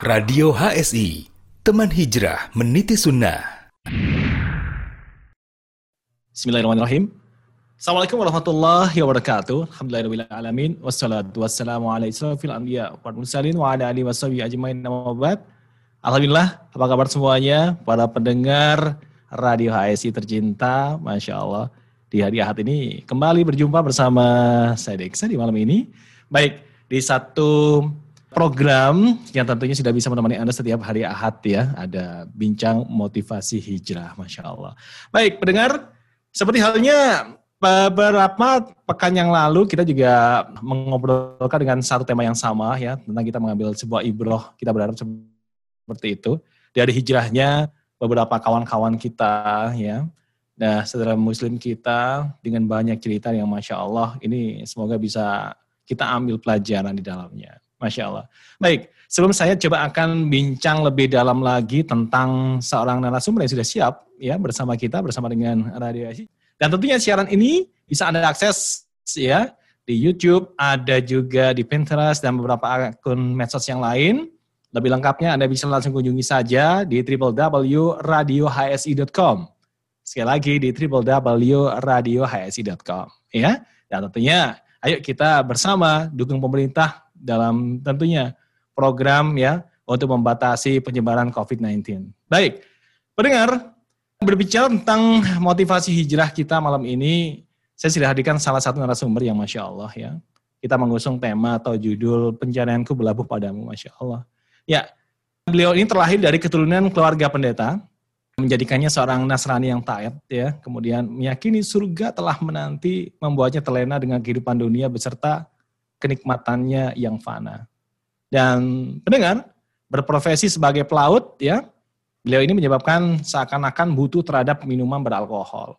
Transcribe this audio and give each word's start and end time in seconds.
Radio 0.00 0.48
HSI, 0.56 1.28
teman 1.60 1.92
hijrah 1.92 2.48
meniti 2.56 2.96
sunnah. 2.96 3.68
Bismillahirrahmanirrahim. 6.32 7.12
Assalamualaikum 7.76 8.16
warahmatullahi 8.16 8.96
wabarakatuh. 8.96 9.68
Alhamdulillahirrahmanirrahim. 9.68 10.80
Wassalatu 10.80 11.44
wassalamu 11.44 11.92
ala 11.92 12.08
israfil 12.08 12.48
anbiya 12.48 12.96
wa 12.96 13.12
mursalin 13.12 13.52
wa 13.60 13.76
ala 13.76 13.92
alihi 13.92 14.08
washabihi 14.08 14.40
ajmain. 14.40 14.80
Alhamdulillah, 16.00 16.64
apa 16.72 16.84
kabar 16.88 17.04
semuanya? 17.12 17.76
Para 17.84 18.08
pendengar 18.08 18.96
Radio 19.28 19.76
HSI 19.76 20.16
tercinta, 20.16 20.96
Masya 20.96 21.36
Allah. 21.36 21.68
Di 22.08 22.24
hari 22.24 22.40
Ahad 22.40 22.56
ini 22.64 23.04
kembali 23.04 23.44
berjumpa 23.52 23.84
bersama 23.84 24.24
saya 24.80 24.96
Deksa 24.96 25.28
di 25.28 25.36
malam 25.36 25.60
ini. 25.60 25.92
Baik, 26.32 26.56
di 26.88 27.04
satu 27.04 27.84
program 28.30 29.18
yang 29.34 29.44
tentunya 29.44 29.74
sudah 29.74 29.92
bisa 29.92 30.06
menemani 30.08 30.38
Anda 30.38 30.54
setiap 30.54 30.80
hari 30.86 31.02
Ahad 31.02 31.42
ya. 31.42 31.74
Ada 31.74 32.30
bincang 32.30 32.86
motivasi 32.86 33.58
hijrah, 33.58 34.14
Masya 34.14 34.42
Allah. 34.46 34.72
Baik, 35.10 35.42
pendengar, 35.42 35.90
seperti 36.30 36.62
halnya 36.62 37.34
beberapa 37.60 38.72
pekan 38.88 39.12
yang 39.12 39.28
lalu 39.28 39.68
kita 39.68 39.84
juga 39.84 40.46
mengobrolkan 40.64 41.58
dengan 41.60 41.78
satu 41.84 42.06
tema 42.08 42.24
yang 42.24 42.38
sama 42.38 42.78
ya. 42.80 42.96
Tentang 42.96 43.24
kita 43.26 43.38
mengambil 43.42 43.76
sebuah 43.76 44.00
ibroh, 44.06 44.54
kita 44.56 44.72
berharap 44.72 44.96
seperti 44.96 46.16
itu. 46.16 46.40
Dari 46.72 46.94
hijrahnya 46.96 47.68
beberapa 48.00 48.40
kawan-kawan 48.40 48.96
kita 48.96 49.74
ya. 49.76 50.08
Nah, 50.56 50.84
saudara 50.88 51.16
muslim 51.16 51.60
kita 51.60 52.32
dengan 52.40 52.64
banyak 52.64 52.96
cerita 53.00 53.32
yang 53.32 53.48
Masya 53.48 53.76
Allah, 53.76 54.16
ini 54.24 54.64
semoga 54.64 54.96
bisa 54.96 55.56
kita 55.84 56.08
ambil 56.08 56.40
pelajaran 56.40 56.96
di 56.96 57.04
dalamnya. 57.04 57.59
Masya 57.80 58.12
Allah. 58.12 58.28
Baik, 58.60 58.92
sebelum 59.08 59.32
saya 59.32 59.56
coba 59.56 59.88
akan 59.88 60.28
bincang 60.28 60.84
lebih 60.84 61.08
dalam 61.08 61.40
lagi 61.40 61.80
tentang 61.82 62.60
seorang 62.60 63.00
narasumber 63.00 63.48
yang 63.48 63.52
sudah 63.56 63.66
siap 63.66 64.04
ya 64.20 64.36
bersama 64.36 64.76
kita 64.76 65.00
bersama 65.00 65.32
dengan 65.32 65.72
Radio 65.80 66.12
Asia. 66.12 66.28
Dan 66.60 66.76
tentunya 66.76 67.00
siaran 67.00 67.24
ini 67.32 67.64
bisa 67.88 68.12
Anda 68.12 68.28
akses 68.28 68.84
ya 69.16 69.56
di 69.88 69.96
YouTube, 69.96 70.52
ada 70.54 71.02
juga 71.02 71.50
di 71.50 71.66
Pinterest 71.66 72.22
dan 72.22 72.38
beberapa 72.38 72.92
akun 72.92 73.34
medsos 73.34 73.66
yang 73.66 73.82
lain. 73.82 74.30
Lebih 74.70 74.86
lengkapnya 74.86 75.34
Anda 75.34 75.50
bisa 75.50 75.66
langsung 75.66 75.90
kunjungi 75.90 76.22
saja 76.22 76.86
di 76.86 77.02
www.radiohsi.com. 77.02 79.36
Sekali 80.04 80.28
lagi 80.30 80.62
di 80.62 80.70
www.radiohsi.com 80.70 83.06
ya. 83.34 83.66
Dan 83.90 84.06
tentunya 84.06 84.62
ayo 84.78 85.02
kita 85.02 85.42
bersama 85.42 86.06
dukung 86.06 86.38
pemerintah 86.38 87.09
dalam 87.20 87.78
tentunya 87.84 88.32
program 88.72 89.36
ya 89.36 89.62
untuk 89.84 90.16
membatasi 90.16 90.80
penyebaran 90.80 91.28
COVID-19. 91.28 92.08
Baik, 92.30 92.64
pendengar, 93.12 93.76
berbicara 94.16 94.72
tentang 94.72 95.20
motivasi 95.42 95.92
hijrah 95.92 96.32
kita 96.32 96.56
malam 96.62 96.86
ini, 96.88 97.44
saya 97.76 97.92
sudah 97.92 98.08
hadirkan 98.12 98.40
salah 98.40 98.60
satu 98.60 98.80
narasumber 98.80 99.24
yang 99.24 99.36
Masya 99.36 99.60
Allah 99.60 99.90
ya. 99.92 100.10
Kita 100.60 100.76
mengusung 100.76 101.16
tema 101.16 101.56
atau 101.56 101.72
judul 101.72 102.36
pencarianku 102.36 102.92
berlabuh 102.92 103.24
padamu, 103.24 103.64
Masya 103.64 103.96
Allah. 103.96 104.28
Ya, 104.68 104.86
beliau 105.48 105.72
ini 105.72 105.88
terlahir 105.88 106.20
dari 106.20 106.36
keturunan 106.36 106.92
keluarga 106.92 107.32
pendeta, 107.32 107.80
menjadikannya 108.36 108.88
seorang 108.92 109.24
Nasrani 109.24 109.72
yang 109.72 109.82
taat 109.84 110.16
ya, 110.28 110.56
kemudian 110.60 111.04
meyakini 111.08 111.60
surga 111.60 112.12
telah 112.12 112.36
menanti 112.40 113.12
membuatnya 113.20 113.60
terlena 113.60 113.96
dengan 114.00 114.20
kehidupan 114.20 114.56
dunia 114.56 114.88
beserta 114.88 115.48
kenikmatannya 116.00 116.96
yang 116.96 117.20
fana. 117.20 117.68
Dan 118.32 118.98
pendengar, 119.04 119.46
berprofesi 119.92 120.48
sebagai 120.48 120.88
pelaut 120.88 121.36
ya, 121.36 121.66
beliau 122.24 122.40
ini 122.40 122.56
menyebabkan 122.56 123.20
seakan-akan 123.20 123.92
butuh 123.92 124.24
terhadap 124.24 124.64
minuman 124.64 125.04
beralkohol. 125.04 125.76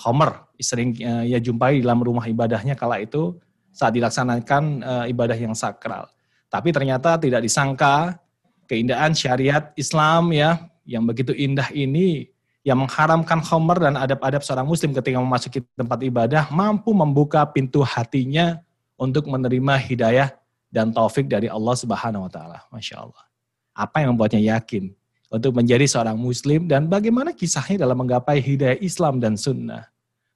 Homer 0.00 0.46
sering 0.60 0.94
uh, 1.02 1.26
ia 1.26 1.42
jumpai 1.42 1.82
dalam 1.82 1.98
rumah 2.00 2.22
ibadahnya 2.26 2.78
kala 2.78 3.02
itu 3.02 3.34
saat 3.74 3.94
dilaksanakan 3.94 4.62
uh, 4.82 5.04
ibadah 5.10 5.34
yang 5.34 5.54
sakral. 5.54 6.06
Tapi 6.50 6.74
ternyata 6.74 7.18
tidak 7.18 7.42
disangka 7.46 8.18
keindahan 8.66 9.14
syariat 9.14 9.70
Islam 9.74 10.34
ya 10.34 10.62
yang 10.86 11.06
begitu 11.06 11.34
indah 11.34 11.70
ini 11.70 12.30
yang 12.66 12.82
mengharamkan 12.84 13.40
Homer 13.40 13.78
dan 13.80 13.94
adab-adab 13.96 14.44
seorang 14.44 14.68
muslim 14.68 14.92
ketika 14.92 15.16
memasuki 15.16 15.64
tempat 15.74 15.98
ibadah 16.04 16.44
mampu 16.52 16.92
membuka 16.92 17.42
pintu 17.48 17.80
hatinya 17.80 18.60
untuk 19.00 19.24
menerima 19.32 19.80
hidayah 19.80 20.28
dan 20.68 20.92
taufik 20.92 21.24
dari 21.24 21.48
Allah 21.48 21.72
Subhanahu 21.72 22.28
wa 22.28 22.30
taala. 22.30 22.60
Masya 22.68 23.00
Allah. 23.00 23.24
Apa 23.72 24.04
yang 24.04 24.12
membuatnya 24.12 24.44
yakin 24.60 24.92
untuk 25.32 25.56
menjadi 25.56 25.88
seorang 25.88 26.20
muslim 26.20 26.68
dan 26.68 26.84
bagaimana 26.84 27.32
kisahnya 27.32 27.88
dalam 27.88 27.96
menggapai 27.96 28.44
hidayah 28.44 28.76
Islam 28.84 29.16
dan 29.16 29.40
sunnah. 29.40 29.88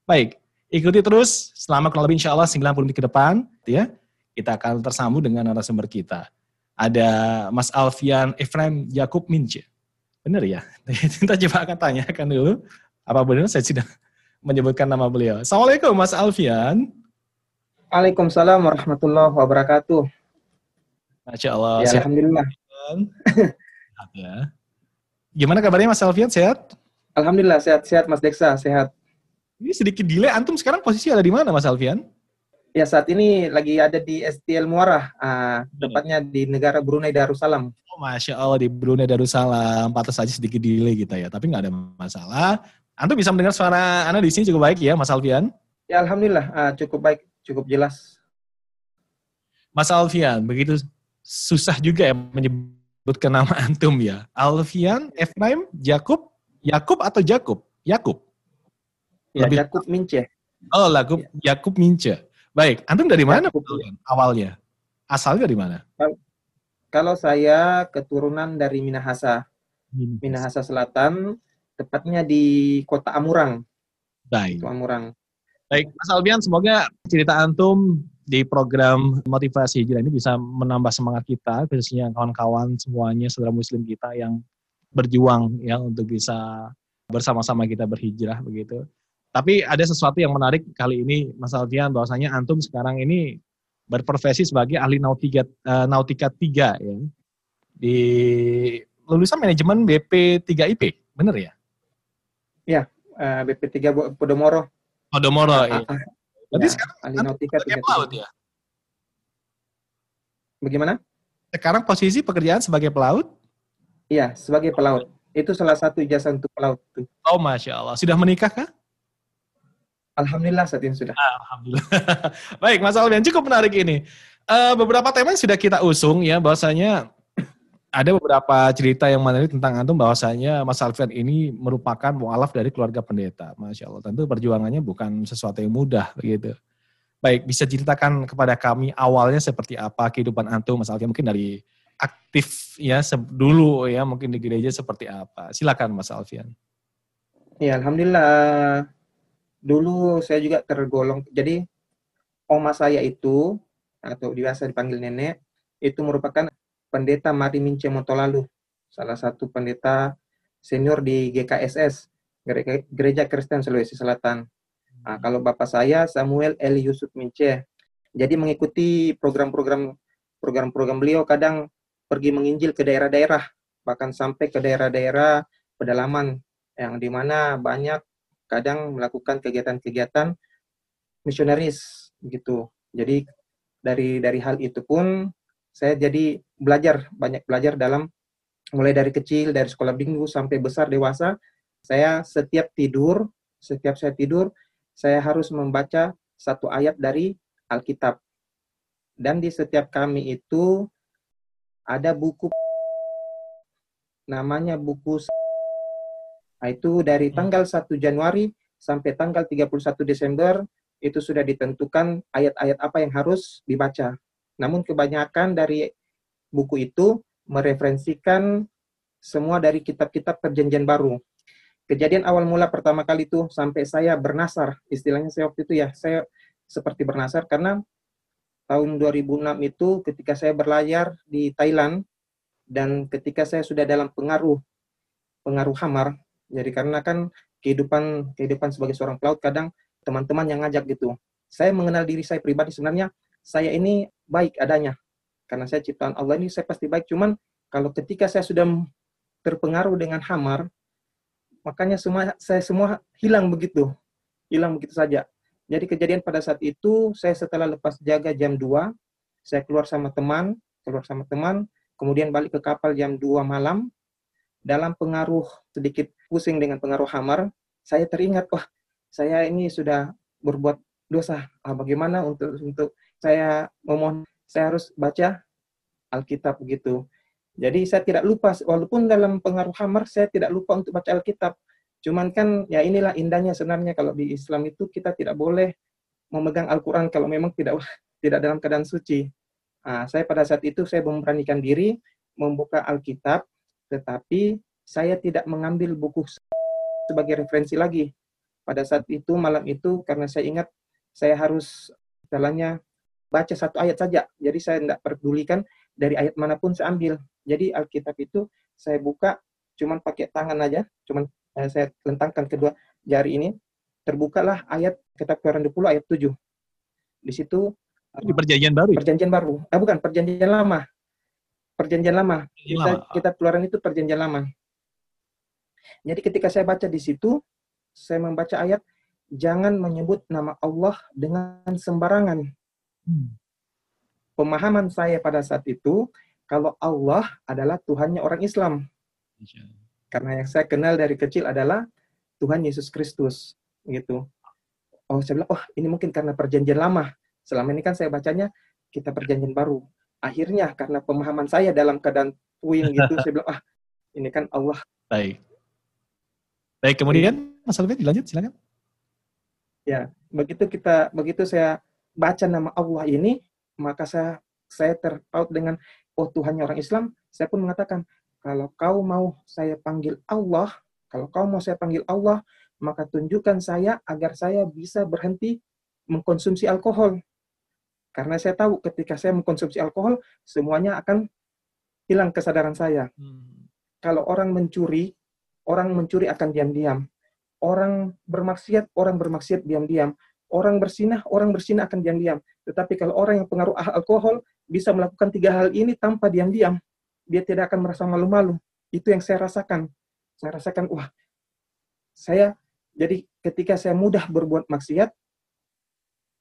Baik, 0.09 0.41
ikuti 0.73 1.05
terus 1.05 1.53
selama 1.53 1.93
kurang 1.93 2.09
lebih 2.09 2.25
insya 2.25 2.33
Allah 2.33 2.49
90 2.49 2.89
menit 2.89 2.97
ke 2.97 3.05
depan. 3.05 3.45
ya 3.69 3.93
Kita 4.33 4.57
akan 4.57 4.81
tersambung 4.81 5.21
dengan 5.21 5.45
narasumber 5.53 5.85
kita. 5.85 6.33
Ada 6.75 7.11
Mas 7.53 7.69
Alfian 7.71 8.33
Efraim 8.41 8.89
Yakub 8.91 9.29
Mince. 9.31 9.63
Benar 10.25 10.43
ya? 10.43 10.65
Kita 11.21 11.37
coba 11.37 11.69
akan 11.69 11.77
tanyakan 11.79 12.27
dulu. 12.27 12.53
Apa 13.05 13.21
benar 13.23 13.47
saya 13.47 13.63
sudah 13.63 13.87
menyebutkan 14.43 14.89
nama 14.89 15.07
beliau. 15.07 15.45
Assalamualaikum 15.45 15.93
Mas 15.95 16.17
Alfian. 16.17 17.04
Waalaikumsalam 17.95 18.59
warahmatullahi 18.59 19.31
wabarakatuh. 19.39 20.03
Masya 21.31 21.55
Allah. 21.55 21.87
Ya, 21.87 22.03
Alhamdulillah. 22.03 22.47
ya. 24.11 24.51
Gimana 25.31 25.63
kabarnya 25.63 25.95
Mas 25.95 26.03
Alfian? 26.03 26.27
Sehat? 26.27 26.75
Alhamdulillah 27.15 27.63
sehat-sehat 27.63 28.11
Mas 28.11 28.19
Deksa, 28.19 28.59
sehat. 28.59 28.91
Ini 29.63 29.71
sedikit 29.71 30.03
delay, 30.03 30.27
antum 30.27 30.59
sekarang 30.59 30.83
posisi 30.83 31.15
ada 31.15 31.23
di 31.23 31.31
mana 31.31 31.55
Mas 31.55 31.63
Alfian? 31.63 32.03
Ya 32.75 32.83
saat 32.83 33.07
ini 33.15 33.47
lagi 33.47 33.79
ada 33.79 34.03
di 34.03 34.27
STL 34.27 34.67
Muarah, 34.67 35.15
uh, 35.23 35.63
tepatnya 35.79 36.19
di 36.19 36.51
negara 36.51 36.83
Brunei 36.83 37.15
Darussalam. 37.15 37.71
Oh, 37.71 37.99
Masya 38.03 38.35
Allah 38.35 38.59
di 38.59 38.67
Brunei 38.67 39.07
Darussalam, 39.07 39.95
pantas 39.95 40.19
saja 40.19 40.35
sedikit 40.35 40.59
delay 40.59 40.99
kita 40.99 41.15
ya, 41.15 41.31
tapi 41.31 41.47
nggak 41.47 41.71
ada 41.71 41.73
masalah. 41.95 42.59
Antum 42.99 43.15
bisa 43.15 43.31
mendengar 43.31 43.55
suara 43.55 44.11
Anda 44.11 44.19
di 44.19 44.35
sini 44.35 44.51
cukup 44.51 44.67
baik 44.67 44.83
ya 44.83 44.99
Mas 44.99 45.15
Alfian? 45.15 45.55
Ya 45.85 46.01
Alhamdulillah 46.01 46.47
uh, 46.53 46.73
cukup 46.77 47.01
baik, 47.01 47.21
cukup 47.45 47.69
jelas. 47.69 48.17
Mas 49.75 49.91
Alfian, 49.91 50.41
begitu 50.47 50.81
susah 51.21 51.77
juga 51.83 52.07
ya 52.09 52.15
menyebutkan 52.15 53.33
nama 53.33 53.53
antum 53.67 53.99
ya. 54.01 54.25
Alfian, 54.33 55.13
Efraim, 55.19 55.69
Jakub, 55.77 56.31
Yakub 56.65 56.99
atau 57.05 57.21
Jakub? 57.21 57.59
Yakub. 57.85 58.23
Ya, 59.35 59.45
Lebih... 59.45 59.57
Yakub 59.67 59.85
Mince. 59.91 60.31
Oh, 60.73 60.89
Yakub, 60.89 61.21
ya. 61.21 61.53
Yakub 61.53 61.75
Mince. 61.77 62.25
Baik, 62.55 62.87
antum 62.87 63.11
dari 63.11 63.27
mana 63.27 63.51
awalnya? 64.07 64.57
Asalnya 65.11 65.45
dari 65.45 65.59
mana? 65.59 65.83
Kalau 66.89 67.19
saya 67.19 67.91
keturunan 67.91 68.55
dari 68.55 68.79
Minahasa. 68.79 69.45
Minahasa 69.95 70.63
Selatan, 70.63 71.39
tepatnya 71.75 72.23
di 72.23 72.83
kota 72.87 73.15
Amurang. 73.15 73.67
Baik. 74.27 74.63
Itu 74.63 74.67
Amurang. 74.71 75.15
Baik, 75.75 75.91
Mas 75.91 76.07
Albian, 76.15 76.39
semoga 76.39 76.87
cerita 77.11 77.35
antum 77.35 77.99
di 78.31 78.47
program 78.47 79.19
motivasi 79.27 79.83
hijrah 79.83 80.07
ini 80.07 80.15
bisa 80.15 80.39
menambah 80.39 80.95
semangat 80.95 81.27
kita, 81.27 81.67
khususnya 81.67 82.15
kawan-kawan 82.15 82.79
semuanya, 82.79 83.27
saudara 83.27 83.51
muslim 83.51 83.83
kita 83.83 84.15
yang 84.15 84.39
berjuang 84.95 85.59
ya 85.67 85.83
untuk 85.83 86.15
bisa 86.15 86.71
bersama-sama 87.11 87.67
kita 87.67 87.91
berhijrah 87.91 88.39
begitu. 88.47 88.87
Tapi 89.35 89.67
ada 89.67 89.83
sesuatu 89.83 90.23
yang 90.23 90.31
menarik 90.31 90.63
kali 90.79 91.03
ini 91.03 91.35
Mas 91.35 91.51
Alfian 91.59 91.91
bahwasanya 91.91 92.31
antum 92.31 92.63
sekarang 92.63 93.03
ini 93.03 93.43
berprofesi 93.91 94.47
sebagai 94.47 94.79
ahli 94.79 95.03
nautika 95.03 95.43
uh, 95.67 95.91
nautika 95.91 96.31
3 96.31 96.87
ya. 96.87 96.97
Di 97.75 97.99
lulusan 99.11 99.43
manajemen 99.43 99.83
BP 99.83 100.39
3 100.47 100.71
IP, 100.79 101.03
benar 101.19 101.35
ya? 101.35 101.51
Iya, 102.63 102.87
uh, 103.19 103.43
BP 103.43 103.83
3 103.83 104.15
Podomoro. 104.15 104.74
Podomoro, 105.15 105.63
iya. 105.71 105.79
Ah, 105.87 106.03
Berarti 106.51 106.67
ya, 106.67 106.73
sekarang 106.75 106.97
sebagai 106.99 107.47
3 107.71 107.87
pelaut 107.87 108.11
ya? 108.11 108.27
Bagaimana? 110.59 110.93
Sekarang 111.55 111.83
posisi 111.87 112.19
pekerjaan 112.19 112.59
sebagai 112.59 112.91
pelaut? 112.91 113.31
Iya, 114.11 114.35
sebagai 114.35 114.75
pelaut. 114.75 115.07
Itu 115.31 115.55
salah 115.55 115.79
satu 115.79 116.03
ijazah 116.03 116.35
untuk 116.35 116.51
pelaut. 116.51 116.83
Oh, 117.31 117.39
Masya 117.39 117.79
Allah. 117.79 117.95
Sudah 117.95 118.19
menikah 118.19 118.51
kah? 118.51 118.67
Alhamdulillah 120.19 120.67
saat 120.67 120.83
ini 120.83 120.99
sudah. 120.99 121.15
Alhamdulillah. 121.15 121.87
Baik, 122.63 122.79
Mas 122.83 122.99
Alfian, 122.99 123.23
cukup 123.23 123.47
menarik 123.47 123.75
ini. 123.75 124.03
Uh, 124.51 124.75
beberapa 124.75 125.15
tema 125.15 125.31
yang 125.31 125.39
sudah 125.39 125.55
kita 125.55 125.79
usung 125.83 126.27
ya, 126.27 126.43
bahwasanya 126.43 127.15
ada 127.95 128.11
beberapa 128.11 128.59
cerita 128.75 129.07
yang 129.07 129.23
menarik 129.23 129.55
tentang 129.55 129.79
antum 129.79 129.95
bahwasanya 129.95 130.67
Mas 130.67 130.83
Alfian 130.83 131.15
ini 131.15 131.55
merupakan 131.55 132.11
mualaf 132.11 132.51
dari 132.51 132.75
keluarga 132.75 132.99
pendeta. 132.99 133.55
Masya 133.55 133.87
Allah, 133.87 134.03
tentu 134.03 134.27
perjuangannya 134.27 134.83
bukan 134.83 135.23
sesuatu 135.23 135.63
yang 135.63 135.71
mudah 135.71 136.11
begitu. 136.19 136.59
Baik, 137.23 137.47
bisa 137.47 137.63
ceritakan 137.65 138.27
kepada 138.27 138.59
kami 138.59 138.91
awalnya 138.99 139.39
seperti 139.39 139.79
apa 139.79 140.11
kehidupan 140.11 140.51
antum, 140.51 140.83
Mas 140.83 140.91
Alfian, 140.91 141.15
mungkin 141.15 141.31
dari 141.31 141.63
aktif 141.95 142.75
ya 142.83 142.99
dulu 143.15 143.87
ya 143.87 144.03
mungkin 144.03 144.35
di 144.35 144.43
gereja 144.43 144.75
seperti 144.75 145.07
apa? 145.07 145.55
Silakan 145.55 145.95
Mas 145.95 146.11
Alfian. 146.11 146.51
Ya, 147.63 147.79
alhamdulillah 147.79 148.91
dulu 149.63 150.19
saya 150.19 150.43
juga 150.43 150.67
tergolong. 150.67 151.23
Jadi 151.31 151.63
oma 152.51 152.75
saya 152.75 152.99
itu 153.07 153.55
atau 154.03 154.35
biasa 154.35 154.67
dipanggil 154.67 154.99
nenek 154.99 155.39
itu 155.79 156.03
merupakan 156.03 156.51
pendeta 156.95 157.35
Mari 157.35 157.59
Mince 157.59 157.91
Motolalu, 157.91 158.47
salah 158.87 159.19
satu 159.19 159.51
pendeta 159.51 160.15
senior 160.63 161.03
di 161.03 161.35
GKSS, 161.35 162.07
Gereja 162.95 163.27
Kristen 163.27 163.67
Sulawesi 163.67 163.99
Selatan. 163.99 164.47
Nah, 165.03 165.19
kalau 165.19 165.43
bapak 165.43 165.67
saya 165.67 166.07
Samuel 166.07 166.55
Eli 166.63 166.87
Yusuf 166.87 167.11
Mince. 167.19 167.67
Jadi 168.15 168.39
mengikuti 168.39 169.11
program-program 169.19 169.91
program-program 170.39 171.03
beliau 171.03 171.27
kadang 171.27 171.67
pergi 172.07 172.31
menginjil 172.31 172.71
ke 172.71 172.87
daerah-daerah, 172.87 173.43
bahkan 173.83 174.15
sampai 174.15 174.55
ke 174.55 174.63
daerah-daerah 174.63 175.43
pedalaman 175.75 176.39
yang 176.79 177.03
di 177.03 177.11
mana 177.11 177.59
banyak 177.59 177.99
kadang 178.47 178.95
melakukan 178.95 179.43
kegiatan-kegiatan 179.43 180.39
misionaris 181.27 182.11
gitu. 182.23 182.71
Jadi 182.95 183.27
dari 183.83 184.23
dari 184.23 184.39
hal 184.39 184.63
itu 184.63 184.79
pun 184.87 185.27
saya 185.75 185.99
jadi 185.99 186.39
belajar 186.55 187.11
banyak 187.11 187.43
belajar 187.43 187.75
dalam 187.75 188.07
mulai 188.71 188.95
dari 188.95 189.11
kecil 189.11 189.51
dari 189.51 189.67
sekolah 189.67 189.93
minggu 189.93 190.25
sampai 190.31 190.63
besar 190.63 190.87
dewasa 190.87 191.35
saya 191.83 192.23
setiap 192.23 192.71
tidur 192.79 193.27
setiap 193.59 193.99
saya 193.99 194.15
tidur 194.15 194.55
saya 194.95 195.19
harus 195.19 195.51
membaca 195.51 196.15
satu 196.39 196.71
ayat 196.71 196.95
dari 196.95 197.35
Alkitab 197.67 198.23
dan 199.19 199.43
di 199.43 199.51
setiap 199.51 199.91
kami 199.91 200.31
itu 200.31 200.87
ada 201.83 202.15
buku 202.15 202.55
namanya 204.25 204.79
buku 204.79 205.21
nah, 206.63 206.71
itu 206.71 207.03
dari 207.05 207.29
hmm. 207.29 207.37
tanggal 207.37 207.63
1 207.67 207.85
Januari 207.99 208.49
sampai 208.81 209.13
tanggal 209.17 209.45
31 209.45 209.69
Desember 210.07 210.65
itu 211.05 211.21
sudah 211.21 211.45
ditentukan 211.45 212.25
ayat-ayat 212.33 212.79
apa 212.81 213.05
yang 213.05 213.13
harus 213.13 213.61
dibaca. 213.69 214.17
Namun 214.61 214.87
kebanyakan 214.87 215.59
dari 215.59 215.91
buku 216.55 216.91
itu 216.91 217.19
mereferensikan 217.51 218.65
semua 219.19 219.59
dari 219.59 219.81
kitab-kitab 219.81 220.39
perjanjian 220.39 220.85
baru. 220.85 221.19
Kejadian 221.85 222.25
awal 222.25 222.49
mula 222.49 222.73
pertama 222.73 223.05
kali 223.05 223.29
itu 223.29 223.49
sampai 223.53 223.85
saya 223.85 224.17
bernasar, 224.17 224.81
istilahnya 224.89 225.29
saya 225.29 225.53
waktu 225.53 225.69
itu 225.69 225.75
ya, 225.85 225.93
saya 225.93 226.25
seperti 226.65 227.05
bernasar 227.05 227.45
karena 227.45 227.81
tahun 228.65 228.97
2006 228.97 229.69
itu 229.69 229.89
ketika 230.01 230.33
saya 230.33 230.57
berlayar 230.57 231.13
di 231.29 231.53
Thailand 231.53 232.09
dan 232.65 233.05
ketika 233.13 233.45
saya 233.45 233.61
sudah 233.61 233.85
dalam 233.85 234.09
pengaruh 234.17 234.57
pengaruh 235.45 235.77
hamar, 235.85 236.17
jadi 236.49 236.71
karena 236.73 237.05
kan 237.05 237.29
kehidupan 237.61 238.33
kehidupan 238.33 238.73
sebagai 238.73 238.97
seorang 238.97 239.21
pelaut 239.21 239.37
kadang 239.45 239.69
teman-teman 240.05 240.49
yang 240.49 240.65
ngajak 240.65 240.89
gitu. 240.89 241.17
Saya 241.53 241.73
mengenal 241.77 242.09
diri 242.09 242.25
saya 242.25 242.41
pribadi 242.41 242.73
sebenarnya 242.73 243.13
saya 243.45 243.69
ini 243.77 244.09
baik 244.29 244.57
adanya. 244.61 244.97
Karena 245.45 245.69
saya 245.69 245.85
ciptaan 245.85 246.17
Allah 246.17 246.41
ini 246.41 246.49
saya 246.49 246.65
pasti 246.65 246.89
baik. 246.89 247.09
Cuman 247.09 247.37
kalau 247.69 247.93
ketika 247.93 248.29
saya 248.31 248.43
sudah 248.45 248.65
terpengaruh 249.45 249.95
dengan 250.01 250.23
hamar, 250.25 250.69
makanya 251.61 252.01
semua 252.01 252.33
saya 252.41 252.65
semua 252.65 253.05
hilang 253.21 253.53
begitu. 253.53 253.93
Hilang 254.49 254.77
begitu 254.81 254.97
saja. 254.97 255.29
Jadi 255.65 255.89
kejadian 255.89 256.21
pada 256.21 256.45
saat 256.45 256.61
itu, 256.61 257.17
saya 257.17 257.33
setelah 257.33 257.65
lepas 257.65 257.97
jaga 258.05 258.37
jam 258.37 258.53
2, 258.57 258.93
saya 259.41 259.65
keluar 259.65 259.89
sama 259.89 260.13
teman, 260.13 260.61
keluar 260.85 261.05
sama 261.09 261.25
teman, 261.25 261.65
kemudian 261.97 262.29
balik 262.29 262.53
ke 262.53 262.61
kapal 262.61 262.93
jam 262.93 263.17
2 263.17 263.41
malam, 263.41 263.89
dalam 264.61 264.93
pengaruh 264.93 265.49
sedikit 265.73 266.13
pusing 266.29 266.61
dengan 266.61 266.77
pengaruh 266.81 267.09
hamar, 267.09 267.49
saya 267.81 268.05
teringat, 268.05 268.49
wah 268.53 268.65
saya 269.09 269.45
ini 269.49 269.73
sudah 269.73 270.13
berbuat 270.45 270.81
dosa. 271.09 271.49
Ah, 271.65 271.77
bagaimana 271.77 272.25
untuk 272.25 272.61
untuk 272.61 272.89
saya 273.25 273.73
memohon 273.81 274.29
saya 274.45 274.69
harus 274.69 274.93
baca 274.93 275.41
Alkitab 276.13 276.61
begitu. 276.61 277.09
Jadi 277.57 277.89
saya 277.89 278.05
tidak 278.05 278.29
lupa 278.29 278.53
walaupun 278.69 279.09
dalam 279.09 279.41
pengaruh 279.41 279.73
hamar 279.81 280.05
saya 280.05 280.29
tidak 280.29 280.53
lupa 280.53 280.77
untuk 280.77 280.93
baca 280.93 281.09
Alkitab. 281.17 281.57
Cuman 282.05 282.29
kan 282.37 282.69
ya 282.69 282.85
inilah 282.85 283.17
indahnya 283.17 283.57
sebenarnya 283.57 283.97
kalau 283.97 284.13
di 284.13 284.37
Islam 284.37 284.69
itu 284.69 284.93
kita 284.93 285.17
tidak 285.17 285.41
boleh 285.41 285.73
memegang 286.29 286.69
Al-Qur'an 286.69 287.09
kalau 287.09 287.25
memang 287.25 287.57
tidak 287.57 287.81
tidak 288.23 288.45
dalam 288.45 288.61
keadaan 288.61 288.85
suci. 288.85 289.25
Nah, 289.85 290.05
saya 290.05 290.29
pada 290.29 290.45
saat 290.45 290.61
itu 290.61 290.85
saya 290.85 291.01
memberanikan 291.01 291.65
diri 291.65 291.97
membuka 292.37 292.85
Alkitab 292.85 293.49
tetapi 293.89 294.61
saya 294.85 295.17
tidak 295.17 295.49
mengambil 295.49 295.97
buku 295.97 296.29
sebagai 297.09 297.47
referensi 297.47 297.79
lagi. 297.79 298.13
Pada 298.65 298.85
saat 298.85 299.09
itu 299.09 299.37
malam 299.37 299.65
itu 299.65 300.05
karena 300.05 300.29
saya 300.29 300.45
ingat 300.45 300.69
saya 301.15 301.37
harus 301.37 301.93
jalannya 302.33 302.81
baca 303.31 303.55
satu 303.55 303.81
ayat 303.81 303.97
saja. 303.99 304.27
Jadi 304.39 304.59
saya 304.61 304.79
tidak 304.81 304.99
pedulikan 305.01 305.61
dari 305.95 306.15
ayat 306.19 306.35
mana 306.35 306.59
pun 306.59 306.75
saya 306.75 306.91
ambil. 306.91 307.19
Jadi 307.45 307.71
Alkitab 307.71 308.17
itu 308.19 308.49
saya 308.75 308.99
buka 308.99 309.39
cuman 309.75 309.99
pakai 310.03 310.31
tangan 310.31 310.59
aja, 310.63 310.87
cuman 311.07 311.27
eh, 311.59 311.69
saya 311.71 311.91
lentangkan 312.07 312.47
kedua 312.47 312.75
jari 313.03 313.37
ini, 313.37 313.49
terbukalah 314.07 314.67
ayat 314.71 314.99
kitab 315.19 315.43
Keluaran 315.43 315.67
20 315.67 315.93
ayat 315.93 316.05
7. 316.07 316.31
Di 317.25 317.33
situ 317.33 317.73
di 318.23 318.31
perjanjian 318.31 318.71
baru. 318.71 318.91
Ya? 318.95 318.99
Perjanjian 319.03 319.33
baru. 319.33 319.55
Eh 319.67 319.79
bukan, 319.81 319.97
perjanjian 319.99 320.51
lama. 320.51 320.87
Perjanjian 321.75 322.15
lama. 322.15 322.47
Kita, 322.55 322.91
kita 323.11 323.29
Keluaran 323.35 323.67
itu 323.67 323.83
perjanjian 323.83 324.21
lama. 324.23 324.47
Jadi 326.07 326.21
ketika 326.23 326.47
saya 326.47 326.63
baca 326.63 326.87
di 326.87 327.01
situ, 327.03 327.43
saya 327.91 328.23
membaca 328.23 328.55
ayat 328.55 328.81
jangan 329.33 329.75
menyebut 329.75 330.23
nama 330.31 330.55
Allah 330.63 330.95
dengan 331.11 331.75
sembarangan. 331.75 332.47
Hmm. 333.05 333.37
Pemahaman 334.35 334.91
saya 334.91 335.23
pada 335.23 335.41
saat 335.45 335.63
itu, 335.71 336.11
kalau 336.45 336.75
Allah 336.83 337.25
adalah 337.47 337.79
Tuhannya 337.81 338.21
orang 338.21 338.43
Islam. 338.43 338.89
Karena 340.11 340.43
yang 340.43 340.49
saya 340.49 340.67
kenal 340.67 340.99
dari 340.99 341.15
kecil 341.15 341.47
adalah 341.47 341.87
Tuhan 342.43 342.65
Yesus 342.67 342.91
Kristus. 342.91 343.55
gitu. 343.85 344.25
Oh, 345.13 345.21
saya 345.21 345.37
bilang, 345.37 345.53
oh 345.53 345.63
ini 345.77 345.87
mungkin 345.93 346.09
karena 346.09 346.33
perjanjian 346.33 346.81
lama. 346.81 347.13
Selama 347.45 347.77
ini 347.77 347.85
kan 347.85 347.93
saya 347.93 348.09
bacanya 348.09 348.49
kita 348.89 349.13
perjanjian 349.13 349.53
baru. 349.53 349.85
Akhirnya 350.25 350.73
karena 350.73 351.05
pemahaman 351.05 351.45
saya 351.45 351.77
dalam 351.77 352.01
keadaan 352.01 352.33
puing 352.65 352.97
gitu, 352.97 353.21
saya 353.21 353.33
bilang, 353.37 353.49
ah 353.53 353.61
ini 354.17 354.29
kan 354.33 354.49
Allah. 354.49 354.81
Baik. 355.13 355.45
Baik, 356.81 356.97
kemudian 356.97 357.53
Mas 357.69 357.77
Alvin 357.77 358.01
dilanjut, 358.01 358.25
silakan. 358.25 358.57
Ya, 359.85 360.09
begitu 360.33 360.65
kita 360.65 361.13
begitu 361.13 361.45
saya 361.45 361.85
baca 362.15 362.47
nama 362.47 362.71
Allah 362.79 363.05
ini, 363.11 363.43
maka 363.79 364.07
saya 364.07 364.41
saya 364.71 364.95
terpaut 364.99 365.51
dengan 365.51 365.79
oh 366.15 366.31
Tuhannya 366.31 366.67
orang 366.67 366.79
Islam, 366.79 367.05
saya 367.31 367.51
pun 367.51 367.63
mengatakan 367.63 368.07
kalau 368.43 368.71
kau 368.75 369.03
mau 369.03 369.43
saya 369.47 369.75
panggil 369.79 370.19
Allah, 370.31 370.71
kalau 371.11 371.27
kau 371.31 371.47
mau 371.47 371.63
saya 371.63 371.79
panggil 371.79 372.03
Allah, 372.07 372.43
maka 372.83 373.07
tunjukkan 373.07 373.59
saya 373.63 374.03
agar 374.05 374.35
saya 374.35 374.67
bisa 374.67 375.07
berhenti 375.07 375.63
mengkonsumsi 376.11 376.69
alkohol. 376.69 377.23
Karena 378.15 378.39
saya 378.39 378.55
tahu 378.55 378.79
ketika 378.79 379.19
saya 379.19 379.35
mengkonsumsi 379.35 379.83
alkohol, 379.83 380.23
semuanya 380.47 381.01
akan 381.03 381.27
hilang 382.07 382.31
kesadaran 382.31 382.77
saya. 382.77 383.11
Hmm. 383.19 383.67
Kalau 383.99 384.23
orang 384.29 384.53
mencuri, 384.53 385.11
orang 385.67 385.97
mencuri 385.97 386.29
akan 386.29 386.49
diam-diam. 386.53 387.09
Orang 387.65 388.21
bermaksiat, 388.29 388.93
orang 388.95 389.17
bermaksiat 389.17 389.65
diam-diam. 389.65 390.13
Orang 390.53 390.79
bersinah, 390.79 391.25
orang 391.29 391.51
bersinah 391.51 391.89
akan 391.89 392.01
diam-diam. 392.05 392.39
Tetapi 392.65 392.95
kalau 393.01 393.17
orang 393.17 393.43
yang 393.43 393.49
pengaruh 393.49 393.75
alkohol 393.75 394.45
bisa 394.65 394.95
melakukan 394.95 395.29
tiga 395.35 395.51
hal 395.53 395.69
ini 395.75 395.97
tanpa 395.99 396.31
diam-diam, 396.31 396.79
dia 397.25 397.43
tidak 397.43 397.73
akan 397.73 397.89
merasa 397.89 398.05
malu-malu. 398.05 398.57
Itu 398.93 399.11
yang 399.11 399.25
saya 399.25 399.45
rasakan. 399.45 399.91
Saya 400.39 400.57
rasakan, 400.61 400.87
wah, 400.93 401.09
saya 402.15 402.55
jadi 402.95 403.27
ketika 403.43 403.75
saya 403.75 403.93
mudah 403.93 404.31
berbuat 404.31 404.71
maksiat, 404.71 405.11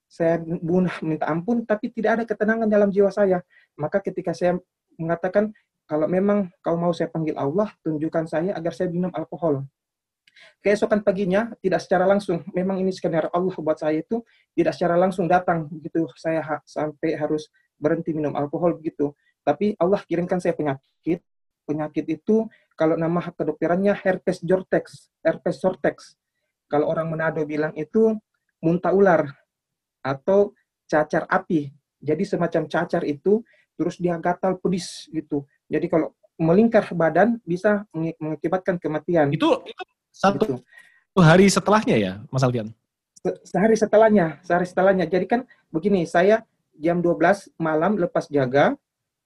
saya 0.05 0.37
mudah 0.45 1.01
minta 1.01 1.25
ampun, 1.25 1.65
tapi 1.65 1.89
tidak 1.89 2.21
ada 2.21 2.23
ketenangan 2.29 2.69
dalam 2.69 2.93
jiwa 2.93 3.09
saya. 3.09 3.41
Maka 3.73 3.97
ketika 3.97 4.29
saya 4.37 4.61
mengatakan, 4.93 5.49
kalau 5.89 6.05
memang 6.05 6.53
kau 6.61 6.77
mau 6.77 6.93
saya 6.93 7.09
panggil 7.09 7.33
Allah, 7.33 7.73
tunjukkan 7.81 8.29
saya 8.29 8.53
agar 8.53 8.71
saya 8.77 8.93
minum 8.93 9.09
alkohol 9.09 9.65
keesokan 10.61 11.01
paginya 11.01 11.53
tidak 11.59 11.83
secara 11.83 12.05
langsung 12.07 12.41
memang 12.51 12.79
ini 12.79 12.91
skenario 12.93 13.29
Allah 13.33 13.55
buat 13.57 13.77
saya 13.79 14.01
itu 14.01 14.21
tidak 14.53 14.73
secara 14.77 14.95
langsung 14.95 15.25
datang 15.25 15.67
gitu 15.81 16.07
saya 16.17 16.41
ha 16.41 16.57
sampai 16.65 17.15
harus 17.17 17.49
berhenti 17.77 18.15
minum 18.15 18.33
alkohol 18.37 18.77
begitu. 18.79 19.11
Tapi 19.43 19.75
Allah 19.75 19.99
kirimkan 20.07 20.39
saya 20.39 20.55
penyakit. 20.55 21.19
Penyakit 21.63 22.05
itu 22.11 22.47
kalau 22.75 22.99
nama 22.99 23.23
kedokterannya 23.23 23.95
herpes 23.95 24.43
jortex 24.43 25.07
herpes 25.23 25.63
sortex 25.63 26.19
kalau 26.67 26.91
orang 26.91 27.07
Manado 27.07 27.45
bilang 27.47 27.71
itu 27.77 28.17
muntah 28.59 28.91
ular 28.91 29.29
atau 30.03 30.51
cacar 30.89 31.29
api. 31.29 31.71
Jadi 32.03 32.23
semacam 32.27 32.67
cacar 32.67 33.07
itu 33.07 33.45
terus 33.79 33.95
dia 34.01 34.19
gatal 34.19 34.59
pedis 34.59 35.07
gitu. 35.13 35.47
Jadi 35.71 35.87
kalau 35.87 36.11
melingkar 36.35 36.83
badan 36.97 37.37
bisa 37.45 37.85
mengakibatkan 37.93 38.81
kematian. 38.81 39.29
Itu 39.31 39.61
itu 39.63 39.83
satu 40.13 40.61
gitu. 40.61 41.19
hari 41.19 41.49
setelahnya 41.49 41.97
ya, 41.97 42.13
Mas 42.29 42.45
Alfian? 42.45 42.69
sehari 43.23 43.75
setelahnya, 43.79 44.43
sehari 44.43 44.67
setelahnya. 44.67 45.05
Jadi 45.07 45.25
kan 45.25 45.41
begini, 45.71 46.03
saya 46.03 46.43
jam 46.75 46.99
12 46.99 47.55
malam 47.55 47.95
lepas 47.95 48.27
jaga, 48.27 48.75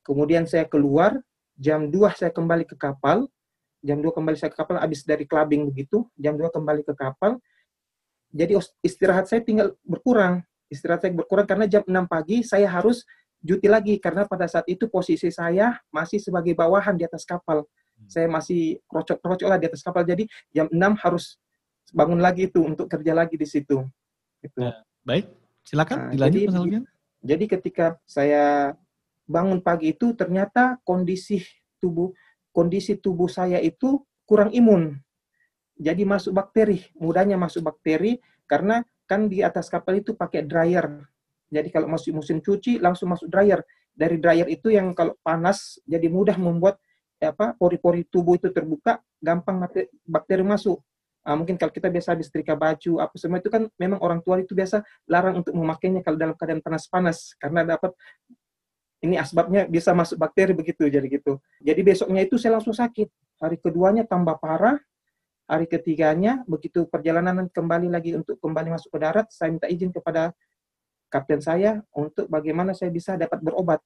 kemudian 0.05 0.45
saya 0.45 0.69
keluar, 0.69 1.17
jam 1.57 1.89
2 1.89 1.97
saya 2.13 2.29
kembali 2.29 2.69
ke 2.69 2.77
kapal, 2.77 3.25
jam 3.81 3.97
2 3.97 4.13
kembali 4.13 4.37
saya 4.37 4.53
ke 4.53 4.57
kapal, 4.61 4.77
habis 4.77 5.01
dari 5.01 5.25
clubbing 5.25 5.73
begitu, 5.73 6.05
jam 6.13 6.37
2 6.37 6.53
kembali 6.53 6.85
ke 6.85 6.93
kapal. 6.93 7.41
Jadi 8.29 8.53
istirahat 8.85 9.25
saya 9.25 9.41
tinggal 9.41 9.73
berkurang. 9.81 10.45
Istirahat 10.69 11.07
saya 11.07 11.13
berkurang 11.15 11.47
karena 11.49 11.65
jam 11.65 11.81
6 11.81 11.89
pagi 12.05 12.45
saya 12.45 12.69
harus 12.69 13.01
cuti 13.41 13.65
lagi 13.65 13.95
karena 13.97 14.27
pada 14.27 14.45
saat 14.45 14.67
itu 14.67 14.91
posisi 14.91 15.31
saya 15.31 15.79
masih 15.89 16.19
sebagai 16.21 16.53
bawahan 16.53 16.93
di 16.93 17.07
atas 17.07 17.23
kapal. 17.25 17.65
Saya 18.05 18.29
masih 18.29 18.77
krocok-krocok 18.85 19.49
lah 19.49 19.57
di 19.57 19.65
atas 19.65 19.81
kapal. 19.81 20.05
Jadi 20.05 20.29
jam 20.53 20.69
6 20.69 20.77
harus 21.01 21.41
bangun 21.89 22.21
lagi 22.21 22.45
itu 22.51 22.61
untuk 22.61 22.85
kerja 22.85 23.17
lagi 23.17 23.35
di 23.39 23.47
situ. 23.49 23.81
Gitu. 24.43 24.59
Ya, 24.61 24.85
baik, 25.01 25.25
silakan 25.65 25.97
nah, 25.97 26.11
dilanjut 26.13 26.37
jadi, 26.37 26.47
Mas 26.51 26.85
Jadi 27.25 27.45
ketika 27.49 27.85
saya 28.05 28.75
bangun 29.27 29.59
pagi 29.59 29.91
itu 29.91 30.13
ternyata 30.13 30.79
kondisi 30.85 31.41
tubuh 31.81 32.13
kondisi 32.55 32.97
tubuh 32.97 33.29
saya 33.29 33.61
itu 33.61 34.01
kurang 34.25 34.49
imun. 34.49 34.97
Jadi 35.77 36.09
masuk 36.09 36.33
bakteri, 36.33 36.89
mudahnya 36.97 37.37
masuk 37.37 37.69
bakteri 37.69 38.17
karena 38.49 38.81
kan 39.05 39.29
di 39.29 39.45
atas 39.45 39.69
kapal 39.69 40.01
itu 40.01 40.17
pakai 40.17 40.41
dryer. 40.41 41.05
Jadi 41.53 41.69
kalau 41.69 41.85
masuk 41.85 42.17
musim 42.17 42.41
cuci 42.41 42.81
langsung 42.81 43.13
masuk 43.13 43.29
dryer. 43.29 43.61
Dari 43.93 44.17
dryer 44.17 44.49
itu 44.49 44.73
yang 44.73 44.97
kalau 44.97 45.13
panas 45.21 45.77
jadi 45.85 46.09
mudah 46.09 46.37
membuat 46.41 46.81
apa 47.21 47.57
pori-pori 47.57 48.05
tubuh 48.05 48.37
itu 48.37 48.53
terbuka, 48.53 49.01
gampang 49.17 49.65
bakteri 50.05 50.45
masuk. 50.45 50.81
Uh, 51.27 51.35
mungkin 51.35 51.59
kalau 51.59 51.75
kita 51.75 51.91
biasa 51.91 52.15
habis 52.15 52.31
setrika 52.31 52.55
baju, 52.55 53.03
apa 53.03 53.11
semua 53.19 53.43
itu 53.43 53.51
kan 53.51 53.67
memang 53.75 53.99
orang 53.99 54.23
tua 54.23 54.39
itu 54.39 54.55
biasa 54.55 54.79
larang 55.11 55.43
untuk 55.43 55.51
memakainya 55.51 55.99
kalau 55.99 56.15
dalam 56.15 56.37
keadaan 56.39 56.63
panas-panas 56.63 57.35
karena 57.35 57.67
dapat 57.67 57.91
ini 59.03 59.19
asbabnya 59.19 59.67
bisa 59.67 59.91
masuk 59.91 60.17
bakteri 60.17 60.55
begitu 60.55 60.87
jadi 60.87 61.03
gitu. 61.05 61.37
Jadi 61.59 61.81
besoknya 61.83 62.23
itu 62.23 62.39
saya 62.39 62.57
langsung 62.57 62.73
sakit. 62.73 63.11
Hari 63.43 63.57
keduanya 63.59 64.07
tambah 64.07 64.39
parah. 64.39 64.79
Hari 65.47 65.63
ketiganya 65.67 66.43
begitu 66.43 66.83
perjalanan 66.91 67.47
kembali 67.47 67.87
lagi 67.87 68.11
untuk 68.15 68.35
kembali 68.43 68.67
masuk 68.67 68.91
ke 68.91 68.99
darat, 68.99 69.31
saya 69.31 69.47
minta 69.47 69.71
izin 69.71 69.95
kepada 69.95 70.35
kapten 71.07 71.39
saya 71.39 71.79
untuk 71.95 72.27
bagaimana 72.27 72.75
saya 72.75 72.91
bisa 72.91 73.15
dapat 73.15 73.39
berobat. 73.39 73.79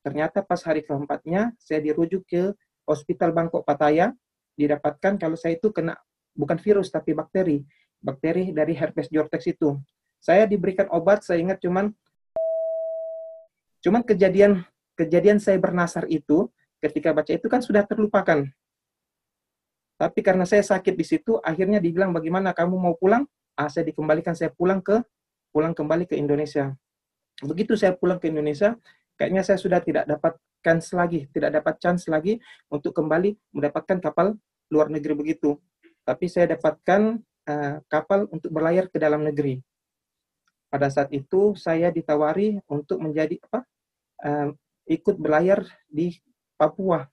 Ternyata 0.00 0.40
pas 0.40 0.60
hari 0.64 0.80
keempatnya 0.80 1.52
saya 1.60 1.84
dirujuk 1.84 2.24
ke 2.24 2.56
Hospital 2.88 3.36
Bangkok 3.36 3.62
Pattaya, 3.68 4.16
didapatkan 4.56 5.20
kalau 5.20 5.36
saya 5.36 5.56
itu 5.56 5.68
kena 5.72 5.96
bukan 6.32 6.56
virus 6.60 6.88
tapi 6.88 7.12
bakteri, 7.12 7.64
bakteri 8.00 8.52
dari 8.52 8.72
herpes 8.72 9.12
Jortex 9.12 9.48
itu. 9.48 9.76
Saya 10.20 10.44
diberikan 10.44 10.88
obat, 10.92 11.24
saya 11.24 11.40
ingat 11.40 11.60
cuman 11.60 11.92
cuman 13.80 14.04
kejadian 14.04 14.64
kejadian 14.96 15.40
saya 15.40 15.56
bernasar 15.56 16.04
itu 16.12 16.52
ketika 16.80 17.12
baca 17.16 17.32
itu 17.32 17.48
kan 17.48 17.60
sudah 17.64 17.84
terlupakan. 17.84 18.44
Tapi 20.00 20.20
karena 20.24 20.48
saya 20.48 20.64
sakit 20.64 20.96
di 20.96 21.04
situ, 21.04 21.36
akhirnya 21.44 21.76
dibilang 21.76 22.12
bagaimana 22.16 22.56
kamu 22.56 22.72
mau 22.72 22.96
pulang? 22.96 23.28
Ah, 23.52 23.68
saya 23.68 23.84
dikembalikan, 23.84 24.32
saya 24.32 24.48
pulang 24.48 24.80
ke 24.80 24.96
pulang 25.52 25.76
kembali 25.76 26.08
ke 26.08 26.16
Indonesia. 26.16 26.72
Begitu 27.44 27.76
saya 27.76 27.92
pulang 27.92 28.16
ke 28.16 28.32
Indonesia, 28.32 28.80
kayaknya 29.20 29.44
saya 29.44 29.60
sudah 29.60 29.84
tidak 29.84 30.08
dapat 30.08 30.40
chance 30.64 30.96
lagi, 30.96 31.28
tidak 31.28 31.60
dapat 31.60 31.76
chance 31.76 32.08
lagi 32.08 32.40
untuk 32.72 32.96
kembali 32.96 33.36
mendapatkan 33.52 34.00
kapal 34.00 34.32
luar 34.72 34.88
negeri 34.88 35.12
begitu 35.12 35.60
tapi 36.04 36.26
saya 36.26 36.56
dapatkan 36.58 37.22
uh, 37.46 37.76
kapal 37.86 38.26
untuk 38.34 38.50
berlayar 38.50 38.88
ke 38.88 38.98
dalam 38.98 39.22
negeri. 39.22 39.60
Pada 40.70 40.90
saat 40.90 41.10
itu 41.14 41.54
saya 41.58 41.90
ditawari 41.94 42.58
untuk 42.70 43.02
menjadi 43.02 43.38
apa? 43.46 43.60
Uh, 44.20 44.48
ikut 44.90 45.14
berlayar 45.18 45.62
di 45.86 46.14
Papua. 46.58 47.06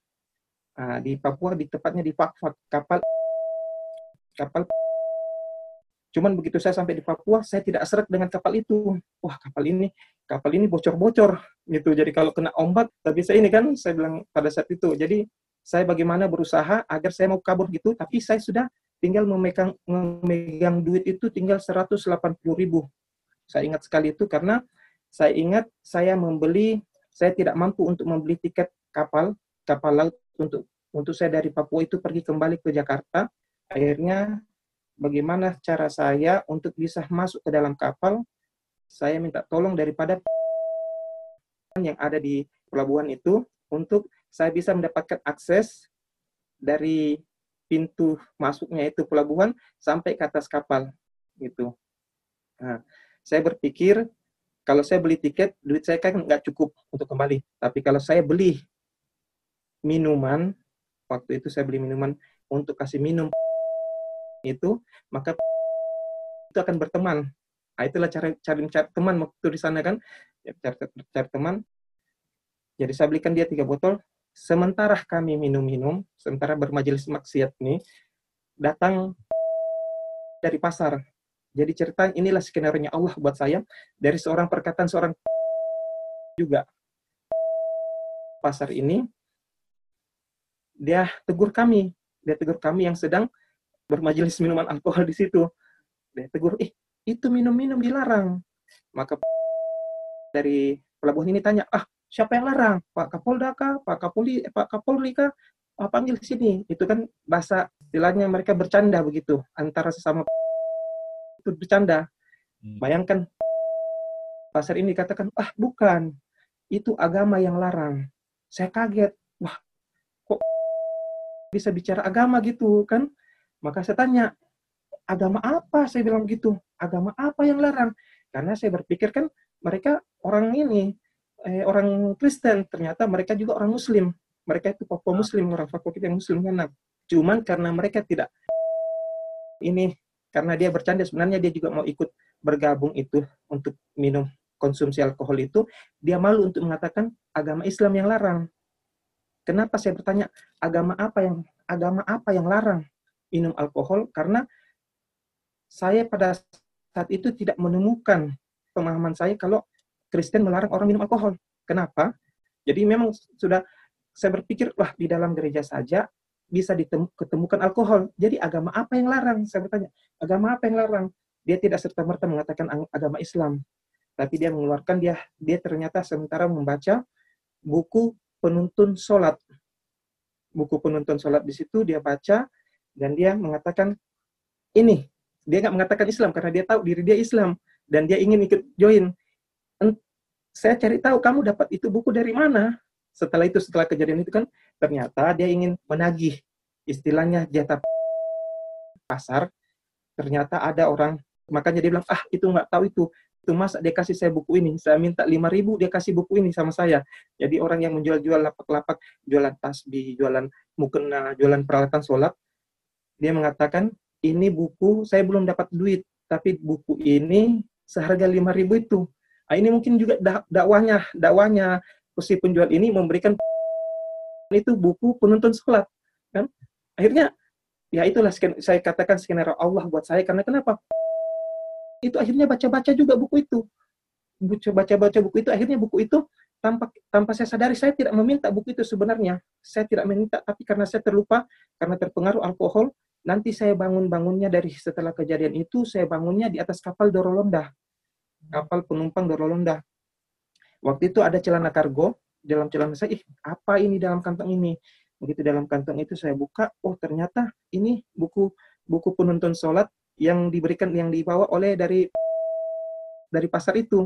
Uh, 0.78 0.98
di 1.02 1.18
Papua, 1.18 1.54
di 1.58 1.66
tepatnya 1.66 2.02
di 2.02 2.14
Fakfak, 2.14 2.54
kapal 2.70 3.02
kapal 4.38 4.66
Cuman 6.18 6.34
begitu 6.34 6.58
saya 6.58 6.74
sampai 6.74 6.98
di 6.98 7.06
Papua, 7.06 7.46
saya 7.46 7.62
tidak 7.62 7.86
seret 7.86 8.10
dengan 8.10 8.26
kapal 8.26 8.58
itu. 8.58 8.98
Wah, 9.22 9.38
kapal 9.38 9.70
ini, 9.70 9.94
kapal 10.26 10.50
ini 10.58 10.66
bocor-bocor 10.66 11.38
gitu. 11.70 11.94
Jadi 11.94 12.10
kalau 12.10 12.34
kena 12.34 12.50
ombak, 12.58 12.90
tapi 13.06 13.22
saya 13.22 13.38
ini 13.38 13.54
kan 13.54 13.78
saya 13.78 13.94
bilang 13.94 14.26
pada 14.34 14.50
saat 14.50 14.66
itu. 14.74 14.98
Jadi 14.98 15.30
saya 15.62 15.86
bagaimana 15.86 16.26
berusaha 16.26 16.90
agar 16.90 17.14
saya 17.14 17.30
mau 17.30 17.38
kabur 17.38 17.70
gitu, 17.70 17.94
tapi 17.94 18.18
saya 18.18 18.42
sudah 18.42 18.66
tinggal 18.98 19.30
memegang, 19.30 19.78
memegang 19.86 20.82
duit 20.82 21.06
itu 21.06 21.30
tinggal 21.30 21.62
180 21.62 22.02
ribu. 22.58 22.90
Saya 23.46 23.70
ingat 23.70 23.86
sekali 23.86 24.10
itu 24.10 24.26
karena 24.26 24.66
saya 25.14 25.38
ingat 25.38 25.70
saya 25.86 26.18
membeli, 26.18 26.82
saya 27.14 27.30
tidak 27.30 27.54
mampu 27.54 27.86
untuk 27.86 28.10
membeli 28.10 28.42
tiket 28.42 28.74
kapal, 28.90 29.38
kapal 29.70 29.94
laut 29.94 30.18
untuk 30.42 30.66
untuk 30.98 31.14
saya 31.14 31.30
dari 31.30 31.54
Papua 31.54 31.86
itu 31.86 32.02
pergi 32.02 32.26
kembali 32.26 32.58
ke 32.58 32.74
Jakarta. 32.74 33.30
Akhirnya 33.70 34.42
bagaimana 34.98 35.56
cara 35.62 35.88
saya 35.88 36.42
untuk 36.50 36.74
bisa 36.74 37.06
masuk 37.08 37.46
ke 37.46 37.50
dalam 37.54 37.78
kapal, 37.78 38.26
saya 38.90 39.22
minta 39.22 39.46
tolong 39.46 39.78
daripada 39.78 40.18
yang 41.78 41.96
ada 42.02 42.18
di 42.18 42.44
pelabuhan 42.68 43.08
itu 43.14 43.46
untuk 43.70 44.10
saya 44.34 44.50
bisa 44.52 44.74
mendapatkan 44.74 45.22
akses 45.24 45.88
dari 46.58 47.22
pintu 47.70 48.18
masuknya 48.42 48.90
itu 48.90 49.06
pelabuhan 49.06 49.54
sampai 49.78 50.18
ke 50.18 50.24
atas 50.26 50.50
kapal 50.50 50.90
gitu. 51.38 51.76
Nah, 52.58 52.82
saya 53.22 53.44
berpikir 53.44 54.08
kalau 54.66 54.84
saya 54.84 55.00
beli 55.00 55.16
tiket 55.20 55.56
duit 55.64 55.86
saya 55.86 56.02
kan 56.02 56.16
nggak 56.18 56.44
cukup 56.48 56.74
untuk 56.92 57.08
kembali. 57.08 57.44
Tapi 57.62 57.80
kalau 57.84 58.02
saya 58.02 58.24
beli 58.24 58.60
minuman 59.86 60.52
waktu 61.08 61.40
itu 61.40 61.48
saya 61.48 61.64
beli 61.64 61.80
minuman 61.80 62.16
untuk 62.52 62.76
kasih 62.76 63.00
minum 63.00 63.32
itu 64.54 64.80
maka 65.12 65.36
itu 66.52 66.60
akan 66.60 66.76
berteman. 66.80 67.18
Nah, 67.78 67.86
itulah 67.86 68.10
cara 68.10 68.34
cari 68.42 68.66
cari 68.72 68.88
teman 68.90 69.16
waktu 69.22 69.48
di 69.54 69.60
sana 69.60 69.80
kan 69.86 69.96
ya, 70.42 70.54
cari, 70.58 70.76
cari 71.14 71.30
teman. 71.30 71.56
Jadi 72.78 72.94
saya 72.94 73.08
belikan 73.10 73.34
dia 73.34 73.46
tiga 73.50 73.66
botol, 73.66 73.98
sementara 74.34 74.98
kami 75.02 75.34
minum-minum, 75.34 76.06
sementara 76.18 76.54
bermajelis 76.54 77.10
maksiat 77.10 77.58
ini, 77.62 77.82
datang 78.54 79.18
dari 80.42 80.58
pasar. 80.62 81.02
Jadi 81.58 81.72
cerita 81.74 82.14
inilah 82.14 82.42
skenario 82.42 82.86
Allah 82.94 83.14
buat 83.18 83.34
saya 83.34 83.66
dari 83.98 84.22
seorang 84.22 84.46
perkataan 84.46 84.86
seorang 84.86 85.14
juga 86.38 86.70
pasar 88.46 88.70
ini 88.70 89.10
dia 90.78 91.10
tegur 91.26 91.50
kami, 91.50 91.90
dia 92.22 92.38
tegur 92.38 92.62
kami 92.62 92.86
yang 92.86 92.94
sedang 92.94 93.26
bermajelis 93.88 94.38
minuman 94.44 94.68
alkohol 94.68 95.08
di 95.08 95.16
situ. 95.16 95.48
Dia 96.12 96.28
tegur, 96.28 96.60
"Eh, 96.60 96.76
itu 97.08 97.32
minum-minum 97.32 97.80
dilarang." 97.80 98.44
Maka 98.92 99.16
dari 100.36 100.78
pelabuhan 101.00 101.32
ini 101.32 101.40
tanya, 101.40 101.64
"Ah, 101.72 101.88
siapa 102.12 102.36
yang 102.36 102.46
larang? 102.52 102.78
Pak 102.92 103.08
Kapolda 103.18 103.56
kah? 103.56 103.80
Pak 103.82 103.98
Kapolri, 103.98 104.44
eh, 104.44 104.52
Pak 104.52 104.68
Kapolri 104.68 105.12
kah? 105.16 105.32
Oh, 105.78 105.90
panggil 105.94 106.18
sini. 106.18 106.66
Itu 106.66 106.90
kan 106.90 107.06
bahasa 107.22 107.70
istilahnya 107.88 108.26
mereka 108.26 108.58
bercanda 108.58 108.98
begitu 109.06 109.46
antara 109.54 109.94
sesama 109.94 110.26
itu 111.40 111.54
bercanda. 111.54 112.10
Hmm. 112.60 112.82
Bayangkan 112.82 113.20
pasar 114.52 114.76
ini 114.82 114.98
katakan, 114.98 115.30
ah 115.38 115.54
bukan, 115.54 116.18
itu 116.68 116.98
agama 116.98 117.38
yang 117.38 117.62
larang. 117.62 118.10
Saya 118.50 118.74
kaget, 118.74 119.14
wah 119.38 119.54
kok 120.26 120.42
bisa 121.54 121.70
bicara 121.70 122.02
agama 122.04 122.42
gitu 122.42 122.84
kan? 122.90 123.14
Maka 123.62 123.82
saya 123.82 123.98
tanya, 123.98 124.26
agama 125.08 125.40
apa? 125.42 125.88
Saya 125.90 126.06
bilang 126.06 126.28
gitu, 126.30 126.58
agama 126.78 127.16
apa 127.18 127.42
yang 127.48 127.58
larang? 127.58 127.96
Karena 128.30 128.54
saya 128.54 128.70
berpikir 128.76 129.10
kan 129.10 129.32
mereka 129.64 130.04
orang 130.22 130.54
ini 130.54 130.94
eh, 131.48 131.64
orang 131.66 132.14
Kristen, 132.20 132.68
ternyata 132.70 133.08
mereka 133.10 133.34
juga 133.34 133.58
orang 133.58 133.74
Muslim. 133.74 134.14
Mereka 134.48 134.78
itu 134.78 134.84
Papua 134.88 135.16
ah. 135.16 135.18
Muslim, 135.20 135.46
orang 135.52 135.68
Papua 135.68 135.92
kita 135.92 136.12
yang 136.12 136.18
Muslim 136.20 136.44
kan. 136.44 136.70
Cuman 137.08 137.42
karena 137.42 137.70
mereka 137.72 138.04
tidak 138.04 138.30
ini 139.64 139.96
karena 140.30 140.54
dia 140.54 140.70
bercanda 140.70 141.02
sebenarnya 141.02 141.42
dia 141.42 141.50
juga 141.50 141.74
mau 141.74 141.86
ikut 141.88 142.14
bergabung 142.44 142.94
itu 142.94 143.26
untuk 143.50 143.74
minum 143.98 144.30
konsumsi 144.62 145.02
alkohol 145.02 145.38
itu 145.42 145.66
dia 145.98 146.22
malu 146.22 146.50
untuk 146.50 146.62
mengatakan 146.66 147.10
agama 147.34 147.66
Islam 147.66 147.94
yang 147.98 148.08
larang. 148.10 148.40
Kenapa 149.42 149.80
saya 149.80 149.96
bertanya 149.96 150.28
agama 150.60 150.94
apa 151.00 151.24
yang 151.24 151.38
agama 151.66 152.04
apa 152.04 152.30
yang 152.36 152.46
larang 152.46 152.84
minum 153.34 153.54
alkohol? 153.56 154.08
Karena 154.12 154.44
saya 155.68 156.08
pada 156.08 156.38
saat 156.96 157.10
itu 157.12 157.30
tidak 157.36 157.60
menemukan 157.60 158.34
pemahaman 158.72 159.14
saya 159.14 159.36
kalau 159.36 159.62
Kristen 160.08 160.48
melarang 160.48 160.72
orang 160.72 160.88
minum 160.88 161.04
alkohol. 161.04 161.36
Kenapa? 161.68 162.16
Jadi 162.64 162.88
memang 162.88 163.12
sudah 163.36 163.64
saya 164.16 164.34
berpikir, 164.40 164.74
wah 164.74 164.96
di 164.98 165.06
dalam 165.06 165.38
gereja 165.38 165.62
saja 165.62 166.08
bisa 166.48 166.72
ditemukan 166.74 167.60
alkohol. 167.60 168.10
Jadi 168.16 168.40
agama 168.40 168.72
apa 168.72 168.96
yang 168.96 169.12
larang? 169.12 169.44
Saya 169.46 169.68
bertanya, 169.68 169.92
agama 170.18 170.56
apa 170.56 170.64
yang 170.66 170.76
larang? 170.80 171.06
Dia 171.44 171.60
tidak 171.60 171.80
serta-merta 171.84 172.26
mengatakan 172.26 172.66
agama 172.90 173.20
Islam. 173.20 173.62
Tapi 174.18 174.36
dia 174.42 174.50
mengeluarkan, 174.50 174.98
dia 174.98 175.22
dia 175.38 175.62
ternyata 175.62 176.02
sementara 176.02 176.50
membaca 176.50 177.06
buku 177.62 178.18
penuntun 178.42 178.98
sholat. 178.98 179.38
Buku 180.50 180.82
penuntun 180.82 181.22
sholat 181.22 181.46
di 181.46 181.54
situ 181.54 181.86
dia 181.86 182.02
baca, 182.02 182.50
dan 182.98 183.14
dia 183.14 183.38
mengatakan, 183.38 183.94
ini, 184.74 185.06
dia 185.46 185.62
nggak 185.62 185.76
mengatakan 185.78 186.06
Islam, 186.10 186.34
karena 186.34 186.50
dia 186.50 186.64
tahu 186.66 186.82
diri 186.82 187.06
dia 187.06 187.16
Islam. 187.16 187.54
Dan 187.88 188.04
dia 188.10 188.20
ingin 188.20 188.44
ikut 188.44 188.62
join. 188.76 189.16
Saya 190.52 190.76
cari 190.76 190.98
tahu, 190.98 191.22
kamu 191.22 191.40
dapat 191.54 191.70
itu 191.72 191.88
buku 191.88 192.10
dari 192.10 192.34
mana? 192.34 192.76
setelah 193.18 193.50
itu 193.50 193.58
setelah 193.58 193.90
kejadian 193.90 194.22
itu 194.22 194.30
kan 194.30 194.46
ternyata 194.78 195.34
dia 195.34 195.50
ingin 195.50 195.74
menagih 195.90 196.38
istilahnya 196.86 197.50
jatah 197.50 197.82
pasar 199.10 199.50
ternyata 200.14 200.62
ada 200.62 200.86
orang 200.86 201.18
makanya 201.50 201.82
dia 201.82 201.98
bilang 201.98 202.06
ah 202.06 202.22
itu 202.30 202.46
nggak 202.46 202.70
tahu 202.70 202.86
itu 202.86 203.04
itu 203.42 203.52
mas 203.58 203.74
dia 203.82 203.90
kasih 203.96 204.14
saya 204.14 204.30
buku 204.30 204.62
ini 204.62 204.78
saya 204.78 205.02
minta 205.02 205.26
lima 205.26 205.50
ribu 205.50 205.82
dia 205.82 205.90
kasih 205.90 206.14
buku 206.14 206.38
ini 206.38 206.54
sama 206.54 206.70
saya 206.70 207.02
jadi 207.42 207.58
orang 207.58 207.90
yang 207.90 207.94
menjual-jual 207.98 208.38
lapak-lapak 208.38 209.02
jualan 209.26 209.56
tasbih 209.58 210.14
jualan 210.14 210.46
mukena 210.78 211.34
jualan 211.34 211.66
peralatan 211.66 212.06
sholat 212.06 212.38
dia 213.18 213.34
mengatakan 213.34 213.92
ini 214.22 214.50
buku 214.50 215.06
saya 215.06 215.22
belum 215.26 215.46
dapat 215.46 215.70
duit 215.74 216.06
tapi 216.30 216.58
buku 216.58 217.00
ini 217.02 217.64
seharga 217.88 218.28
lima 218.28 218.52
ribu 218.52 218.78
itu. 218.78 219.08
Nah, 219.48 219.56
ini 219.56 219.72
mungkin 219.72 219.96
juga 219.96 220.20
dakwahnya 220.52 221.08
dakwahnya 221.16 221.80
si 222.20 222.36
penjual 222.36 222.68
ini 222.68 222.92
memberikan 222.92 223.34
itu 224.52 224.76
buku 224.76 225.16
penuntun 225.18 225.56
sholat 225.56 225.88
kan? 226.36 226.52
Akhirnya 227.00 227.32
ya 227.88 228.04
itulah 228.04 228.30
saya 228.36 228.80
katakan 228.84 229.16
skenario 229.16 229.56
Allah 229.56 229.88
buat 229.88 230.04
saya 230.04 230.22
karena 230.28 230.44
kenapa? 230.44 230.76
Itu 232.08 232.22
akhirnya 232.22 232.46
baca-baca 232.46 232.94
juga 232.94 233.18
buku 233.18 233.42
itu. 233.42 233.66
Baca-baca 234.70 235.18
buku 235.18 235.42
itu 235.42 235.50
akhirnya 235.50 235.82
buku 235.82 236.06
itu 236.06 236.22
tanpa 236.62 236.94
tanpa 237.10 237.34
saya 237.34 237.50
sadari 237.50 237.74
saya 237.74 237.90
tidak 237.90 238.14
meminta 238.14 238.54
buku 238.54 238.70
itu 238.78 238.86
sebenarnya. 238.86 239.42
Saya 239.66 239.90
tidak 239.90 240.06
meminta 240.06 240.38
tapi 240.46 240.62
karena 240.62 240.86
saya 240.86 241.02
terlupa 241.02 241.50
karena 241.82 241.98
terpengaruh 241.98 242.46
alkohol 242.46 242.94
nanti 243.26 243.56
saya 243.56 243.74
bangun 243.74 244.12
bangunnya 244.12 244.52
dari 244.52 244.70
setelah 244.74 245.16
kejadian 245.16 245.56
itu 245.58 245.88
saya 245.88 246.06
bangunnya 246.06 246.52
di 246.52 246.60
atas 246.62 246.84
kapal 246.84 247.10
Dorolonda 247.10 247.72
kapal 248.52 248.84
penumpang 248.86 249.26
Dorolonda 249.26 249.82
Waktu 250.82 251.10
itu 251.10 251.20
ada 251.26 251.42
celana 251.42 251.74
kargo, 251.74 252.22
dalam 252.40 252.70
celana 252.70 252.94
saya, 252.94 253.18
ih 253.18 253.22
apa 253.42 253.82
ini 253.82 253.98
dalam 253.98 254.22
kantong 254.22 254.54
ini? 254.54 254.78
Begitu 255.18 255.42
dalam 255.42 255.66
kantong 255.66 255.98
itu 255.98 256.14
saya 256.14 256.38
buka, 256.38 256.70
oh 256.86 256.94
ternyata 256.94 257.50
ini 257.74 258.06
buku 258.14 258.54
buku 258.86 259.18
penuntun 259.18 259.58
sholat 259.58 259.90
yang 260.22 260.54
diberikan 260.54 260.94
yang 260.94 261.10
dibawa 261.10 261.50
oleh 261.50 261.74
dari 261.74 262.06
dari 263.28 263.48
pasar 263.50 263.74
itu. 263.82 264.06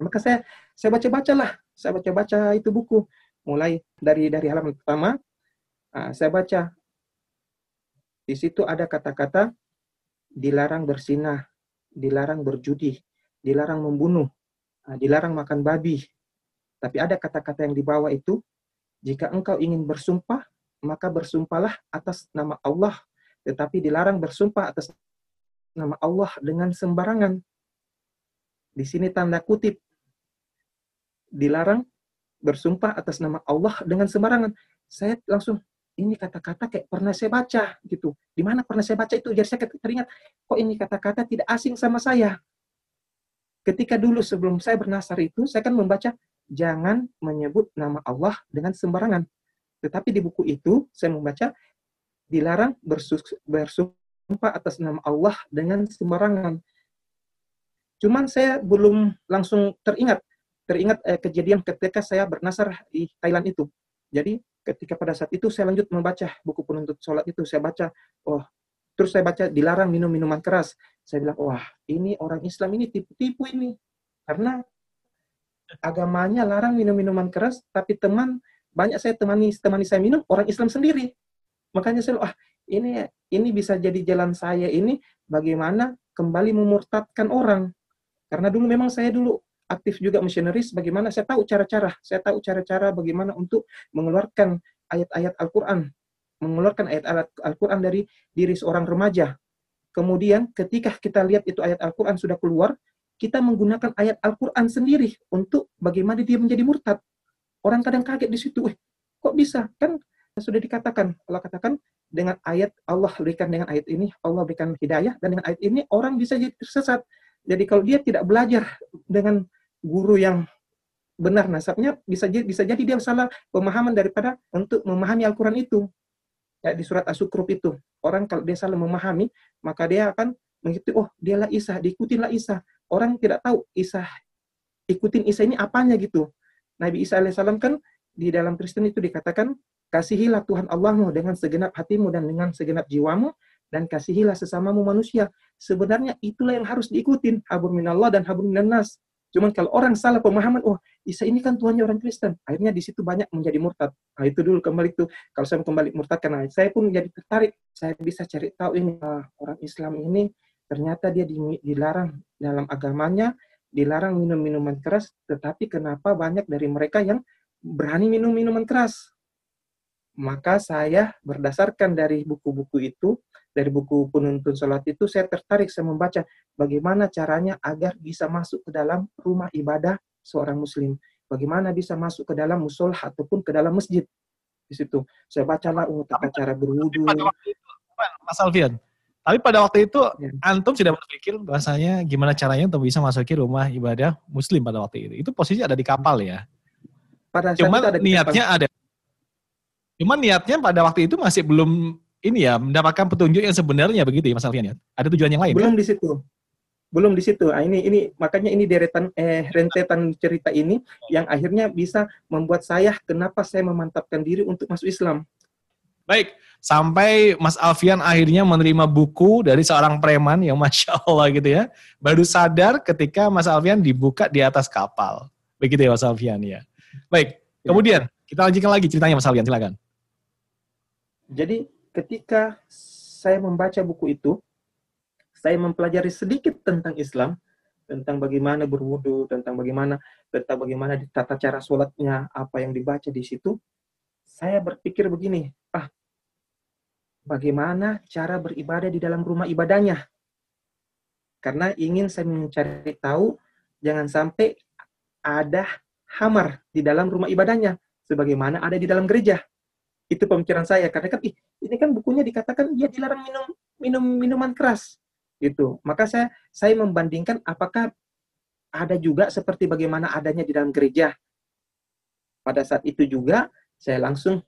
Maka 0.00 0.16
saya 0.16 0.40
saya 0.72 0.90
baca-bacalah, 0.96 1.60
saya 1.76 1.92
baca-baca 2.00 2.56
itu 2.56 2.72
buku. 2.72 3.04
Mulai 3.44 3.84
dari 4.00 4.32
dari 4.32 4.46
halaman 4.48 4.72
pertama, 4.72 5.20
uh, 5.92 6.10
saya 6.16 6.32
baca. 6.32 6.72
Di 8.30 8.38
situ 8.38 8.62
ada 8.62 8.86
kata-kata 8.86 9.50
dilarang 10.30 10.86
bersinah, 10.86 11.42
dilarang 11.90 12.46
berjudi, 12.46 12.94
dilarang 13.42 13.82
membunuh, 13.82 14.30
Nah, 14.90 14.98
dilarang 14.98 15.38
makan 15.38 15.62
babi. 15.62 16.02
Tapi 16.82 16.96
ada 16.98 17.14
kata-kata 17.14 17.62
yang 17.62 17.78
dibawa 17.78 18.10
itu, 18.10 18.42
jika 19.06 19.30
engkau 19.30 19.60
ingin 19.62 19.86
bersumpah, 19.86 20.42
maka 20.82 21.06
bersumpahlah 21.12 21.78
atas 21.94 22.26
nama 22.34 22.58
Allah, 22.66 22.98
tetapi 23.46 23.78
dilarang 23.78 24.18
bersumpah 24.18 24.74
atas 24.74 24.90
nama 25.78 25.94
Allah 26.02 26.34
dengan 26.42 26.74
sembarangan. 26.74 27.38
Di 28.74 28.82
sini 28.82 29.14
tanda 29.14 29.38
kutip, 29.38 29.78
dilarang 31.30 31.84
bersumpah 32.42 32.96
atas 32.96 33.22
nama 33.22 33.38
Allah 33.46 33.78
dengan 33.86 34.10
sembarangan. 34.10 34.50
Saya 34.90 35.20
langsung, 35.30 35.62
ini 36.00 36.16
kata-kata 36.16 36.72
kayak 36.72 36.86
pernah 36.88 37.12
saya 37.12 37.28
baca 37.28 37.76
gitu. 37.84 38.16
Di 38.32 38.40
mana 38.40 38.64
pernah 38.64 38.80
saya 38.80 38.96
baca 38.96 39.12
itu? 39.12 39.30
Jadi 39.36 39.46
saya 39.46 39.60
teringat, 39.68 40.08
kok 40.48 40.58
ini 40.58 40.74
kata-kata 40.80 41.28
tidak 41.28 41.46
asing 41.46 41.76
sama 41.76 42.00
saya 42.00 42.40
ketika 43.64 44.00
dulu 44.00 44.24
sebelum 44.24 44.56
saya 44.58 44.80
bernasar 44.80 45.20
itu, 45.20 45.44
saya 45.44 45.60
kan 45.64 45.76
membaca 45.76 46.16
jangan 46.50 47.06
menyebut 47.20 47.70
nama 47.76 48.00
Allah 48.02 48.34
dengan 48.48 48.72
sembarangan. 48.72 49.22
Tetapi 49.80 50.08
di 50.12 50.20
buku 50.20 50.44
itu 50.48 50.88
saya 50.92 51.12
membaca 51.14 51.52
dilarang 52.28 52.76
bersumpah 52.82 54.52
atas 54.52 54.80
nama 54.80 55.00
Allah 55.04 55.36
dengan 55.48 55.84
sembarangan. 55.88 56.60
Cuman 58.00 58.24
saya 58.28 58.58
belum 58.60 59.12
langsung 59.28 59.76
teringat 59.84 60.24
teringat 60.64 61.02
eh, 61.02 61.18
kejadian 61.18 61.60
ketika 61.66 61.98
saya 62.00 62.24
bernasar 62.24 62.86
di 62.94 63.10
Thailand 63.18 63.50
itu. 63.50 63.66
Jadi 64.08 64.38
ketika 64.62 64.94
pada 64.96 65.16
saat 65.16 65.32
itu 65.32 65.48
saya 65.48 65.68
lanjut 65.72 65.88
membaca 65.92 66.28
buku 66.44 66.62
penuntut 66.64 67.00
sholat 67.00 67.24
itu, 67.26 67.42
saya 67.48 67.60
baca, 67.64 67.88
oh 68.28 68.44
Terus 69.00 69.16
saya 69.16 69.24
baca 69.24 69.48
dilarang 69.48 69.88
minum 69.88 70.12
minuman 70.12 70.44
keras. 70.44 70.76
Saya 71.08 71.24
bilang, 71.24 71.40
wah 71.40 71.64
ini 71.88 72.20
orang 72.20 72.44
Islam 72.44 72.76
ini 72.76 72.92
tipu-tipu 72.92 73.48
ini. 73.48 73.72
Karena 74.28 74.60
agamanya 75.80 76.44
larang 76.44 76.76
minum 76.76 76.92
minuman 76.92 77.32
keras, 77.32 77.64
tapi 77.72 77.96
teman 77.96 78.44
banyak 78.76 79.00
saya 79.00 79.16
temani 79.16 79.56
temani 79.56 79.88
saya 79.88 80.04
minum 80.04 80.20
orang 80.28 80.44
Islam 80.52 80.68
sendiri. 80.68 81.16
Makanya 81.72 82.04
saya, 82.04 82.20
wah 82.20 82.36
ini 82.68 83.08
ini 83.32 83.48
bisa 83.56 83.80
jadi 83.80 84.04
jalan 84.04 84.36
saya 84.36 84.68
ini 84.68 85.00
bagaimana 85.24 85.96
kembali 86.12 86.52
memurtadkan 86.52 87.32
orang. 87.32 87.72
Karena 88.28 88.52
dulu 88.52 88.68
memang 88.68 88.92
saya 88.92 89.08
dulu 89.08 89.40
aktif 89.70 90.02
juga 90.02 90.18
misionaris, 90.18 90.74
bagaimana 90.74 91.14
saya 91.14 91.30
tahu 91.30 91.46
cara-cara, 91.46 91.94
saya 92.02 92.18
tahu 92.18 92.42
cara-cara 92.42 92.90
bagaimana 92.90 93.32
untuk 93.38 93.70
mengeluarkan 93.94 94.58
ayat-ayat 94.90 95.38
Al-Quran 95.38 95.94
mengeluarkan 96.40 96.88
ayat-ayat 96.88 97.28
Al-Quran 97.44 97.80
dari 97.84 98.00
diri 98.32 98.56
seorang 98.56 98.88
remaja. 98.88 99.36
Kemudian 99.92 100.50
ketika 100.56 100.96
kita 100.96 101.20
lihat 101.22 101.44
itu 101.44 101.60
ayat 101.60 101.78
Al-Quran 101.84 102.16
sudah 102.16 102.40
keluar, 102.40 102.74
kita 103.20 103.44
menggunakan 103.44 103.92
ayat 104.00 104.16
Al-Quran 104.24 104.66
sendiri 104.72 105.12
untuk 105.28 105.68
bagaimana 105.76 106.24
dia 106.24 106.40
menjadi 106.40 106.64
murtad. 106.64 106.98
Orang 107.60 107.84
kadang 107.84 108.00
kaget 108.00 108.32
di 108.32 108.40
situ, 108.40 108.64
eh, 108.72 108.74
kok 109.20 109.36
bisa? 109.36 109.68
Kan 109.76 110.00
sudah 110.40 110.56
dikatakan, 110.56 111.12
Allah 111.28 111.42
katakan 111.44 111.76
dengan 112.08 112.40
ayat 112.48 112.72
Allah 112.88 113.12
berikan 113.12 113.52
dengan 113.52 113.68
ayat 113.68 113.84
ini, 113.92 114.08
Allah 114.24 114.42
berikan 114.48 114.72
hidayah, 114.80 115.20
dan 115.20 115.36
dengan 115.36 115.44
ayat 115.44 115.60
ini 115.60 115.84
orang 115.92 116.16
bisa 116.16 116.40
jadi 116.40 116.56
tersesat. 116.56 117.04
Jadi 117.44 117.64
kalau 117.68 117.84
dia 117.84 118.00
tidak 118.00 118.24
belajar 118.24 118.64
dengan 119.04 119.44
guru 119.80 120.16
yang 120.20 120.44
benar 121.20 121.48
nasabnya, 121.52 122.00
bisa 122.08 122.28
bisa 122.28 122.64
jadi 122.64 122.80
dia 122.80 122.96
salah 122.96 123.28
pemahaman 123.52 123.92
daripada 123.92 124.40
untuk 124.52 124.80
memahami 124.88 125.28
Al-Quran 125.28 125.56
itu 125.60 125.84
ya, 126.64 126.72
di 126.72 126.80
surat 126.80 127.04
As-Sukruf 127.04 127.48
itu. 127.52 127.76
Orang 128.00 128.24
kalau 128.24 128.40
dia 128.40 128.56
salah 128.56 128.80
memahami, 128.80 129.28
maka 129.60 129.84
dia 129.84 130.08
akan 130.12 130.32
mengikuti, 130.64 130.96
oh 130.96 131.08
dialah 131.20 131.48
Isa, 131.52 131.76
diikutilah 131.76 132.32
Isa. 132.32 132.64
Orang 132.88 133.20
tidak 133.20 133.44
tahu 133.44 133.68
Isa, 133.76 134.08
ikutin 134.88 135.28
Isa 135.28 135.44
ini 135.44 135.54
apanya 135.60 135.94
gitu. 136.00 136.32
Nabi 136.80 137.04
Isa 137.04 137.20
alaihissalam 137.20 137.60
kan 137.60 137.76
di 138.10 138.32
dalam 138.32 138.56
Kristen 138.56 138.88
itu 138.88 138.98
dikatakan, 138.98 139.52
kasihilah 139.92 140.42
Tuhan 140.48 140.72
Allahmu 140.72 141.12
dengan 141.12 141.36
segenap 141.36 141.76
hatimu 141.76 142.08
dan 142.08 142.24
dengan 142.24 142.48
segenap 142.56 142.88
jiwamu, 142.88 143.30
dan 143.70 143.86
kasihilah 143.86 144.34
sesamamu 144.34 144.82
manusia. 144.82 145.30
Sebenarnya 145.60 146.18
itulah 146.24 146.58
yang 146.58 146.66
harus 146.66 146.90
diikutin. 146.90 147.46
Habur 147.46 147.70
minallah 147.70 148.10
dan 148.10 148.26
habur 148.26 148.42
minannas. 148.42 148.98
Cuman 149.30 149.54
kalau 149.54 149.70
orang 149.70 149.94
salah 149.94 150.18
pemahaman, 150.18 150.62
oh 150.66 150.78
Isa 151.06 151.22
ini 151.22 151.38
kan 151.38 151.54
Tuhannya 151.54 151.86
orang 151.86 152.02
Kristen. 152.02 152.34
Akhirnya 152.42 152.74
di 152.74 152.82
situ 152.82 153.06
banyak 153.06 153.30
menjadi 153.30 153.58
murtad. 153.62 153.90
Nah 153.94 154.26
itu 154.26 154.42
dulu 154.42 154.58
kembali 154.58 154.90
itu. 154.90 155.06
Kalau 155.30 155.46
saya 155.46 155.62
kembali 155.62 155.94
murtad, 155.94 156.18
karena 156.18 156.44
saya 156.50 156.74
pun 156.74 156.90
jadi 156.90 157.06
tertarik. 157.08 157.54
Saya 157.70 157.94
bisa 157.96 158.26
cari 158.26 158.50
tahu 158.52 158.72
ini 158.74 158.98
ah, 158.98 159.22
orang 159.38 159.58
Islam 159.62 160.02
ini 160.02 160.28
ternyata 160.66 161.10
dia 161.10 161.26
dilarang 161.26 162.22
dalam 162.38 162.66
agamanya, 162.70 163.34
dilarang 163.70 164.18
minum 164.18 164.38
minuman 164.38 164.78
keras. 164.82 165.14
Tetapi 165.30 165.70
kenapa 165.70 166.14
banyak 166.14 166.50
dari 166.50 166.66
mereka 166.66 166.98
yang 166.98 167.22
berani 167.62 168.10
minum 168.10 168.34
minuman 168.34 168.66
keras? 168.66 169.14
Maka 170.18 170.58
saya 170.58 171.14
berdasarkan 171.22 171.94
dari 171.94 172.26
buku-buku 172.26 172.82
itu, 172.82 173.16
dari 173.50 173.70
buku 173.70 174.10
penuntun 174.14 174.54
sholat 174.54 174.86
itu 174.86 175.10
saya 175.10 175.26
tertarik 175.26 175.66
saya 175.68 175.90
membaca 175.90 176.22
bagaimana 176.54 177.10
caranya 177.10 177.58
agar 177.58 177.98
bisa 177.98 178.30
masuk 178.30 178.62
ke 178.62 178.70
dalam 178.70 179.10
rumah 179.18 179.50
ibadah 179.50 179.98
seorang 180.22 180.58
muslim. 180.58 180.94
Bagaimana 181.26 181.70
bisa 181.70 181.94
masuk 181.94 182.30
ke 182.30 182.34
dalam 182.34 182.62
musola 182.62 182.94
ataupun 182.94 183.42
ke 183.42 183.50
dalam 183.54 183.74
masjid. 183.74 184.02
Di 184.66 184.74
situ 184.74 185.02
saya 185.26 185.46
bacalah 185.46 185.90
oh 185.90 186.06
tata 186.06 186.30
cara 186.30 186.54
berwudu. 186.54 187.06
Mas 188.22 188.38
Alfian, 188.40 188.78
tapi 189.20 189.36
pada 189.42 189.60
waktu 189.60 189.84
itu 189.84 190.00
ya. 190.16 190.30
antum 190.40 190.72
sudah 190.72 190.96
berpikir 190.96 191.36
bahasanya 191.38 192.00
gimana 192.08 192.32
caranya 192.32 192.72
untuk 192.72 192.88
bisa 192.88 193.04
masuk 193.04 193.28
ke 193.28 193.36
rumah 193.36 193.68
ibadah 193.68 194.16
muslim 194.30 194.64
pada 194.64 194.80
waktu 194.80 195.10
itu. 195.10 195.14
Itu 195.26 195.30
posisi 195.36 195.60
ada 195.60 195.76
di 195.76 195.84
kapal 195.84 196.24
ya. 196.24 196.46
pada 197.28 197.52
saat 197.52 197.60
Cuman 197.62 197.78
itu 197.78 197.88
ada 197.92 197.98
di 198.00 198.04
niatnya 198.08 198.44
ada. 198.48 198.66
Cuman 200.00 200.18
niatnya 200.18 200.56
pada 200.64 200.80
waktu 200.82 201.04
itu 201.04 201.20
masih 201.20 201.44
belum 201.44 202.00
ini 202.20 202.44
ya 202.44 202.60
mendapatkan 202.60 203.08
petunjuk 203.08 203.40
yang 203.44 203.56
sebenarnya 203.56 204.02
begitu 204.04 204.28
ya 204.28 204.36
Mas 204.36 204.44
Alfian 204.44 204.72
ya. 204.72 204.74
Ada 204.96 205.08
tujuan 205.12 205.32
yang 205.32 205.42
lain 205.42 205.54
belum 205.56 205.74
kan? 205.74 205.80
di 205.80 205.86
situ 205.86 206.10
belum 206.90 207.14
di 207.14 207.22
situ 207.22 207.46
ah, 207.54 207.62
ini 207.62 207.86
ini 207.86 208.00
makanya 208.18 208.50
ini 208.50 208.66
deretan 208.66 209.14
eh 209.14 209.46
rentetan 209.54 210.10
cerita 210.18 210.50
ini 210.50 210.82
yang 211.06 211.22
akhirnya 211.30 211.70
bisa 211.70 212.10
membuat 212.26 212.66
saya 212.66 212.98
kenapa 213.06 213.46
saya 213.46 213.62
memantapkan 213.62 214.18
diri 214.26 214.42
untuk 214.42 214.66
masuk 214.66 214.90
Islam 214.90 215.22
Baik, 216.10 216.34
sampai 216.58 217.38
Mas 217.38 217.54
Alfian 217.54 218.02
akhirnya 218.02 218.42
menerima 218.42 218.82
buku 218.90 219.46
dari 219.46 219.62
seorang 219.62 220.02
preman 220.02 220.42
yang 220.42 220.58
Masya 220.66 220.98
Allah 221.06 221.30
gitu 221.30 221.46
ya. 221.46 221.70
Baru 222.02 222.26
sadar 222.26 222.82
ketika 222.82 223.30
Mas 223.30 223.46
Alfian 223.46 223.78
dibuka 223.78 224.26
di 224.26 224.42
atas 224.42 224.66
kapal. 224.66 225.30
Begitu 225.62 225.86
ya 225.86 225.94
Mas 225.94 226.02
Alfian 226.02 226.42
ya. 226.42 226.66
Baik, 227.06 227.38
Ya. 227.62 227.70
kemudian 227.70 228.00
kita 228.26 228.42
lanjutkan 228.42 228.72
lagi 228.74 228.90
ceritanya 228.90 229.14
Mas 229.14 229.28
Alfian, 229.28 229.46
silakan. 229.46 229.72
Jadi 231.30 231.70
ketika 231.90 232.58
saya 232.70 233.42
membaca 233.42 233.78
buku 233.82 234.16
itu, 234.16 234.38
saya 235.34 235.56
mempelajari 235.58 236.10
sedikit 236.12 236.60
tentang 236.62 236.94
Islam, 237.00 237.36
tentang 237.88 238.22
bagaimana 238.22 238.68
berwudu, 238.70 239.26
tentang 239.26 239.58
bagaimana 239.58 239.98
tentang 240.30 240.62
bagaimana 240.62 240.94
tata 241.10 241.34
cara 241.34 241.58
sholatnya, 241.58 242.30
apa 242.30 242.62
yang 242.62 242.70
dibaca 242.70 243.10
di 243.10 243.22
situ. 243.24 243.58
Saya 244.22 244.62
berpikir 244.62 245.10
begini, 245.10 245.50
ah, 245.74 245.90
bagaimana 247.26 248.00
cara 248.06 248.38
beribadah 248.38 248.88
di 248.88 249.02
dalam 249.02 249.26
rumah 249.26 249.50
ibadahnya? 249.50 250.06
Karena 251.42 251.72
ingin 251.74 252.06
saya 252.06 252.28
mencari 252.28 252.94
tahu, 253.00 253.34
jangan 253.80 254.06
sampai 254.06 254.54
ada 255.24 255.66
hamar 256.20 256.62
di 256.70 256.84
dalam 256.84 257.10
rumah 257.10 257.26
ibadahnya, 257.26 257.74
sebagaimana 258.06 258.62
ada 258.62 258.76
di 258.78 258.86
dalam 258.86 259.08
gereja 259.08 259.40
itu 260.10 260.26
pemikiran 260.26 260.66
saya 260.66 260.90
karena 260.90 261.06
kan 261.06 261.20
ih, 261.22 261.32
ini 261.62 261.76
kan 261.78 261.94
bukunya 261.94 262.26
dikatakan 262.26 262.74
dia 262.74 262.90
dilarang 262.90 263.22
minum 263.22 263.46
minum 263.78 264.04
minuman 264.04 264.50
keras. 264.50 264.98
Gitu. 265.38 265.78
Maka 265.86 266.04
saya 266.10 266.26
saya 266.50 266.74
membandingkan 266.74 267.38
apakah 267.46 267.94
ada 268.74 268.98
juga 268.98 269.30
seperti 269.30 269.70
bagaimana 269.70 270.10
adanya 270.10 270.42
di 270.42 270.50
dalam 270.50 270.74
gereja. 270.74 271.14
Pada 272.42 272.66
saat 272.66 272.82
itu 272.82 273.06
juga 273.06 273.46
saya 273.78 274.02
langsung 274.02 274.42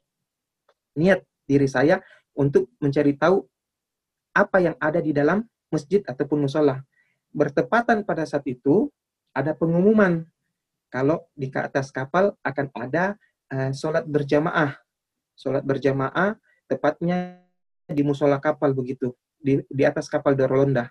niat 0.98 1.22
diri 1.46 1.70
saya 1.70 2.03
untuk 2.35 2.68
mencari 2.83 3.14
tahu 3.14 3.46
apa 4.35 4.59
yang 4.59 4.77
ada 4.83 4.98
di 4.98 5.14
dalam 5.14 5.46
masjid 5.70 6.03
ataupun 6.03 6.42
musola. 6.42 6.83
Bertepatan 7.31 8.03
pada 8.03 8.27
saat 8.27 8.44
itu 8.51 8.90
ada 9.31 9.55
pengumuman. 9.55 10.27
Kalau 10.92 11.25
di 11.33 11.48
atas 11.48 11.88
kapal 11.88 12.37
akan 12.44 12.66
ada 12.77 13.16
eh, 13.48 13.72
sholat 13.72 14.05
berjamaah 14.05 14.77
sholat 15.37 15.64
berjamaah 15.64 16.37
tepatnya 16.68 17.42
di 17.88 18.03
musola 18.07 18.38
kapal 18.40 18.73
begitu 18.73 19.12
di 19.42 19.61
di 19.66 19.83
atas 19.83 20.07
kapal 20.07 20.38
Dorolonda. 20.38 20.88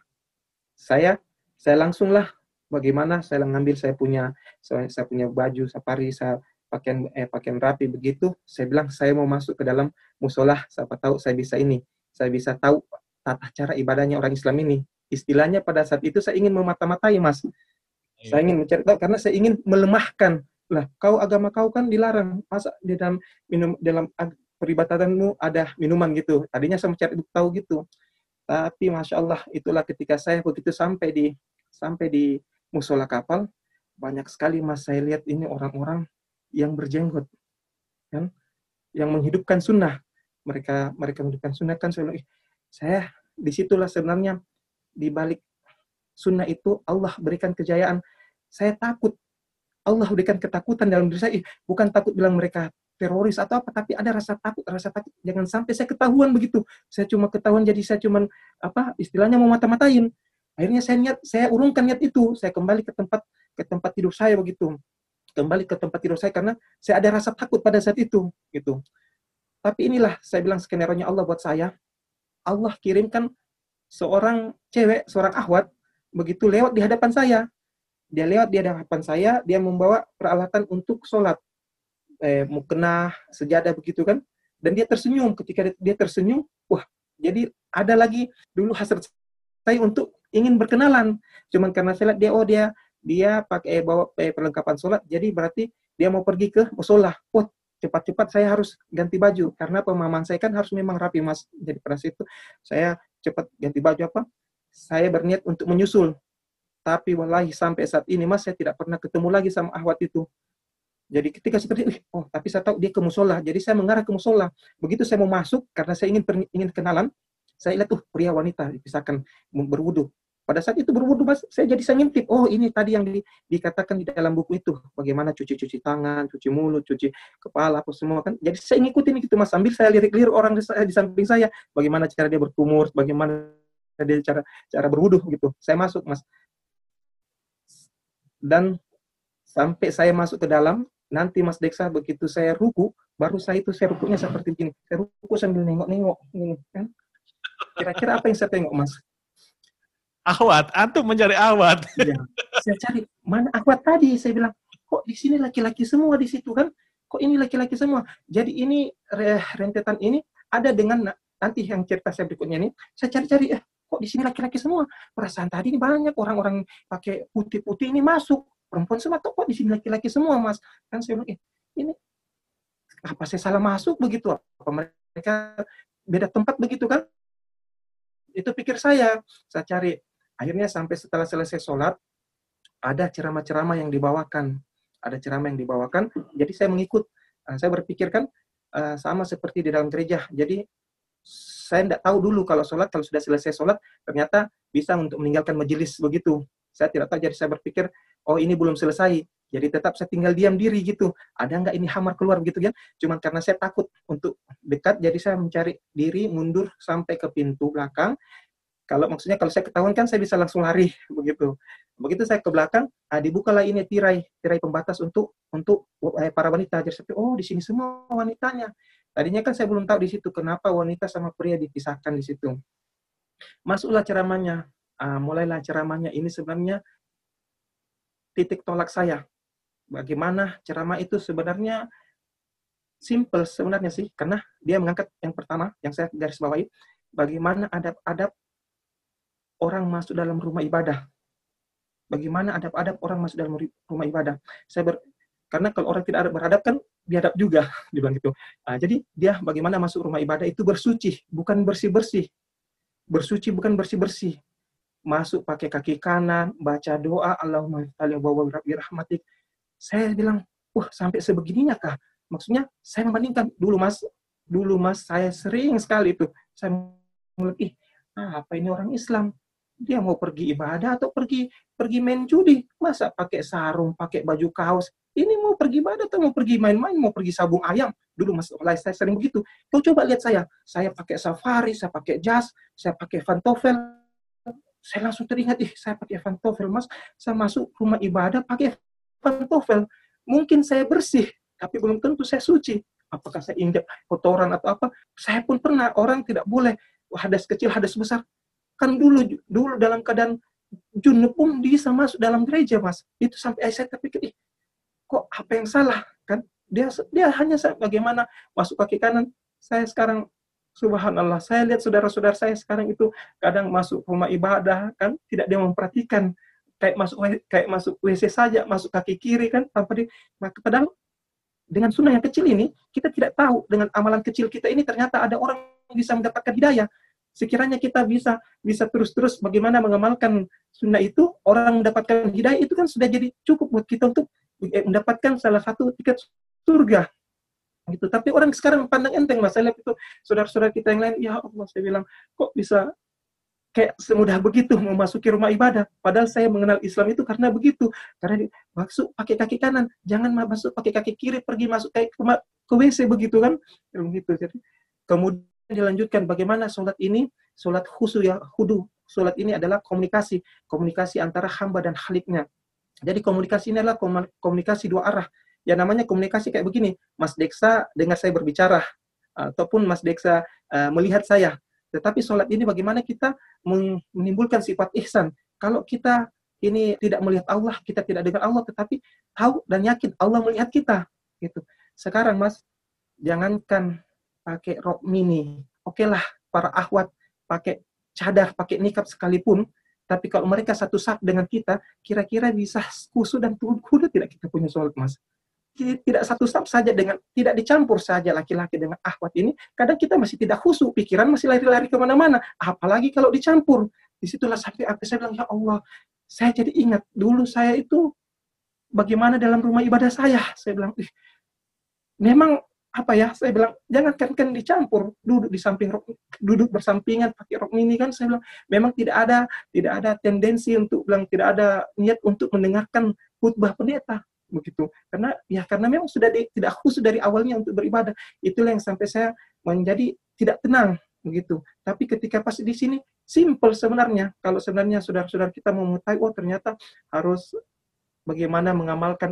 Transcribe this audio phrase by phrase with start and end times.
[0.75, 1.17] Saya
[1.55, 2.29] saya langsunglah
[2.67, 7.87] bagaimana saya ngambil saya punya saya, saya punya baju safari saya pakaian eh pakaian rapi
[7.87, 8.35] begitu.
[8.43, 11.79] Saya bilang saya mau masuk ke dalam musola siapa tahu saya bisa ini.
[12.11, 12.83] Saya bisa tahu
[13.23, 14.77] tata cara ibadahnya orang Islam ini.
[15.11, 17.43] Istilahnya pada saat itu saya ingin memata-matai mas.
[18.21, 22.39] Saya ingin mencari tahu karena saya ingin melemahkan lah kau agama kau kan dilarang.
[22.47, 23.19] Masa di dalam
[23.51, 24.07] minum dalam
[24.55, 26.47] peribadanmu ada minuman gitu?
[26.47, 27.83] Tadinya saya mencari tahu gitu.
[28.47, 31.25] Tapi masya Allah itulah ketika saya begitu sampai di
[31.71, 32.25] sampai di
[32.71, 33.47] musola kapal
[33.99, 36.07] banyak sekali mas saya lihat ini orang-orang
[36.55, 37.27] yang berjenggot
[38.07, 38.31] kan?
[38.95, 39.99] Yang menghidupkan sunnah.
[40.47, 42.25] Mereka mereka menghidupkan sunnah kan saya bilang, "Ih,
[42.71, 44.39] saya di situlah sebenarnya
[44.91, 45.43] di balik
[46.15, 48.03] sunnah itu Allah berikan kejayaan.
[48.51, 49.15] Saya takut
[49.81, 51.41] Allah berikan ketakutan dalam diri saya.
[51.65, 52.69] Bukan takut bilang mereka
[53.01, 55.09] teroris atau apa tapi ada rasa takut rasa takut.
[55.25, 56.61] Jangan sampai saya ketahuan begitu.
[56.85, 58.29] Saya cuma ketahuan jadi saya cuma
[58.61, 60.13] apa istilahnya mau mata-matain.
[60.53, 62.37] Akhirnya saya niat saya urungkan niat itu.
[62.37, 63.25] Saya kembali ke tempat
[63.57, 64.77] ke tempat tidur saya begitu.
[65.33, 68.85] Kembali ke tempat tidur saya karena saya ada rasa takut pada saat itu gitu.
[69.65, 71.73] Tapi inilah saya bilang skenario nya Allah buat saya.
[72.45, 73.33] Allah kirimkan
[73.89, 75.65] seorang cewek seorang ahwat
[76.15, 77.39] begitu lewat di hadapan saya
[78.11, 81.39] dia lewat di hadapan saya dia membawa peralatan untuk sholat.
[82.21, 84.21] Eh, mukena sejadah begitu kan?
[84.61, 85.33] Dan dia tersenyum.
[85.33, 86.83] Ketika dia- tersenyum wah
[87.17, 89.07] jadi ada lagi dulu hasrat
[89.63, 91.17] saya untuk ingin berkenalan.
[91.49, 92.63] Cuman karena saya lihat dia oh dia
[93.01, 97.15] dia pakai bawa eh, perlengkapan sholat jadi berarti dia mau pergi ke musola.
[97.31, 97.47] Wah
[97.81, 99.55] cepat-cepat saya harus ganti baju.
[99.57, 101.49] Karena pemahaman saya kan harus memang rapi mas.
[101.57, 102.23] Jadi pada saat itu
[102.61, 104.21] saya cepat ganti baju apa?
[104.69, 106.13] Saya berniat untuk menyusul
[106.81, 110.25] tapi wallahi sampai saat ini mas saya tidak pernah ketemu lagi sama ahwat itu.
[111.11, 113.43] Jadi ketika seperti "Ih, oh tapi saya tahu dia ke musola.
[113.43, 114.47] Jadi saya mengarah ke musola.
[114.79, 116.23] Begitu saya mau masuk karena saya ingin
[116.55, 117.11] ingin kenalan
[117.59, 119.21] saya lihat tuh pria wanita dipisahkan
[119.53, 120.09] berwudu.
[120.41, 124.01] Pada saat itu berwudu mas saya jadi saya ngintip oh ini tadi yang di- dikatakan
[124.01, 128.39] di dalam buku itu bagaimana cuci-cuci tangan cuci mulut cuci kepala apa semua kan.
[128.41, 132.25] Jadi saya ngikutin itu mas sambil saya lirik-lirik orang di, di samping saya bagaimana cara
[132.31, 133.51] dia berkumur bagaimana
[134.01, 134.41] dia cara
[134.71, 135.53] cara berwudu gitu.
[135.61, 136.25] Saya masuk mas
[138.41, 138.75] dan
[139.45, 143.93] sampai saya masuk ke dalam nanti Mas Deksa begitu saya ruku baru saya itu saya
[143.93, 144.71] rukunya seperti begini.
[144.89, 146.89] Saya ruku sambil nengok-nengok ini kan?
[147.77, 148.91] Kira-kira apa yang saya tengok Mas?
[150.25, 151.85] Awat, antum mencari awat.
[151.97, 152.17] Iya.
[152.61, 154.17] saya cari mana akwat tadi?
[154.17, 154.53] Saya bilang
[154.85, 156.69] kok di sini laki-laki semua di situ kan?
[157.09, 158.05] Kok ini laki-laki semua?
[158.25, 162.69] Jadi ini re- rentetan ini ada dengan na- nanti yang cerita saya berikutnya ini.
[162.93, 164.87] Saya cari-cari eh kok di sini laki-laki semua?
[165.11, 168.47] Perasaan tadi ini banyak orang-orang pakai putih-putih ini masuk.
[168.71, 170.63] Perempuan semua kok di sini laki-laki semua mas.
[170.87, 171.39] Kan saya bilang eh
[171.75, 171.91] ini
[173.03, 174.31] apa saya salah masuk begitu?
[174.31, 175.59] Apa mereka
[176.07, 177.03] beda tempat begitu kan?
[178.31, 179.19] Itu pikir saya.
[179.51, 179.99] Saya cari.
[180.39, 181.99] Akhirnya sampai setelah selesai sholat
[182.79, 184.55] ada ceramah-ceramah yang dibawakan.
[185.03, 186.07] Ada ceramah yang dibawakan.
[186.31, 187.05] Jadi saya mengikut.
[187.51, 188.29] Eh, saya berpikir kan
[188.71, 190.23] eh, sama seperti di dalam gereja.
[190.31, 190.63] Jadi
[191.23, 195.95] saya tidak tahu dulu kalau sholat kalau sudah selesai sholat ternyata bisa untuk meninggalkan majelis
[196.01, 196.41] begitu
[196.73, 197.87] saya tidak tahu jadi saya berpikir
[198.25, 201.11] oh ini belum selesai Jadi tetap saya tinggal diam diri gitu.
[201.35, 202.71] Ada nggak ini hamar keluar gitu kan?
[202.95, 208.15] Cuman karena saya takut untuk dekat, jadi saya mencari diri mundur sampai ke pintu belakang.
[208.87, 210.87] Kalau maksudnya kalau saya ketahuan kan saya bisa langsung lari
[211.19, 211.59] begitu.
[211.99, 215.91] Begitu saya ke belakang, ah, dibukalah ini tirai tirai pembatas untuk untuk
[216.23, 216.79] eh, para wanita.
[216.87, 218.71] Jadi oh di sini semua wanitanya.
[219.11, 222.55] Tadinya kan saya belum tahu di situ kenapa wanita sama pria dipisahkan di situ.
[223.67, 224.67] Masuklah ceramahnya.
[224.95, 226.13] Ah, mulailah ceramahnya.
[226.13, 226.79] Ini sebenarnya
[228.31, 229.27] titik tolak saya
[229.91, 231.91] bagaimana ceramah itu sebenarnya
[233.01, 236.69] simple sebenarnya sih karena dia mengangkat yang pertama yang saya garis bawahi
[237.11, 238.31] bagaimana adab-adab
[239.59, 241.03] orang masuk dalam rumah ibadah
[242.07, 243.53] bagaimana adab-adab orang masuk dalam
[243.89, 244.35] rumah ibadah
[244.69, 244.95] saya ber,
[245.51, 248.31] karena kalau orang tidak beradab kan biadab juga dibilang gitu.
[248.63, 252.25] Nah, jadi dia bagaimana masuk rumah ibadah itu bersuci bukan bersih bersih
[253.11, 254.33] bersuci bukan bersih bersih
[255.03, 259.19] masuk pakai kaki kanan baca doa Allahumma wa rahmatik
[259.81, 260.45] saya bilang,
[260.77, 261.97] wah sampai sebegininya kah?
[262.29, 263.49] Maksudnya saya membandingkan.
[263.57, 264.05] Dulu mas,
[264.45, 266.77] dulu mas saya sering sekali itu saya
[267.33, 267.71] melihat, ih
[268.13, 269.33] ah, apa ini orang Islam?
[269.81, 272.61] Dia mau pergi ibadah atau pergi pergi main judi?
[272.77, 274.93] Masa pakai sarung, pakai baju kaos?
[275.17, 276.93] Ini mau pergi ibadah atau mau pergi main-main?
[276.93, 277.89] Mau pergi sabung ayam?
[278.13, 279.41] Dulu mas, saya sering begitu.
[279.73, 283.73] Kau coba lihat saya, saya pakai safari, saya pakai jas, saya pakai pantofel,
[284.81, 286.85] saya langsung teringat, ih saya pakai pantofel mas,
[287.17, 288.77] saya masuk rumah ibadah pakai
[289.17, 289.89] pantofel.
[290.29, 291.25] Mungkin saya bersih,
[291.57, 292.77] tapi belum tentu saya suci.
[293.11, 294.87] Apakah saya injak kotoran atau apa?
[295.17, 296.77] Saya pun pernah orang tidak boleh
[297.11, 298.23] hadas kecil, hadas besar.
[298.81, 300.41] Kan dulu dulu dalam keadaan
[300.97, 303.05] junub pun bisa masuk dalam gereja, Mas.
[303.21, 304.33] Itu sampai saya terpikir, ih,
[305.05, 306.01] kok apa yang salah?
[306.25, 308.25] Kan dia dia hanya bagaimana
[308.57, 309.29] masuk kaki kanan.
[309.61, 310.25] Saya sekarang
[310.71, 313.11] Subhanallah, saya lihat saudara-saudara saya sekarang itu
[313.43, 316.31] kadang masuk rumah ibadah kan tidak dia memperhatikan
[316.79, 317.17] kayak masuk
[317.51, 320.07] kayak masuk WC saja, masuk kaki kiri kan tanpa di
[320.63, 320.87] padahal
[321.67, 325.35] dengan sunnah yang kecil ini kita tidak tahu dengan amalan kecil kita ini ternyata ada
[325.35, 325.59] orang
[325.91, 326.87] bisa mendapatkan hidayah.
[327.31, 333.07] Sekiranya kita bisa bisa terus-terus bagaimana mengamalkan sunnah itu, orang mendapatkan hidayah itu kan sudah
[333.07, 334.27] jadi cukup buat kita untuk
[334.67, 336.19] eh, mendapatkan salah satu tiket
[336.67, 337.07] surga
[337.89, 338.05] gitu.
[338.07, 339.91] Tapi orang sekarang pandang enteng masalah itu
[340.23, 342.03] saudara-saudara kita yang lain, ya Allah saya bilang
[342.37, 342.93] kok bisa
[343.71, 345.87] kayak semudah begitu memasuki rumah ibadah.
[346.03, 347.87] Padahal saya mengenal Islam itu karena begitu.
[348.19, 352.21] Karena masuk pakai kaki kanan, jangan masuk pakai kaki kiri, pergi masuk kayak ke,
[352.67, 353.55] ke WC begitu kan.
[353.95, 354.31] Begitu.
[354.35, 354.57] Jadi
[355.07, 358.85] kemudian dilanjutkan bagaimana sholat ini, sholat khusu ya, hudu.
[359.07, 360.39] Sholat ini adalah komunikasi,
[360.71, 362.47] komunikasi antara hamba dan khaliknya.
[363.01, 363.99] Jadi komunikasi ini adalah
[364.39, 365.27] komunikasi dua arah.
[365.67, 368.81] Ya namanya komunikasi kayak begini, Mas Deksa dengar saya berbicara,
[369.35, 371.59] ataupun Mas Deksa uh, melihat saya
[371.91, 373.35] tetapi sholat ini bagaimana kita
[374.15, 375.35] menimbulkan sifat ihsan.
[375.59, 376.31] Kalau kita
[376.63, 379.03] ini tidak melihat Allah, kita tidak dengar Allah, tetapi
[379.35, 380.97] tahu dan yakin Allah melihat kita.
[381.43, 381.59] Gitu.
[381.93, 382.63] Sekarang Mas,
[383.19, 383.99] jangankan
[384.41, 387.09] pakai rok mini, oke okay lah para ahwat
[387.45, 389.63] pakai cadar, pakai nikab sekalipun,
[390.09, 392.83] tapi kalau mereka satu sak dengan kita, kira-kira bisa
[393.15, 395.15] kusu dan turun kuda tidak kita punya sholat Mas
[395.79, 400.35] tidak satu staf saja dengan tidak dicampur saja laki-laki dengan ahwat ini, kadang kita masih
[400.35, 402.43] tidak khusyuk, pikiran masih lari-lari ke mana-mana.
[402.59, 403.87] Apalagi kalau dicampur.
[404.21, 405.77] Di situlah sampai apa saya bilang, ya Allah,
[406.29, 408.13] saya jadi ingat dulu saya itu
[408.93, 410.43] bagaimana dalam rumah ibadah saya.
[410.53, 411.09] Saya bilang, Ih,
[412.21, 415.95] memang apa ya saya bilang jangan kan kan dicampur duduk di samping
[416.43, 418.43] duduk bersampingan pakai rok mini kan saya bilang.
[418.67, 424.19] Memang tidak ada tidak ada tendensi untuk bilang tidak ada niat untuk mendengarkan khutbah pendeta
[424.51, 424.91] begitu.
[425.07, 428.11] Karena ya karena memang sudah di, tidak khusus dari awalnya untuk beribadah.
[428.43, 429.31] Itulah yang sampai saya
[429.63, 431.63] menjadi tidak tenang begitu.
[431.87, 434.35] Tapi ketika pas di sini simple sebenarnya.
[434.43, 436.75] Kalau sebenarnya saudara-saudara kita mau mengetahui oh ternyata
[437.07, 437.55] harus
[438.27, 439.31] bagaimana mengamalkan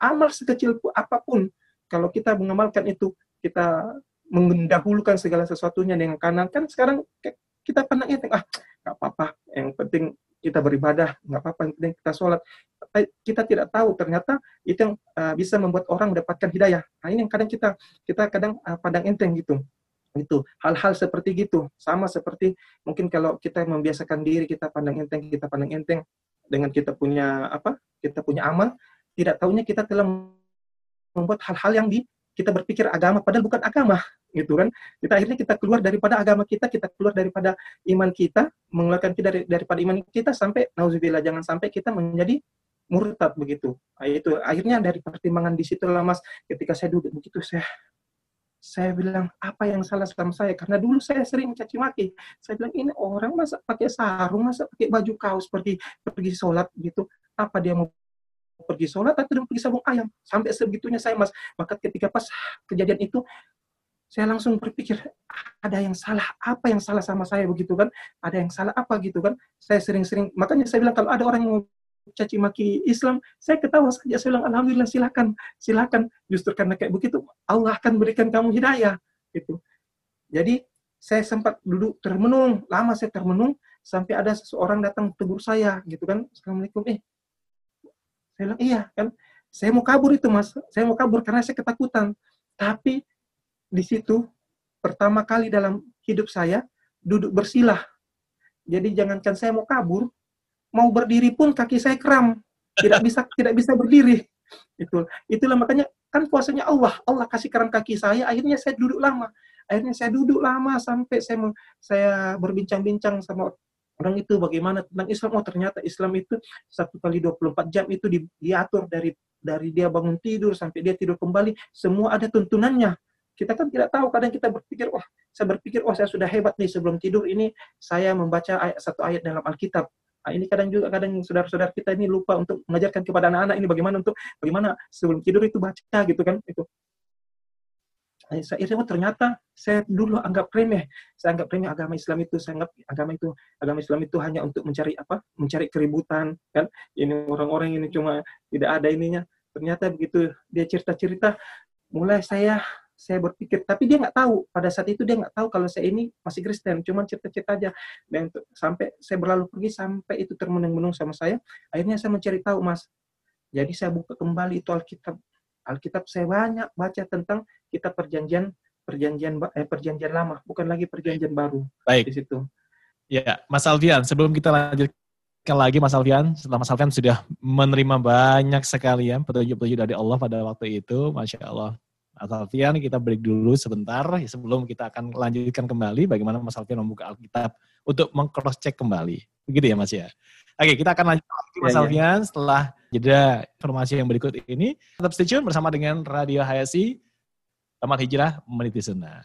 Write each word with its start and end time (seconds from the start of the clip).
amal 0.00 0.32
sekecil 0.32 0.80
apa 0.96 1.20
pun 1.20 1.52
kalau 1.92 2.08
kita 2.08 2.32
mengamalkan 2.32 2.88
itu 2.88 3.12
kita 3.44 3.92
mendahulukan 4.32 5.20
segala 5.20 5.44
sesuatunya 5.44 5.92
dengan 5.92 6.16
kanan 6.16 6.48
kan 6.48 6.64
sekarang 6.64 7.04
kita 7.60 7.84
pandangnya 7.84 8.24
ah 8.32 8.42
nggak 8.80 8.94
apa-apa 8.96 9.26
yang 9.52 9.76
penting 9.76 10.16
kita 10.40 10.58
beribadah 10.64 11.20
nggak 11.20 11.40
apa-apa 11.44 11.60
yang 11.68 11.72
penting 11.76 11.92
kita 12.00 12.12
sholat 12.16 12.40
kita 13.22 13.42
tidak 13.46 13.72
tahu 13.72 13.94
ternyata 13.96 14.36
itu 14.66 14.84
yang 14.84 14.94
uh, 15.16 15.34
bisa 15.38 15.56
membuat 15.56 15.88
orang 15.88 16.12
mendapatkan 16.12 16.50
hidayah. 16.52 16.82
Nah, 17.00 17.08
ini 17.08 17.24
yang 17.24 17.30
kadang 17.30 17.48
kita 17.48 17.78
kita 18.04 18.28
kadang 18.28 18.60
uh, 18.66 18.76
pandang 18.76 19.08
enteng 19.08 19.32
gitu. 19.38 19.64
Itu 20.12 20.44
hal-hal 20.60 20.92
seperti 20.92 21.32
gitu 21.32 21.72
sama 21.80 22.04
seperti 22.04 22.52
mungkin 22.84 23.08
kalau 23.08 23.40
kita 23.40 23.64
membiasakan 23.64 24.20
diri 24.20 24.44
kita 24.44 24.68
pandang 24.68 25.00
enteng 25.00 25.24
kita 25.32 25.48
pandang 25.48 25.72
enteng 25.72 26.04
dengan 26.44 26.68
kita 26.68 26.92
punya 26.92 27.48
apa 27.48 27.80
kita 28.04 28.20
punya 28.20 28.44
amal 28.44 28.76
tidak 29.16 29.40
tahunya 29.40 29.64
kita 29.64 29.88
telah 29.88 30.04
membuat 31.12 31.40
hal-hal 31.46 31.72
yang 31.84 31.88
di 31.88 32.04
kita 32.32 32.48
berpikir 32.48 32.88
agama 32.88 33.20
padahal 33.20 33.44
bukan 33.44 33.60
agama 33.60 34.00
gitu 34.32 34.56
kan. 34.56 34.72
Kita 34.98 35.20
akhirnya 35.20 35.36
kita 35.36 35.54
keluar 35.60 35.84
daripada 35.84 36.16
agama 36.16 36.42
kita 36.48 36.66
kita 36.72 36.88
keluar 36.96 37.12
daripada 37.12 37.52
iman 37.92 38.10
kita 38.10 38.48
mengeluarkan 38.72 39.12
kita 39.12 39.28
dari, 39.28 39.44
daripada 39.44 39.78
iman 39.84 39.96
kita 40.08 40.32
sampai 40.32 40.72
nauzubillah 40.72 41.20
jangan 41.20 41.44
sampai 41.44 41.68
kita 41.68 41.92
menjadi 41.92 42.40
murtad 42.88 43.36
begitu. 43.36 43.76
Nah, 44.00 44.08
itu 44.08 44.36
akhirnya 44.40 44.80
dari 44.80 45.00
pertimbangan 45.04 45.56
di 45.56 45.64
situ 45.64 45.84
Mas, 45.88 46.20
ketika 46.48 46.72
saya 46.72 46.92
duduk 46.92 47.12
begitu 47.12 47.40
saya 47.44 47.64
saya 48.62 48.94
bilang 48.94 49.26
apa 49.42 49.66
yang 49.66 49.82
salah 49.82 50.06
sama 50.06 50.30
saya? 50.30 50.54
Karena 50.54 50.78
dulu 50.78 51.02
saya 51.02 51.26
sering 51.26 51.50
caci 51.50 51.82
maki. 51.82 52.14
Saya 52.38 52.54
bilang 52.54 52.70
ini 52.78 52.94
orang 52.94 53.34
masa 53.34 53.58
pakai 53.58 53.90
sarung 53.90 54.46
masa 54.46 54.70
pakai 54.70 54.86
baju 54.86 55.12
kaos 55.18 55.50
pergi 55.50 55.82
pergi 56.06 56.30
sholat 56.30 56.70
gitu. 56.78 57.10
Apa 57.34 57.58
dia 57.58 57.74
mau 57.74 57.90
pergi 58.64 58.86
sholat 58.88 59.14
atau 59.18 59.42
mau 59.42 59.48
pergi 59.50 59.62
sabung 59.62 59.84
ayam. 59.84 60.06
Sampai 60.24 60.50
sebegitunya 60.54 60.98
saya 61.02 61.14
mas. 61.18 61.30
Maka 61.58 61.76
ketika 61.78 62.08
pas 62.08 62.24
kejadian 62.66 62.98
itu, 63.02 63.20
saya 64.12 64.28
langsung 64.28 64.60
berpikir 64.60 65.00
ada 65.64 65.80
yang 65.80 65.96
salah 65.96 66.36
apa 66.36 66.68
yang 66.68 66.84
salah 66.84 67.00
sama 67.00 67.24
saya 67.24 67.48
begitu 67.48 67.72
kan? 67.72 67.88
Ada 68.20 68.44
yang 68.44 68.52
salah 68.52 68.76
apa 68.76 69.00
gitu 69.00 69.24
kan? 69.24 69.40
Saya 69.56 69.80
sering-sering 69.80 70.28
makanya 70.36 70.68
saya 70.68 70.84
bilang 70.84 70.92
kalau 70.92 71.08
ada 71.08 71.24
orang 71.24 71.40
yang 71.40 71.54
caci 72.12 72.36
maki 72.36 72.84
Islam 72.84 73.24
saya 73.40 73.56
ketawa 73.56 73.88
saja. 73.88 74.20
Saya 74.20 74.36
bilang 74.36 74.52
alhamdulillah 74.52 74.84
silakan 74.84 75.32
silakan. 75.56 76.12
Justru 76.28 76.52
karena 76.52 76.76
kayak 76.76 76.92
begitu 76.92 77.24
Allah 77.48 77.80
akan 77.80 77.96
berikan 77.96 78.28
kamu 78.28 78.52
hidayah 78.52 79.00
gitu. 79.32 79.56
Jadi 80.28 80.60
saya 81.00 81.24
sempat 81.24 81.56
duduk 81.64 81.96
termenung 82.04 82.68
lama 82.68 82.92
saya 82.92 83.08
termenung 83.08 83.56
sampai 83.80 84.14
ada 84.14 84.36
seseorang 84.36 84.84
datang 84.84 85.10
tegur 85.16 85.40
saya 85.40 85.80
gitu 85.88 86.04
kan. 86.04 86.28
Assalamualaikum 86.30 86.84
eh 86.84 87.00
saya 88.42 88.50
bilang 88.50 88.60
iya 88.60 88.90
kan 88.98 89.14
saya 89.54 89.70
mau 89.70 89.86
kabur 89.86 90.10
itu 90.18 90.26
mas 90.26 90.50
saya 90.74 90.82
mau 90.82 90.98
kabur 90.98 91.22
karena 91.22 91.46
saya 91.46 91.54
ketakutan 91.54 92.10
tapi 92.58 93.06
di 93.70 93.82
situ 93.86 94.26
pertama 94.82 95.22
kali 95.22 95.46
dalam 95.46 95.78
hidup 96.02 96.26
saya 96.26 96.66
duduk 96.98 97.30
bersilah. 97.30 97.78
Jadi 98.66 98.94
jangankan 98.94 99.34
saya 99.34 99.54
mau 99.54 99.66
kabur, 99.66 100.10
mau 100.74 100.90
berdiri 100.90 101.34
pun 101.34 101.54
kaki 101.54 101.78
saya 101.78 101.94
kram, 101.98 102.38
tidak 102.78 103.00
bisa 103.02 103.22
tidak 103.38 103.54
bisa 103.54 103.72
berdiri. 103.78 104.26
Itu 104.78 105.06
itulah 105.30 105.56
makanya 105.56 105.86
kan 106.12 106.28
puasanya 106.28 106.68
Allah, 106.68 106.98
Allah 107.08 107.26
kasih 107.30 107.48
kram 107.48 107.70
kaki 107.70 107.96
saya, 107.96 108.26
akhirnya 108.26 108.58
saya 108.58 108.74
duduk 108.76 108.98
lama. 108.98 109.30
Akhirnya 109.70 109.94
saya 109.94 110.10
duduk 110.12 110.42
lama 110.42 110.76
sampai 110.76 111.22
saya 111.22 111.38
saya 111.78 112.36
berbincang-bincang 112.36 113.22
sama 113.24 113.54
orang 114.02 114.18
itu 114.18 114.36
bagaimana 114.42 114.82
tentang 114.82 115.06
Islam. 115.06 115.30
Oh 115.38 115.44
ternyata 115.46 115.78
Islam 115.86 116.10
itu 116.18 116.34
satu 116.66 116.98
kali 116.98 117.22
24 117.22 117.70
jam 117.70 117.86
itu 117.86 118.10
diatur 118.42 118.90
dari 118.90 119.14
dari 119.38 119.70
dia 119.70 119.86
bangun 119.86 120.18
tidur 120.18 120.54
sampai 120.58 120.82
dia 120.82 120.94
tidur 120.98 121.18
kembali, 121.18 121.54
semua 121.70 122.14
ada 122.14 122.26
tuntunannya 122.26 122.94
kita 123.32 123.56
kan 123.56 123.66
tidak 123.72 123.88
tahu, 123.90 124.06
kadang 124.12 124.30
kita 124.30 124.48
berpikir, 124.52 124.86
wah, 124.92 125.02
saya 125.32 125.46
berpikir, 125.56 125.80
wah, 125.82 125.96
saya 125.96 126.06
sudah 126.06 126.28
hebat 126.28 126.54
nih 126.60 126.68
sebelum 126.68 127.00
tidur 127.00 127.24
ini 127.24 127.50
saya 127.80 128.12
membaca 128.12 128.60
ayat, 128.60 128.78
satu 128.78 129.00
ayat 129.02 129.24
dalam 129.24 129.42
Alkitab. 129.42 129.88
Nah, 130.22 130.30
ini 130.30 130.46
kadang 130.46 130.70
juga 130.70 130.86
kadang 130.86 131.18
saudara-saudara 131.18 131.74
kita 131.74 131.98
ini 131.98 132.06
lupa 132.06 132.38
untuk 132.38 132.62
mengajarkan 132.70 133.02
kepada 133.02 133.26
anak-anak 133.26 133.56
ini 133.58 133.66
bagaimana 133.66 133.96
untuk 133.98 134.14
bagaimana 134.38 134.78
sebelum 134.86 135.18
tidur 135.18 135.42
itu 135.42 135.58
baca 135.58 135.98
gitu 136.06 136.22
kan 136.22 136.38
itu. 136.46 136.62
Nah, 138.32 138.40
saya 138.40 138.64
oh, 138.80 138.88
ternyata 138.88 139.36
saya 139.52 139.84
dulu 139.84 140.16
anggap 140.16 140.48
remeh. 140.56 140.88
Saya 141.20 141.36
anggap 141.36 141.52
remeh 141.52 141.68
agama 141.68 141.92
Islam 141.92 142.24
itu, 142.24 142.40
saya 142.40 142.56
anggap 142.56 142.72
agama 142.88 143.10
itu 143.12 143.28
agama 143.60 143.78
Islam 143.84 144.00
itu 144.08 144.16
hanya 144.24 144.40
untuk 144.40 144.64
mencari 144.64 144.96
apa? 144.96 145.20
Mencari 145.36 145.68
keributan 145.68 146.32
kan. 146.48 146.64
Ini 146.96 147.28
orang-orang 147.28 147.76
ini 147.76 147.92
cuma 147.92 148.24
tidak 148.48 148.80
ada 148.80 148.88
ininya. 148.88 149.22
Ternyata 149.52 149.92
begitu 149.92 150.32
dia 150.48 150.64
cerita-cerita 150.64 151.36
mulai 151.92 152.24
saya 152.24 152.64
saya 152.96 153.18
berpikir 153.18 153.66
tapi 153.66 153.90
dia 153.90 153.98
nggak 153.98 154.14
tahu 154.14 154.46
pada 154.54 154.70
saat 154.70 154.86
itu 154.86 155.02
dia 155.02 155.18
nggak 155.18 155.34
tahu 155.34 155.50
kalau 155.50 155.66
saya 155.66 155.90
ini 155.90 156.14
masih 156.22 156.40
Kristen 156.46 156.86
cuma 156.86 157.02
cerita-cerita 157.02 157.58
aja 157.58 157.70
dan 158.06 158.30
sampai 158.54 158.94
saya 159.02 159.18
berlalu 159.18 159.50
pergi 159.50 159.74
sampai 159.74 160.22
itu 160.22 160.38
termenung-menung 160.38 160.94
sama 160.94 161.10
saya 161.10 161.42
akhirnya 161.74 161.98
saya 161.98 162.14
mencari 162.14 162.38
tahu 162.38 162.62
mas 162.62 162.86
jadi 163.50 163.72
saya 163.74 163.90
buka 163.90 164.14
kembali 164.14 164.62
itu 164.62 164.70
Alkitab 164.70 165.18
Alkitab 165.66 166.06
saya 166.10 166.26
banyak 166.26 166.68
baca 166.74 167.02
tentang 167.06 167.46
kita 167.70 167.94
perjanjian 167.94 168.50
perjanjian 168.82 169.38
eh, 169.54 169.66
perjanjian 169.66 170.12
lama 170.12 170.42
bukan 170.42 170.66
lagi 170.66 170.90
perjanjian 170.90 171.30
baru 171.30 171.62
baik 171.86 172.10
di 172.10 172.12
situ 172.18 172.42
ya 173.06 173.38
Mas 173.46 173.62
Alfian 173.64 174.02
sebelum 174.02 174.34
kita 174.34 174.50
lanjutkan 174.50 175.02
lagi 175.50 175.82
Mas 175.82 175.90
Alfian, 175.90 176.38
setelah 176.38 176.62
Mas 176.62 176.70
Alfian 176.70 176.94
sudah 176.94 177.26
menerima 177.42 177.98
banyak 177.98 178.62
sekali 178.62 179.10
ya 179.10 179.18
petunjuk-petunjuk 179.18 179.74
dari 179.74 179.90
Allah 179.90 180.14
pada 180.14 180.38
waktu 180.46 180.78
itu, 180.78 181.10
Masya 181.10 181.42
Allah. 181.42 181.74
Mas 182.14 182.30
Alfian, 182.30 182.78
kita 182.78 183.02
break 183.02 183.18
dulu 183.18 183.58
sebentar 183.58 184.06
sebelum 184.22 184.62
kita 184.62 184.94
akan 184.94 185.10
lanjutkan 185.10 185.66
kembali 185.66 186.06
bagaimana 186.06 186.38
Mas 186.38 186.54
Alfian 186.54 186.78
membuka 186.78 187.10
Alkitab 187.10 187.58
untuk 187.82 188.14
meng-cross 188.14 188.62
check 188.62 188.78
kembali. 188.78 189.18
Begitu 189.50 189.66
ya 189.66 189.74
Mas 189.74 189.90
ya. 189.90 190.06
Oke, 190.54 190.78
kita 190.78 190.94
akan 190.94 191.18
lanjut 191.18 191.26
lagi 191.26 191.58
Mas 191.58 191.74
ya, 191.74 191.80
Alfian 191.82 192.18
ya. 192.22 192.26
setelah 192.30 192.62
jeda 192.92 193.48
informasi 193.56 193.96
yang 193.96 194.06
berikut 194.06 194.36
ini. 194.44 194.76
Tetap 195.00 195.16
stay 195.16 195.24
tune 195.24 195.48
bersama 195.48 195.72
dengan 195.72 196.04
Radio 196.04 196.44
HSI, 196.44 197.00
Tamat 197.80 197.98
Hijrah 198.04 198.32
Meniti 198.44 198.84
Sunnah. 198.84 199.24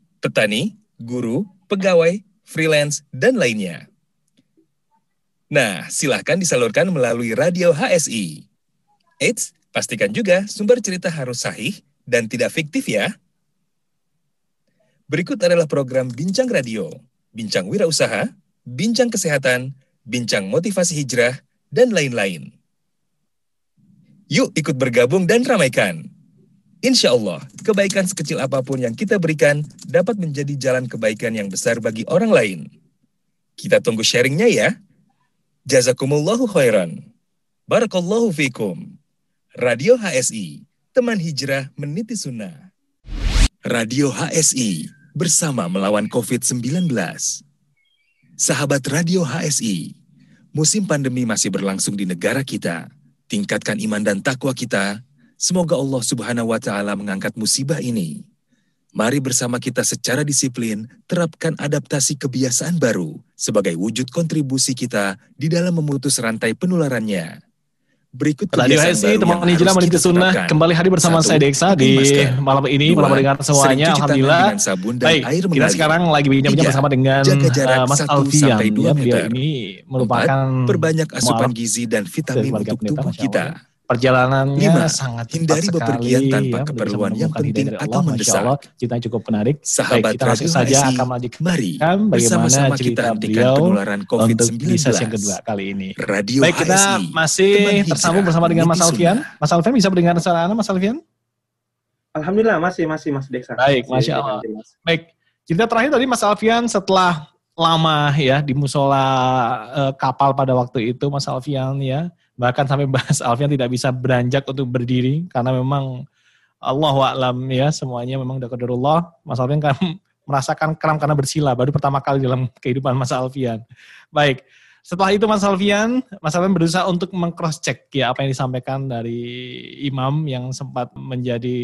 petani, 0.21 0.77
guru, 1.01 1.49
pegawai, 1.65 2.21
freelance, 2.45 3.01
dan 3.09 3.35
lainnya. 3.35 3.89
Nah, 5.51 5.89
silahkan 5.91 6.39
disalurkan 6.39 6.87
melalui 6.93 7.35
radio 7.35 7.75
HSI. 7.75 8.47
Eits, 9.19 9.51
pastikan 9.75 10.15
juga 10.15 10.47
sumber 10.47 10.79
cerita 10.79 11.11
harus 11.11 11.43
sahih 11.43 11.83
dan 12.07 12.31
tidak 12.31 12.55
fiktif 12.55 12.87
ya. 12.87 13.11
Berikut 15.11 15.35
adalah 15.43 15.67
program 15.67 16.07
Bincang 16.07 16.47
Radio, 16.47 16.87
Bincang 17.35 17.67
Wirausaha, 17.67 18.31
Bincang 18.63 19.11
Kesehatan, 19.11 19.75
Bincang 20.07 20.47
Motivasi 20.47 21.03
Hijrah, 21.03 21.43
dan 21.67 21.91
lain-lain. 21.91 22.55
Yuk 24.31 24.55
ikut 24.55 24.79
bergabung 24.79 25.27
dan 25.27 25.43
ramaikan. 25.43 26.07
Insya 26.81 27.13
Allah, 27.13 27.45
kebaikan 27.61 28.09
sekecil 28.09 28.41
apa 28.41 28.57
pun 28.65 28.81
yang 28.81 28.97
kita 28.97 29.21
berikan 29.21 29.61
dapat 29.85 30.17
menjadi 30.17 30.57
jalan 30.57 30.89
kebaikan 30.89 31.29
yang 31.29 31.45
besar 31.45 31.77
bagi 31.77 32.01
orang 32.09 32.33
lain. 32.33 32.59
Kita 33.53 33.77
tunggu 33.77 34.01
sharingnya 34.01 34.49
ya. 34.49 34.73
Jazakumullahu 35.69 36.49
khairan. 36.49 37.05
Barakallahu 37.69 38.33
fikum. 38.33 38.97
Radio 39.53 39.93
HSI, 39.93 40.65
teman 40.89 41.21
hijrah 41.21 41.69
meniti 41.77 42.17
sunnah. 42.17 42.73
Radio 43.61 44.09
HSI, 44.09 44.89
bersama 45.13 45.69
melawan 45.69 46.09
COVID-19. 46.09 46.89
Sahabat 48.41 48.81
Radio 48.89 49.21
HSI, 49.21 49.93
musim 50.49 50.89
pandemi 50.89 51.29
masih 51.29 51.53
berlangsung 51.53 51.93
di 51.93 52.09
negara 52.09 52.41
kita. 52.41 52.89
Tingkatkan 53.29 53.77
iman 53.85 54.01
dan 54.01 54.17
takwa 54.25 54.49
kita 54.57 55.05
Semoga 55.41 55.73
Allah 55.73 56.05
Subhanahu 56.05 56.53
wa 56.53 56.61
taala 56.61 56.93
mengangkat 56.93 57.33
musibah 57.33 57.81
ini. 57.81 58.21
Mari 58.93 59.17
bersama 59.17 59.57
kita 59.57 59.81
secara 59.81 60.21
disiplin 60.21 60.85
terapkan 61.09 61.57
adaptasi 61.57 62.13
kebiasaan 62.13 62.77
baru 62.77 63.17
sebagai 63.33 63.73
wujud 63.73 64.13
kontribusi 64.13 64.77
kita 64.77 65.17
di 65.33 65.49
dalam 65.49 65.73
memutus 65.73 66.21
rantai 66.21 66.53
penularannya. 66.53 67.41
Berikut 68.13 68.53
Radio 68.53 68.77
HSI, 68.85 69.17
teman 69.17 69.41
hijrah 69.47 69.73
meniti 69.73 69.97
sunnah 69.97 70.45
kembali 70.45 70.77
hadir 70.77 70.91
bersama 70.93 71.23
Satu, 71.23 71.33
saya 71.33 71.39
Deksa 71.41 71.73
di 71.73 71.95
masker. 71.95 72.37
malam 72.43 72.67
ini, 72.69 72.91
Dua, 72.91 73.07
malam 73.07 73.17
dengan 73.17 73.35
semuanya, 73.41 73.87
Alhamdulillah. 73.97 74.45
Baik, 74.99 75.21
air 75.25 75.43
kita 75.47 75.69
sekarang 75.73 76.01
lagi 76.11 76.27
bincang-bincang 76.27 76.69
bersama 76.69 76.89
dengan 76.91 77.23
uh, 77.23 77.87
Mas 77.87 78.03
Alfian. 78.05 78.59
Ya, 78.61 78.91
beliau 78.93 79.25
ini 79.31 79.81
merupakan 79.89 80.69
perbanyak 80.69 81.09
asupan 81.17 81.49
gizi 81.55 81.87
dan 81.89 82.05
vitamin 82.05 82.51
untuk 82.61 82.77
tubuh 82.83 83.09
kita. 83.15 83.70
Perjalanannya 83.91 84.71
Lima, 84.71 84.87
sangat 84.87 85.25
cepat 85.27 85.35
hindari 85.35 85.67
sekali 85.67 85.75
bepergian 85.75 86.21
tanpa 86.31 86.39
ya, 86.39 86.47
untuk 86.47 86.67
keperluan 86.71 87.11
yang 87.19 87.31
penting 87.35 87.65
dari 87.67 87.75
atau 87.75 87.83
Allah. 87.83 87.99
Masya 87.99 88.07
mendesak. 88.07 88.39
Allah, 88.39 88.57
cerita 88.79 88.95
cukup 89.03 89.21
menarik. 89.27 89.55
Sahabat 89.59 89.99
Baik, 89.99 90.13
kita 90.15 90.23
langsung 90.31 90.51
saja 90.55 90.75
akan 90.87 91.05
melanjutkan 91.11 91.41
mari 91.43 91.71
bagaimana 91.75 92.07
bersama-sama 92.07 92.65
kita 92.71 92.79
cerita 92.79 93.01
hentikan 93.03 93.19
beliau 93.19 93.55
penularan 93.59 93.99
untuk 93.99 94.17
COVID-19. 94.23 94.55
di 94.63 94.77
sesi 94.79 95.01
yang 95.03 95.11
kedua 95.11 95.35
kali 95.43 95.63
ini. 95.75 95.89
Radio 95.99 96.39
Baik, 96.39 96.55
kita 96.63 96.75
HSI, 96.79 97.03
masih 97.11 97.51
teman 97.51 97.73
hijrah, 97.75 97.89
tersambung 97.91 98.23
bersama 98.23 98.45
dengan 98.47 98.65
Mas 98.71 98.79
Alfian. 98.79 99.17
Mas 99.35 99.51
Alfian 99.51 99.75
bisa 99.75 99.87
mendengar 99.91 100.13
suara 100.23 100.39
Anda, 100.47 100.55
Mas 100.55 100.69
Alfian? 100.71 100.97
Alhamdulillah 102.15 102.57
masih 102.63 102.83
masih 102.87 103.09
Mas 103.11 103.27
Deksa. 103.27 103.59
Baik, 103.59 103.91
Masih 103.91 104.11
Masya 104.11 104.13
Allah. 104.23 104.39
Baik, 104.87 105.01
cerita 105.43 105.67
terakhir 105.67 105.89
tadi 105.99 106.05
Mas 106.07 106.23
Alfian 106.23 106.63
setelah 106.71 107.27
lama 107.59 108.15
ya 108.15 108.39
di 108.39 108.55
musola 108.55 109.03
eh, 109.75 109.91
kapal 109.99 110.31
pada 110.31 110.55
waktu 110.55 110.95
itu 110.95 111.11
Mas 111.11 111.27
Alfian 111.27 111.75
ya 111.83 112.07
bahkan 112.41 112.65
sampai 112.65 112.89
Mas 112.89 113.21
Alfian 113.27 113.53
tidak 113.53 113.69
bisa 113.69 113.93
beranjak 113.93 114.41
untuk 114.49 114.65
berdiri 114.65 115.29
karena 115.29 115.53
memang 115.53 116.09
Allah 116.57 117.13
alam 117.13 117.37
ya 117.53 117.69
semuanya 117.69 118.17
memang 118.17 118.41
qadarullah 118.41 119.13
Mas 119.21 119.37
Alfian 119.37 119.61
kan 119.61 119.77
merasakan 120.29 120.73
kram 120.73 120.97
karena 120.97 121.13
bersila 121.13 121.53
baru 121.53 121.69
pertama 121.69 122.01
kali 122.01 122.25
dalam 122.25 122.49
kehidupan 122.63 122.97
Mas 122.97 123.13
Alfian. 123.13 123.61
Baik, 124.09 124.41
setelah 124.81 125.13
itu 125.13 125.29
Mas 125.29 125.45
Alfian, 125.45 126.01
Mas 126.17 126.33
Alfian 126.33 126.53
berusaha 126.57 126.89
untuk 126.89 127.13
mengcross 127.13 127.61
check 127.61 127.93
ya 127.93 128.09
apa 128.09 128.25
yang 128.25 128.33
disampaikan 128.33 128.89
dari 128.89 129.21
imam 129.85 130.25
yang 130.25 130.49
sempat 130.49 130.89
menjadi 130.97 131.57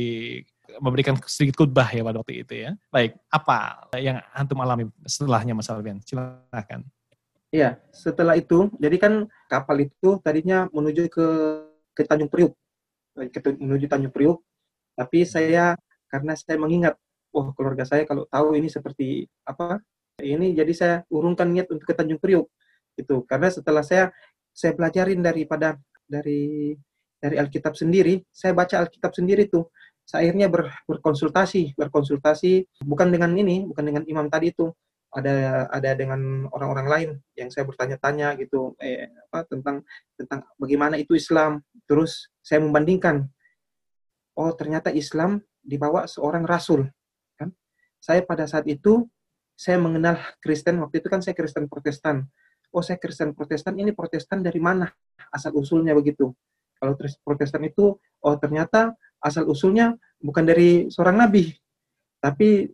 memberikan 0.78 1.18
sedikit 1.26 1.66
khutbah 1.66 1.90
ya 1.90 2.06
pada 2.06 2.22
waktu 2.22 2.46
itu 2.46 2.54
ya. 2.70 2.78
Baik, 2.94 3.18
apa 3.34 3.90
yang 3.98 4.22
antum 4.34 4.62
alami 4.62 4.86
setelahnya 5.10 5.58
Mas 5.58 5.70
Alfian? 5.74 5.98
Silakan. 6.06 6.86
Iya, 7.48 7.80
setelah 7.96 8.36
itu, 8.36 8.68
jadi 8.76 8.98
kan 9.00 9.14
kapal 9.48 9.88
itu 9.88 10.20
tadinya 10.20 10.68
menuju 10.76 11.08
ke 11.08 11.28
ke 11.96 12.04
Tanjung 12.04 12.28
Priuk, 12.28 12.52
ke, 13.16 13.40
menuju 13.56 13.88
Tanjung 13.88 14.12
Priuk. 14.12 14.44
Tapi 15.00 15.24
saya 15.24 15.80
karena 16.12 16.34
saya 16.36 16.60
mengingat, 16.60 17.00
oh 17.32 17.56
keluarga 17.56 17.88
saya 17.88 18.04
kalau 18.04 18.28
tahu 18.28 18.52
ini 18.60 18.68
seperti 18.68 19.24
apa, 19.48 19.80
ini 20.20 20.52
jadi 20.60 20.74
saya 20.76 20.96
urungkan 21.08 21.48
niat 21.48 21.72
untuk 21.72 21.88
ke 21.88 21.96
Tanjung 21.96 22.20
Priuk. 22.20 22.52
Itu 23.00 23.24
karena 23.24 23.48
setelah 23.48 23.84
saya 23.86 24.12
saya 24.52 24.76
pelajarin 24.76 25.24
daripada 25.24 25.80
dari 26.04 26.76
dari 27.24 27.36
Alkitab 27.40 27.80
sendiri, 27.80 28.28
saya 28.28 28.52
baca 28.52 28.84
Alkitab 28.84 29.16
sendiri 29.16 29.48
tuh. 29.48 29.72
Saya 30.08 30.28
akhirnya 30.28 30.48
ber, 30.48 30.72
berkonsultasi, 30.88 31.76
berkonsultasi 31.80 32.84
bukan 32.88 33.08
dengan 33.12 33.32
ini, 33.36 33.68
bukan 33.68 33.84
dengan 33.88 34.04
imam 34.08 34.28
tadi 34.32 34.56
itu, 34.56 34.72
ada 35.18 35.66
ada 35.74 35.92
dengan 35.98 36.46
orang-orang 36.54 36.88
lain 36.88 37.10
yang 37.34 37.50
saya 37.50 37.66
bertanya-tanya 37.66 38.38
gitu 38.38 38.78
eh, 38.78 39.10
apa 39.30 39.50
tentang 39.50 39.82
tentang 40.14 40.46
bagaimana 40.62 41.02
itu 41.02 41.18
Islam? 41.18 41.66
Terus 41.90 42.30
saya 42.46 42.62
membandingkan 42.62 43.26
oh 44.38 44.54
ternyata 44.54 44.94
Islam 44.94 45.42
dibawa 45.66 46.06
seorang 46.06 46.46
rasul. 46.46 46.86
Kan? 47.34 47.50
Saya 47.98 48.22
pada 48.22 48.46
saat 48.46 48.70
itu 48.70 49.10
saya 49.58 49.82
mengenal 49.82 50.22
Kristen 50.38 50.78
waktu 50.86 51.02
itu 51.02 51.10
kan 51.10 51.26
saya 51.26 51.34
Kristen 51.34 51.66
Protestan. 51.66 52.30
Oh 52.70 52.86
saya 52.86 53.02
Kristen 53.02 53.34
Protestan 53.34 53.74
ini 53.82 53.98
Protestan 53.98 54.46
dari 54.46 54.62
mana? 54.62 54.86
Asal 55.34 55.58
usulnya 55.58 55.98
begitu. 55.98 56.30
Kalau 56.78 56.94
Protestan 57.26 57.66
itu 57.66 57.98
oh 57.98 58.36
ternyata 58.38 58.94
asal 59.18 59.50
usulnya 59.50 59.98
bukan 60.22 60.46
dari 60.46 60.94
seorang 60.94 61.18
nabi 61.18 61.58
tapi 62.22 62.70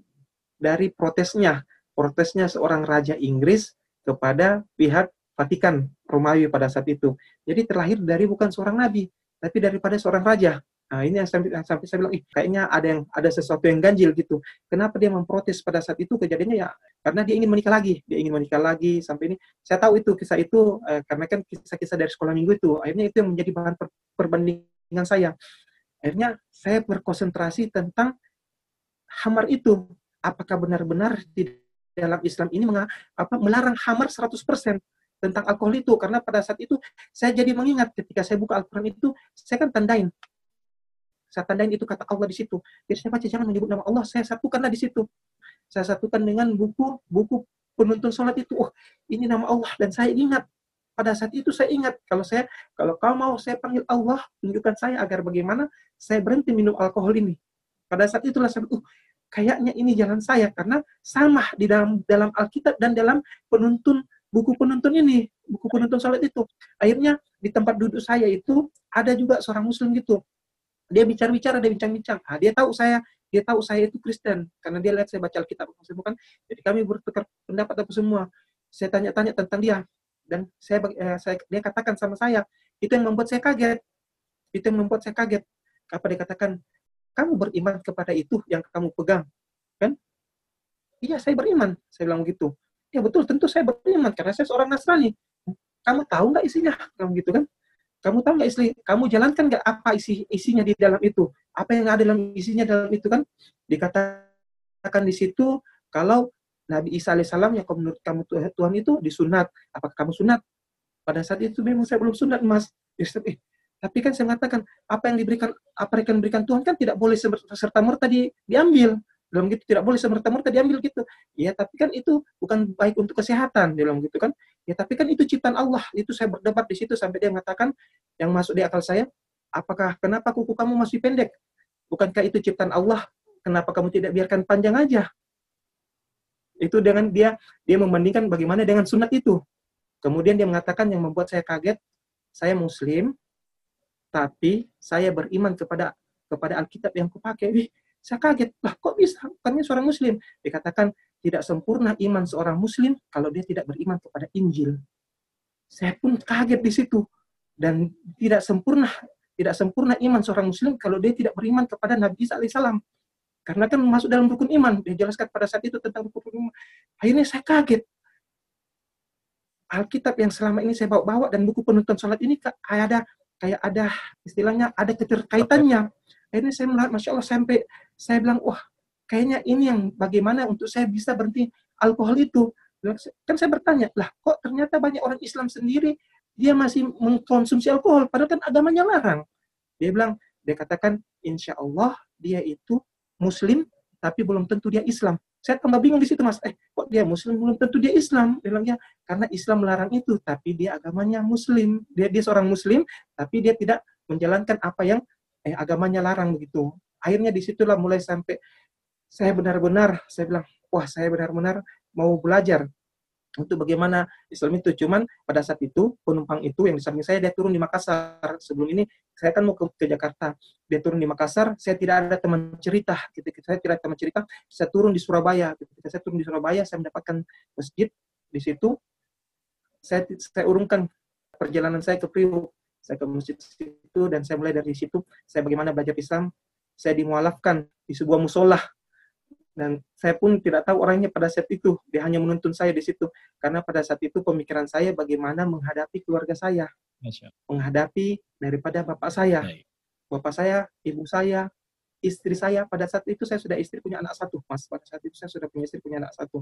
dari 0.60 0.88
protesnya 0.92 1.60
protesnya 1.94 2.50
seorang 2.50 2.84
raja 2.84 3.18
Inggris 3.18 3.74
kepada 4.04 4.66
pihak 4.76 5.10
Vatikan 5.34 5.90
Romawi 6.06 6.46
pada 6.46 6.70
saat 6.70 6.86
itu. 6.86 7.18
Jadi 7.42 7.66
terlahir 7.66 7.98
dari 7.98 8.30
bukan 8.30 8.54
seorang 8.54 8.78
nabi, 8.78 9.10
tapi 9.42 9.58
daripada 9.58 9.98
seorang 9.98 10.22
raja. 10.22 10.62
Nah, 10.94 11.02
ini 11.02 11.18
yang 11.18 11.26
sampai, 11.26 11.50
sampai 11.66 11.86
saya 11.90 12.06
bilang, 12.06 12.14
Ih, 12.14 12.22
kayaknya 12.30 12.70
ada 12.70 12.86
yang 12.86 13.02
ada 13.10 13.30
sesuatu 13.34 13.66
yang 13.66 13.82
ganjil 13.82 14.14
gitu. 14.14 14.38
Kenapa 14.70 15.02
dia 15.02 15.10
memprotes 15.10 15.66
pada 15.66 15.82
saat 15.82 15.98
itu 15.98 16.22
kejadiannya 16.22 16.58
ya 16.62 16.70
karena 17.02 17.26
dia 17.26 17.34
ingin 17.34 17.50
menikah 17.50 17.74
lagi, 17.74 18.06
dia 18.06 18.22
ingin 18.22 18.30
menikah 18.30 18.62
lagi 18.62 19.02
sampai 19.02 19.34
ini. 19.34 19.36
Saya 19.66 19.82
tahu 19.82 19.98
itu 19.98 20.14
kisah 20.14 20.38
itu 20.38 20.78
eh, 20.86 21.02
karena 21.10 21.26
kan 21.26 21.40
kisah-kisah 21.50 21.98
dari 21.98 22.12
sekolah 22.14 22.34
minggu 22.38 22.52
itu. 22.62 22.72
Akhirnya 22.78 23.10
itu 23.10 23.16
yang 23.26 23.30
menjadi 23.34 23.52
bahan 23.58 23.74
per, 23.74 23.88
perbandingan 24.14 25.06
saya. 25.10 25.34
Akhirnya 25.98 26.38
saya 26.54 26.86
berkonsentrasi 26.86 27.74
tentang 27.74 28.14
hamar 29.26 29.50
itu. 29.50 29.90
Apakah 30.22 30.62
benar-benar 30.62 31.26
di 31.34 31.63
dalam 31.94 32.20
Islam 32.26 32.50
ini 32.50 32.64
menga, 32.66 32.86
apa, 33.14 33.36
melarang 33.38 33.78
hamar 33.86 34.10
100% 34.10 34.34
tentang 35.24 35.44
alkohol 35.48 35.74
itu. 35.80 35.96
Karena 35.96 36.20
pada 36.20 36.44
saat 36.44 36.60
itu 36.60 36.76
saya 37.16 37.32
jadi 37.32 37.56
mengingat 37.56 37.96
ketika 37.96 38.28
saya 38.28 38.36
buka 38.36 38.60
Al-Qur'an 38.60 38.92
itu 38.92 39.16
saya 39.32 39.64
kan 39.64 39.72
tandain. 39.72 40.12
Saya 41.32 41.48
tandain 41.48 41.72
itu 41.72 41.88
kata 41.88 42.04
Allah 42.06 42.28
di 42.28 42.36
situ. 42.36 42.60
Jadi 42.86 42.98
saya 43.00 43.10
baca 43.16 43.26
jangan 43.26 43.48
menyebut 43.48 43.70
nama 43.72 43.82
Allah 43.88 44.04
saya 44.04 44.28
satukanlah 44.28 44.68
di 44.68 44.78
situ. 44.78 45.08
Saya 45.72 45.88
satukan 45.96 46.22
dengan 46.22 46.52
buku 46.54 47.02
buku 47.08 47.48
penuntun 47.74 48.12
sholat 48.14 48.36
itu. 48.38 48.54
Oh 48.60 48.70
ini 49.08 49.26
nama 49.26 49.48
Allah. 49.50 49.72
Dan 49.80 49.90
saya 49.90 50.14
ingat 50.14 50.46
pada 50.94 51.18
saat 51.18 51.34
itu 51.34 51.50
saya 51.50 51.74
ingat 51.74 51.98
kalau 52.06 52.22
saya 52.22 52.46
kalau 52.78 52.94
kau 53.02 53.18
mau 53.18 53.34
saya 53.42 53.58
panggil 53.58 53.82
Allah 53.90 54.22
tunjukkan 54.46 54.78
saya 54.78 54.96
agar 55.02 55.26
bagaimana 55.26 55.66
saya 55.98 56.22
berhenti 56.22 56.54
minum 56.54 56.78
alkohol 56.78 57.18
ini. 57.18 57.34
Pada 57.90 58.06
saat 58.06 58.22
itulah 58.30 58.50
saya 58.50 58.70
uh, 58.70 58.84
kayaknya 59.34 59.74
ini 59.74 59.98
jalan 59.98 60.22
saya 60.22 60.54
karena 60.54 60.86
sama 61.02 61.50
di 61.58 61.66
dalam 61.66 62.06
dalam 62.06 62.30
Alkitab 62.30 62.78
dan 62.78 62.94
dalam 62.94 63.18
penuntun 63.50 64.06
buku 64.34 64.58
penuntun 64.58 64.94
ini, 64.98 65.30
buku 65.46 65.66
penuntun 65.70 66.02
salat 66.02 66.22
itu. 66.22 66.42
Akhirnya 66.82 67.22
di 67.38 67.50
tempat 67.54 67.78
duduk 67.78 68.02
saya 68.02 68.26
itu 68.30 68.70
ada 68.90 69.14
juga 69.14 69.42
seorang 69.42 69.70
muslim 69.70 69.94
gitu. 69.94 70.22
Dia 70.90 71.06
bicara-bicara, 71.06 71.62
dia 71.62 71.70
bincang-bincang. 71.70 72.22
Ah, 72.26 72.38
dia 72.42 72.50
tahu 72.50 72.74
saya, 72.74 73.02
dia 73.30 73.42
tahu 73.46 73.62
saya 73.62 73.86
itu 73.90 73.98
Kristen 74.02 74.50
karena 74.62 74.78
dia 74.82 74.94
lihat 74.94 75.10
saya 75.10 75.22
baca 75.22 75.38
Alkitab 75.42 75.70
bukan. 75.70 76.14
Jadi 76.50 76.62
kami 76.66 76.82
bertukar 76.82 77.26
pendapat 77.46 77.86
apa 77.86 77.92
semua. 77.94 78.22
Saya 78.74 78.90
tanya-tanya 78.90 79.38
tentang 79.38 79.62
dia 79.62 79.78
dan 80.26 80.50
saya, 80.58 80.82
eh, 80.98 81.18
saya 81.22 81.36
dia 81.46 81.62
katakan 81.62 81.94
sama 81.94 82.18
saya, 82.18 82.42
itu 82.82 82.90
yang 82.90 83.06
membuat 83.06 83.30
saya 83.30 83.42
kaget. 83.42 83.80
Itu 84.50 84.70
yang 84.70 84.86
membuat 84.86 85.06
saya 85.06 85.14
kaget. 85.14 85.46
Apa 85.94 86.06
dia 86.10 86.20
katakan, 86.26 86.58
kamu 87.14 87.32
beriman 87.38 87.78
kepada 87.80 88.12
itu 88.14 88.42
yang 88.50 88.62
kamu 88.74 88.90
pegang, 88.98 89.24
kan? 89.78 89.94
Iya, 91.00 91.22
saya 91.22 91.38
beriman. 91.38 91.78
Saya 91.94 92.10
bilang 92.10 92.26
begitu. 92.26 92.54
Ya 92.94 93.02
betul, 93.02 93.26
tentu 93.26 93.50
saya 93.50 93.66
beriman 93.66 94.14
karena 94.14 94.34
saya 94.34 94.46
seorang 94.46 94.70
Nasrani. 94.70 95.14
Kamu 95.84 96.06
tahu 96.08 96.26
nggak 96.34 96.46
isinya? 96.46 96.74
Kamu 96.96 97.12
gitu 97.18 97.30
kan? 97.36 97.44
Kamu 98.04 98.20
tahu 98.20 98.34
nggak 98.40 98.50
isi? 98.52 98.72
Kamu 98.84 99.04
jalankan 99.08 99.44
nggak 99.48 99.64
apa 99.64 99.96
isi 99.96 100.28
isinya 100.28 100.64
di 100.64 100.76
dalam 100.76 101.00
itu? 101.00 101.28
Apa 101.56 101.72
yang 101.76 101.88
ada 101.88 102.04
dalam 102.04 102.32
isinya 102.36 102.64
dalam 102.64 102.92
itu 102.92 103.08
kan? 103.08 103.24
Dikatakan 103.68 105.04
di 105.04 105.14
situ 105.16 105.60
kalau 105.88 106.32
Nabi 106.68 106.96
Isa 106.96 107.12
alaihissalam 107.12 107.60
yang 107.60 107.68
menurut 107.68 108.00
kamu 108.00 108.24
Tuhan 108.28 108.74
itu 108.76 109.00
disunat. 109.04 109.52
Apakah 109.76 109.96
kamu 110.08 110.12
sunat? 110.16 110.40
Pada 111.04 111.20
saat 111.20 111.44
itu 111.44 111.60
memang 111.60 111.84
saya 111.84 112.00
belum 112.00 112.16
sunat, 112.16 112.40
Mas. 112.44 112.72
Eh, 112.96 113.38
tapi 113.84 114.00
kan 114.00 114.16
saya 114.16 114.32
mengatakan 114.32 114.64
apa 114.88 115.12
yang 115.12 115.20
diberikan 115.20 115.52
apa 115.76 115.94
yang 116.00 116.24
diberikan 116.24 116.48
Tuhan 116.48 116.64
kan 116.64 116.80
tidak 116.80 116.96
boleh 116.96 117.20
serta 117.52 117.84
merta 117.84 118.08
di, 118.08 118.32
diambil. 118.48 118.96
Dalam 119.28 119.50
gitu 119.50 119.66
tidak 119.66 119.82
boleh 119.82 119.98
semerta-merta 119.98 120.54
diambil 120.54 120.78
gitu. 120.78 121.02
Ya 121.34 121.58
tapi 121.58 121.74
kan 121.76 121.90
itu 121.90 122.22
bukan 122.38 122.70
baik 122.78 122.96
untuk 123.02 123.18
kesehatan 123.18 123.74
dalam 123.74 124.00
gitu 124.00 124.22
kan. 124.22 124.30
Ya 124.64 124.78
tapi 124.78 124.94
kan 124.94 125.10
itu 125.10 125.26
ciptaan 125.26 125.58
Allah. 125.58 125.84
Itu 125.92 126.16
saya 126.16 126.32
berdebat 126.32 126.70
di 126.70 126.78
situ 126.80 126.94
sampai 126.94 127.18
dia 127.18 127.34
mengatakan 127.34 127.74
yang 128.22 128.30
masuk 128.30 128.56
di 128.56 128.64
akal 128.64 128.80
saya 128.80 129.10
apakah 129.50 129.98
kenapa 129.98 130.30
kuku 130.32 130.54
kamu 130.54 130.78
masih 130.78 131.02
pendek? 131.02 131.34
Bukankah 131.90 132.24
itu 132.30 132.40
ciptaan 132.46 132.70
Allah? 132.72 133.10
Kenapa 133.42 133.74
kamu 133.74 133.90
tidak 133.90 134.16
biarkan 134.16 134.46
panjang 134.46 134.78
aja? 134.78 135.10
Itu 136.62 136.80
dengan 136.80 137.10
dia 137.10 137.36
dia 137.66 137.82
membandingkan 137.82 138.30
bagaimana 138.30 138.64
dengan 138.70 138.86
sunat 138.86 139.10
itu. 139.12 139.42
Kemudian 139.98 140.38
dia 140.38 140.46
mengatakan 140.46 140.88
yang 140.94 141.02
membuat 141.04 141.34
saya 141.34 141.42
kaget 141.42 141.82
saya 142.30 142.54
muslim 142.54 143.18
tapi 144.14 144.70
saya 144.78 145.10
beriman 145.10 145.58
kepada 145.58 145.98
kepada 146.30 146.62
Alkitab 146.62 146.94
yang 146.94 147.10
kupakai 147.10 147.50
saya 148.04 148.20
kaget, 148.20 148.52
lah 148.60 148.76
kok 148.76 149.00
bisa? 149.00 149.24
Bukannya 149.40 149.64
seorang 149.64 149.88
muslim. 149.88 150.20
Dikatakan 150.44 150.92
tidak 151.24 151.40
sempurna 151.48 151.96
iman 151.96 152.28
seorang 152.28 152.60
muslim 152.60 153.00
kalau 153.08 153.32
dia 153.32 153.48
tidak 153.48 153.64
beriman 153.64 153.96
kepada 153.96 154.28
Injil. 154.36 154.76
Saya 155.72 155.96
pun 155.96 156.20
kaget 156.20 156.60
di 156.60 156.68
situ. 156.68 157.00
Dan 157.56 157.96
tidak 158.20 158.44
sempurna 158.44 158.92
tidak 159.34 159.56
sempurna 159.56 159.96
iman 160.04 160.20
seorang 160.20 160.52
muslim 160.52 160.76
kalau 160.76 161.00
dia 161.00 161.16
tidak 161.16 161.32
beriman 161.32 161.64
kepada 161.64 161.96
Nabi 161.96 162.28
Isa 162.28 162.36
alaihissalam. 162.36 162.78
Karena 163.48 163.72
kan 163.72 163.80
masuk 163.80 164.12
dalam 164.12 164.28
rukun 164.28 164.52
iman. 164.52 164.84
Dia 164.84 165.00
jelaskan 165.00 165.32
pada 165.32 165.48
saat 165.48 165.64
itu 165.64 165.80
tentang 165.80 166.04
rukun 166.04 166.44
iman. 166.44 166.54
Akhirnya 167.00 167.24
saya 167.24 167.40
kaget. 167.40 167.88
Alkitab 169.72 170.20
yang 170.20 170.30
selama 170.30 170.60
ini 170.60 170.76
saya 170.76 170.92
bawa-bawa 170.92 171.32
dan 171.32 171.48
buku 171.48 171.64
penuntun 171.64 171.96
sholat 171.96 172.20
ini 172.20 172.36
ada 172.68 173.08
kayak 173.42 173.60
ada 173.62 173.94
istilahnya 174.26 174.72
ada 174.74 174.92
keterkaitannya. 174.94 175.90
Akhirnya 176.34 176.54
saya 176.54 176.68
melihat, 176.70 176.90
masya 176.90 177.10
Allah 177.14 177.28
sampai 177.28 177.58
saya 177.94 178.18
bilang, 178.18 178.42
wah 178.42 178.58
kayaknya 179.06 179.46
ini 179.46 179.70
yang 179.70 179.80
bagaimana 179.94 180.50
untuk 180.50 180.66
saya 180.66 180.90
bisa 180.90 181.14
berhenti 181.14 181.50
alkohol 181.78 182.18
itu. 182.18 182.50
Kan 183.24 183.38
saya 183.38 183.50
bertanya, 183.54 183.88
lah 183.96 184.10
kok 184.20 184.42
ternyata 184.42 184.82
banyak 184.82 185.00
orang 185.00 185.22
Islam 185.22 185.48
sendiri 185.48 185.96
dia 186.34 186.58
masih 186.58 186.90
mengkonsumsi 186.90 187.70
alkohol, 187.70 188.10
padahal 188.10 188.38
kan 188.38 188.42
agamanya 188.42 188.82
larang. 188.82 189.22
Dia 189.78 189.94
bilang, 189.94 190.18
dia 190.42 190.58
katakan, 190.58 190.98
insya 191.22 191.54
Allah 191.54 191.94
dia 192.18 192.42
itu 192.42 192.82
Muslim, 193.22 193.70
tapi 194.02 194.26
belum 194.26 194.50
tentu 194.50 194.74
dia 194.74 194.82
Islam. 194.82 195.22
Saya 195.44 195.60
tambah 195.60 195.84
bingung 195.84 196.00
di 196.00 196.08
situ, 196.08 196.24
Mas. 196.24 196.40
Eh, 196.48 196.56
kok 196.72 196.88
dia 196.88 197.04
Muslim 197.04 197.36
belum 197.36 197.60
tentu 197.60 197.76
dia 197.76 197.92
Islam? 197.92 198.40
Dia 198.40 198.48
bilang, 198.48 198.64
ya, 198.64 198.80
karena 199.04 199.28
Islam 199.28 199.58
melarang 199.68 199.92
itu, 199.92 200.16
tapi 200.24 200.56
dia 200.56 200.80
agamanya 200.80 201.20
Muslim. 201.20 201.84
Dia 201.92 202.08
dia 202.08 202.24
seorang 202.24 202.48
Muslim, 202.48 202.88
tapi 203.12 203.44
dia 203.44 203.52
tidak 203.52 203.84
menjalankan 204.08 204.56
apa 204.64 204.82
yang 204.88 205.00
eh, 205.44 205.52
agamanya 205.52 206.00
larang 206.00 206.32
begitu. 206.32 206.72
Akhirnya 207.04 207.36
di 207.36 207.44
situlah 207.44 207.76
mulai 207.76 208.00
sampai 208.00 208.40
saya 209.12 209.36
benar-benar, 209.36 210.00
saya 210.08 210.32
bilang, 210.32 210.46
wah 210.72 210.88
saya 210.88 211.12
benar-benar 211.12 211.60
mau 211.92 212.16
belajar 212.18 212.72
untuk 213.38 213.66
bagaimana 213.66 214.06
Islam 214.30 214.62
itu. 214.62 214.86
Cuman 214.86 215.06
pada 215.26 215.42
saat 215.42 215.60
itu 215.66 215.98
penumpang 216.06 216.46
itu 216.46 216.70
yang 216.70 216.78
di 216.78 216.84
saya 216.84 217.18
dia 217.18 217.34
turun 217.34 217.54
di 217.54 217.62
Makassar. 217.62 218.38
Sebelum 218.38 218.70
ini 218.74 218.84
saya 219.18 219.34
kan 219.34 219.44
mau 219.46 219.58
ke, 219.58 219.86
Jakarta. 219.86 220.38
Dia 220.70 220.80
turun 220.82 221.02
di 221.02 221.08
Makassar, 221.10 221.58
saya 221.58 221.78
tidak 221.78 222.06
ada 222.08 222.16
teman 222.18 222.58
cerita. 222.58 222.98
Ketika 223.14 223.40
saya 223.42 223.58
tidak 223.62 223.74
ada 223.80 223.84
teman 223.90 223.98
cerita, 223.98 224.20
saya 224.50 224.68
turun 224.70 224.92
di 224.94 225.02
Surabaya. 225.02 225.54
Ketika 225.58 225.88
saya 225.90 226.02
turun 226.02 226.18
di 226.22 226.26
Surabaya, 226.26 226.62
saya 226.66 226.82
mendapatkan 226.82 227.22
masjid 227.58 227.88
di 228.30 228.40
situ. 228.42 228.78
Saya 229.84 230.08
saya 230.18 230.46
urungkan 230.48 230.88
perjalanan 231.36 231.82
saya 231.82 231.98
ke 231.98 232.08
Priok. 232.10 232.54
Saya 232.84 233.00
ke 233.00 233.06
masjid 233.08 233.38
situ 233.40 234.02
dan 234.12 234.28
saya 234.28 234.36
mulai 234.36 234.52
dari 234.52 234.76
situ. 234.76 235.00
Saya 235.24 235.46
bagaimana 235.48 235.72
belajar 235.72 235.96
Islam. 235.96 236.28
Saya 236.76 236.98
dimualafkan 236.98 237.64
di 237.88 237.94
sebuah 237.96 238.20
musola 238.20 238.60
dan 239.54 239.86
saya 239.94 240.18
pun 240.18 240.42
tidak 240.42 240.66
tahu 240.66 240.82
orangnya 240.82 241.14
pada 241.14 241.30
saat 241.30 241.46
itu. 241.54 241.78
Dia 241.90 242.02
hanya 242.06 242.18
menuntun 242.18 242.52
saya 242.58 242.74
di 242.74 242.82
situ. 242.82 243.06
Karena 243.38 243.62
pada 243.62 243.86
saat 243.86 244.02
itu 244.02 244.26
pemikiran 244.26 244.66
saya 244.66 244.92
bagaimana 244.98 245.46
menghadapi 245.46 246.02
keluarga 246.02 246.34
saya. 246.34 246.66
Menghadapi 247.46 248.18
daripada 248.42 248.82
bapak 248.82 249.14
saya. 249.14 249.46
Bapak 250.10 250.34
saya 250.34 250.66
ibu 250.82 251.06
saya 251.06 251.54
istri 252.02 252.34
saya. 252.34 252.66
Pada 252.66 252.90
saat 252.90 253.06
itu 253.06 253.24
saya 253.30 253.38
sudah 253.38 253.58
istri 253.62 253.78
punya 253.78 254.02
anak 254.02 254.18
satu. 254.18 254.42
Mas 254.50 254.66
pada 254.66 254.84
saat 254.90 255.02
itu 255.06 255.14
saya 255.14 255.30
sudah 255.30 255.46
punya 255.46 255.70
istri 255.70 255.78
punya 255.80 256.02
anak 256.02 256.18
satu. 256.18 256.42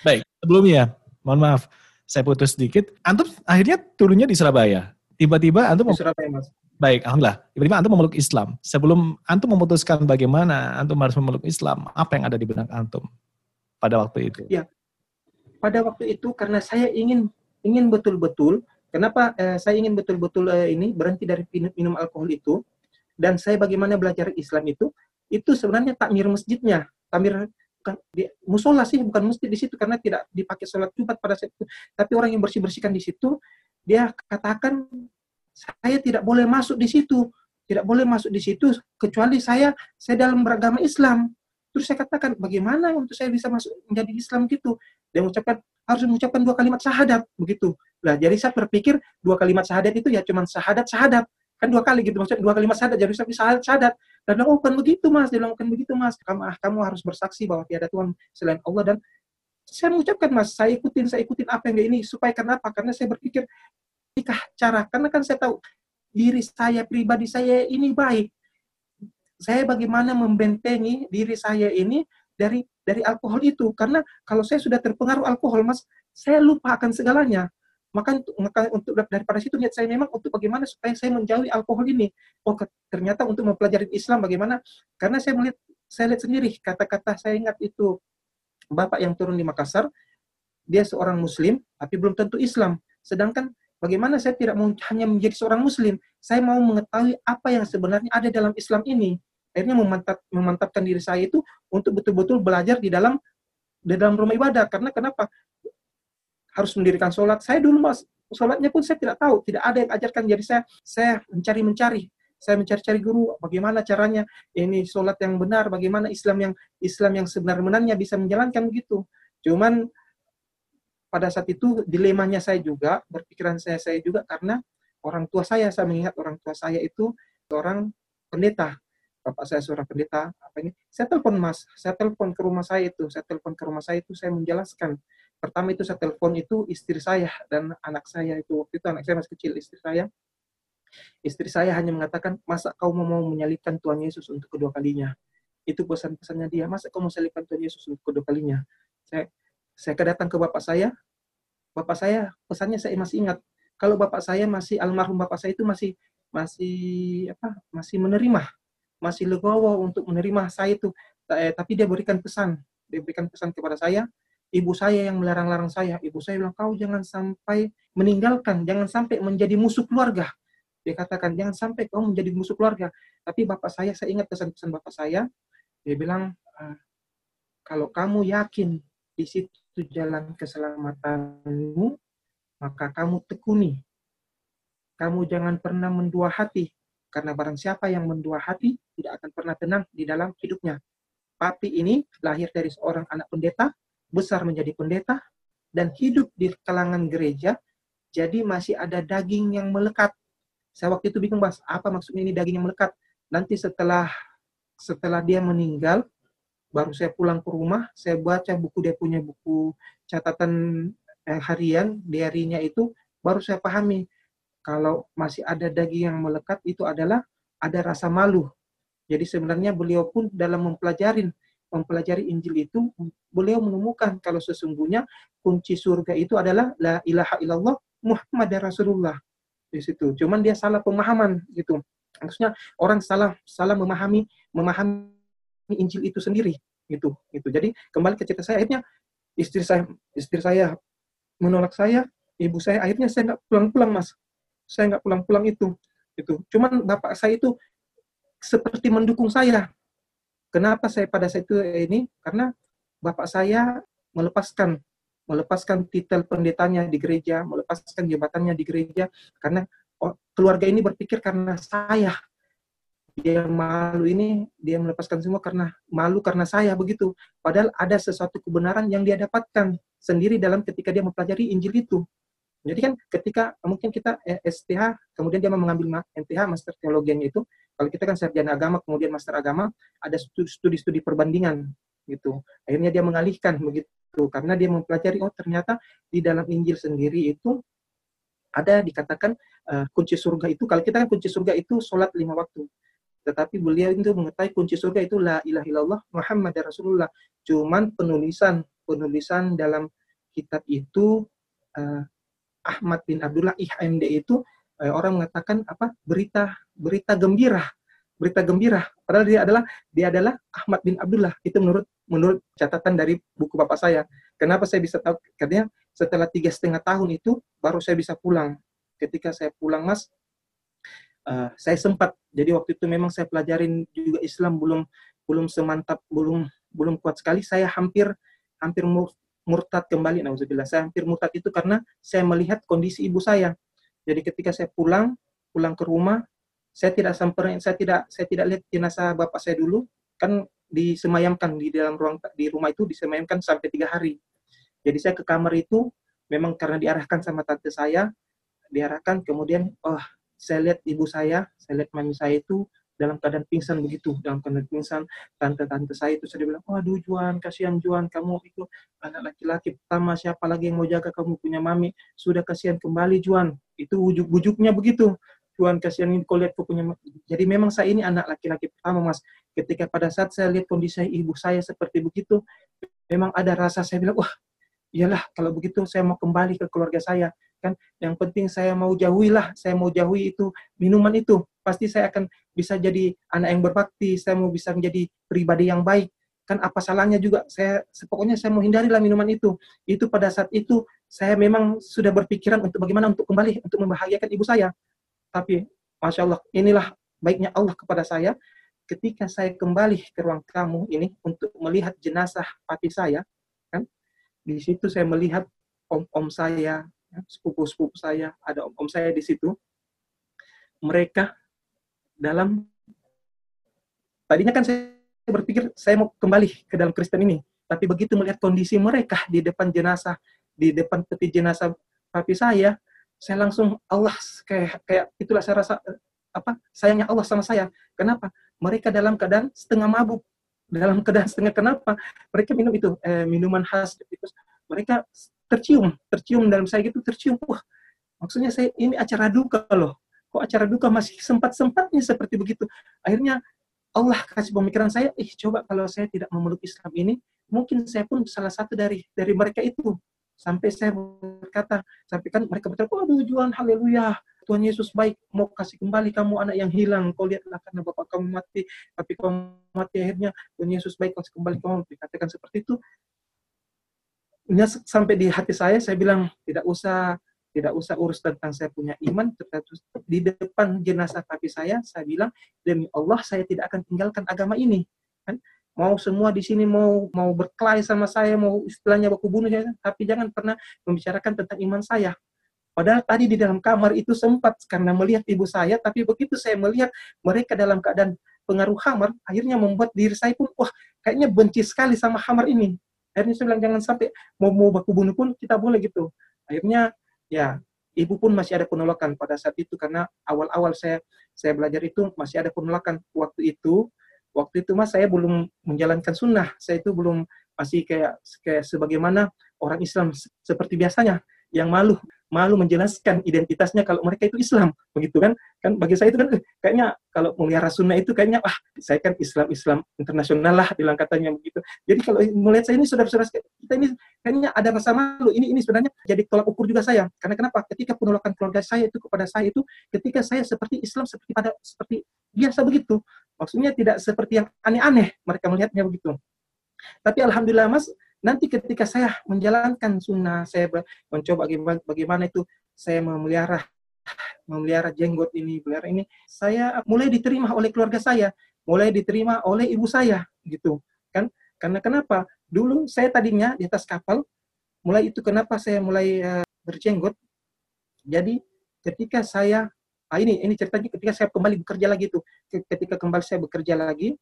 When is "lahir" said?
192.20-192.52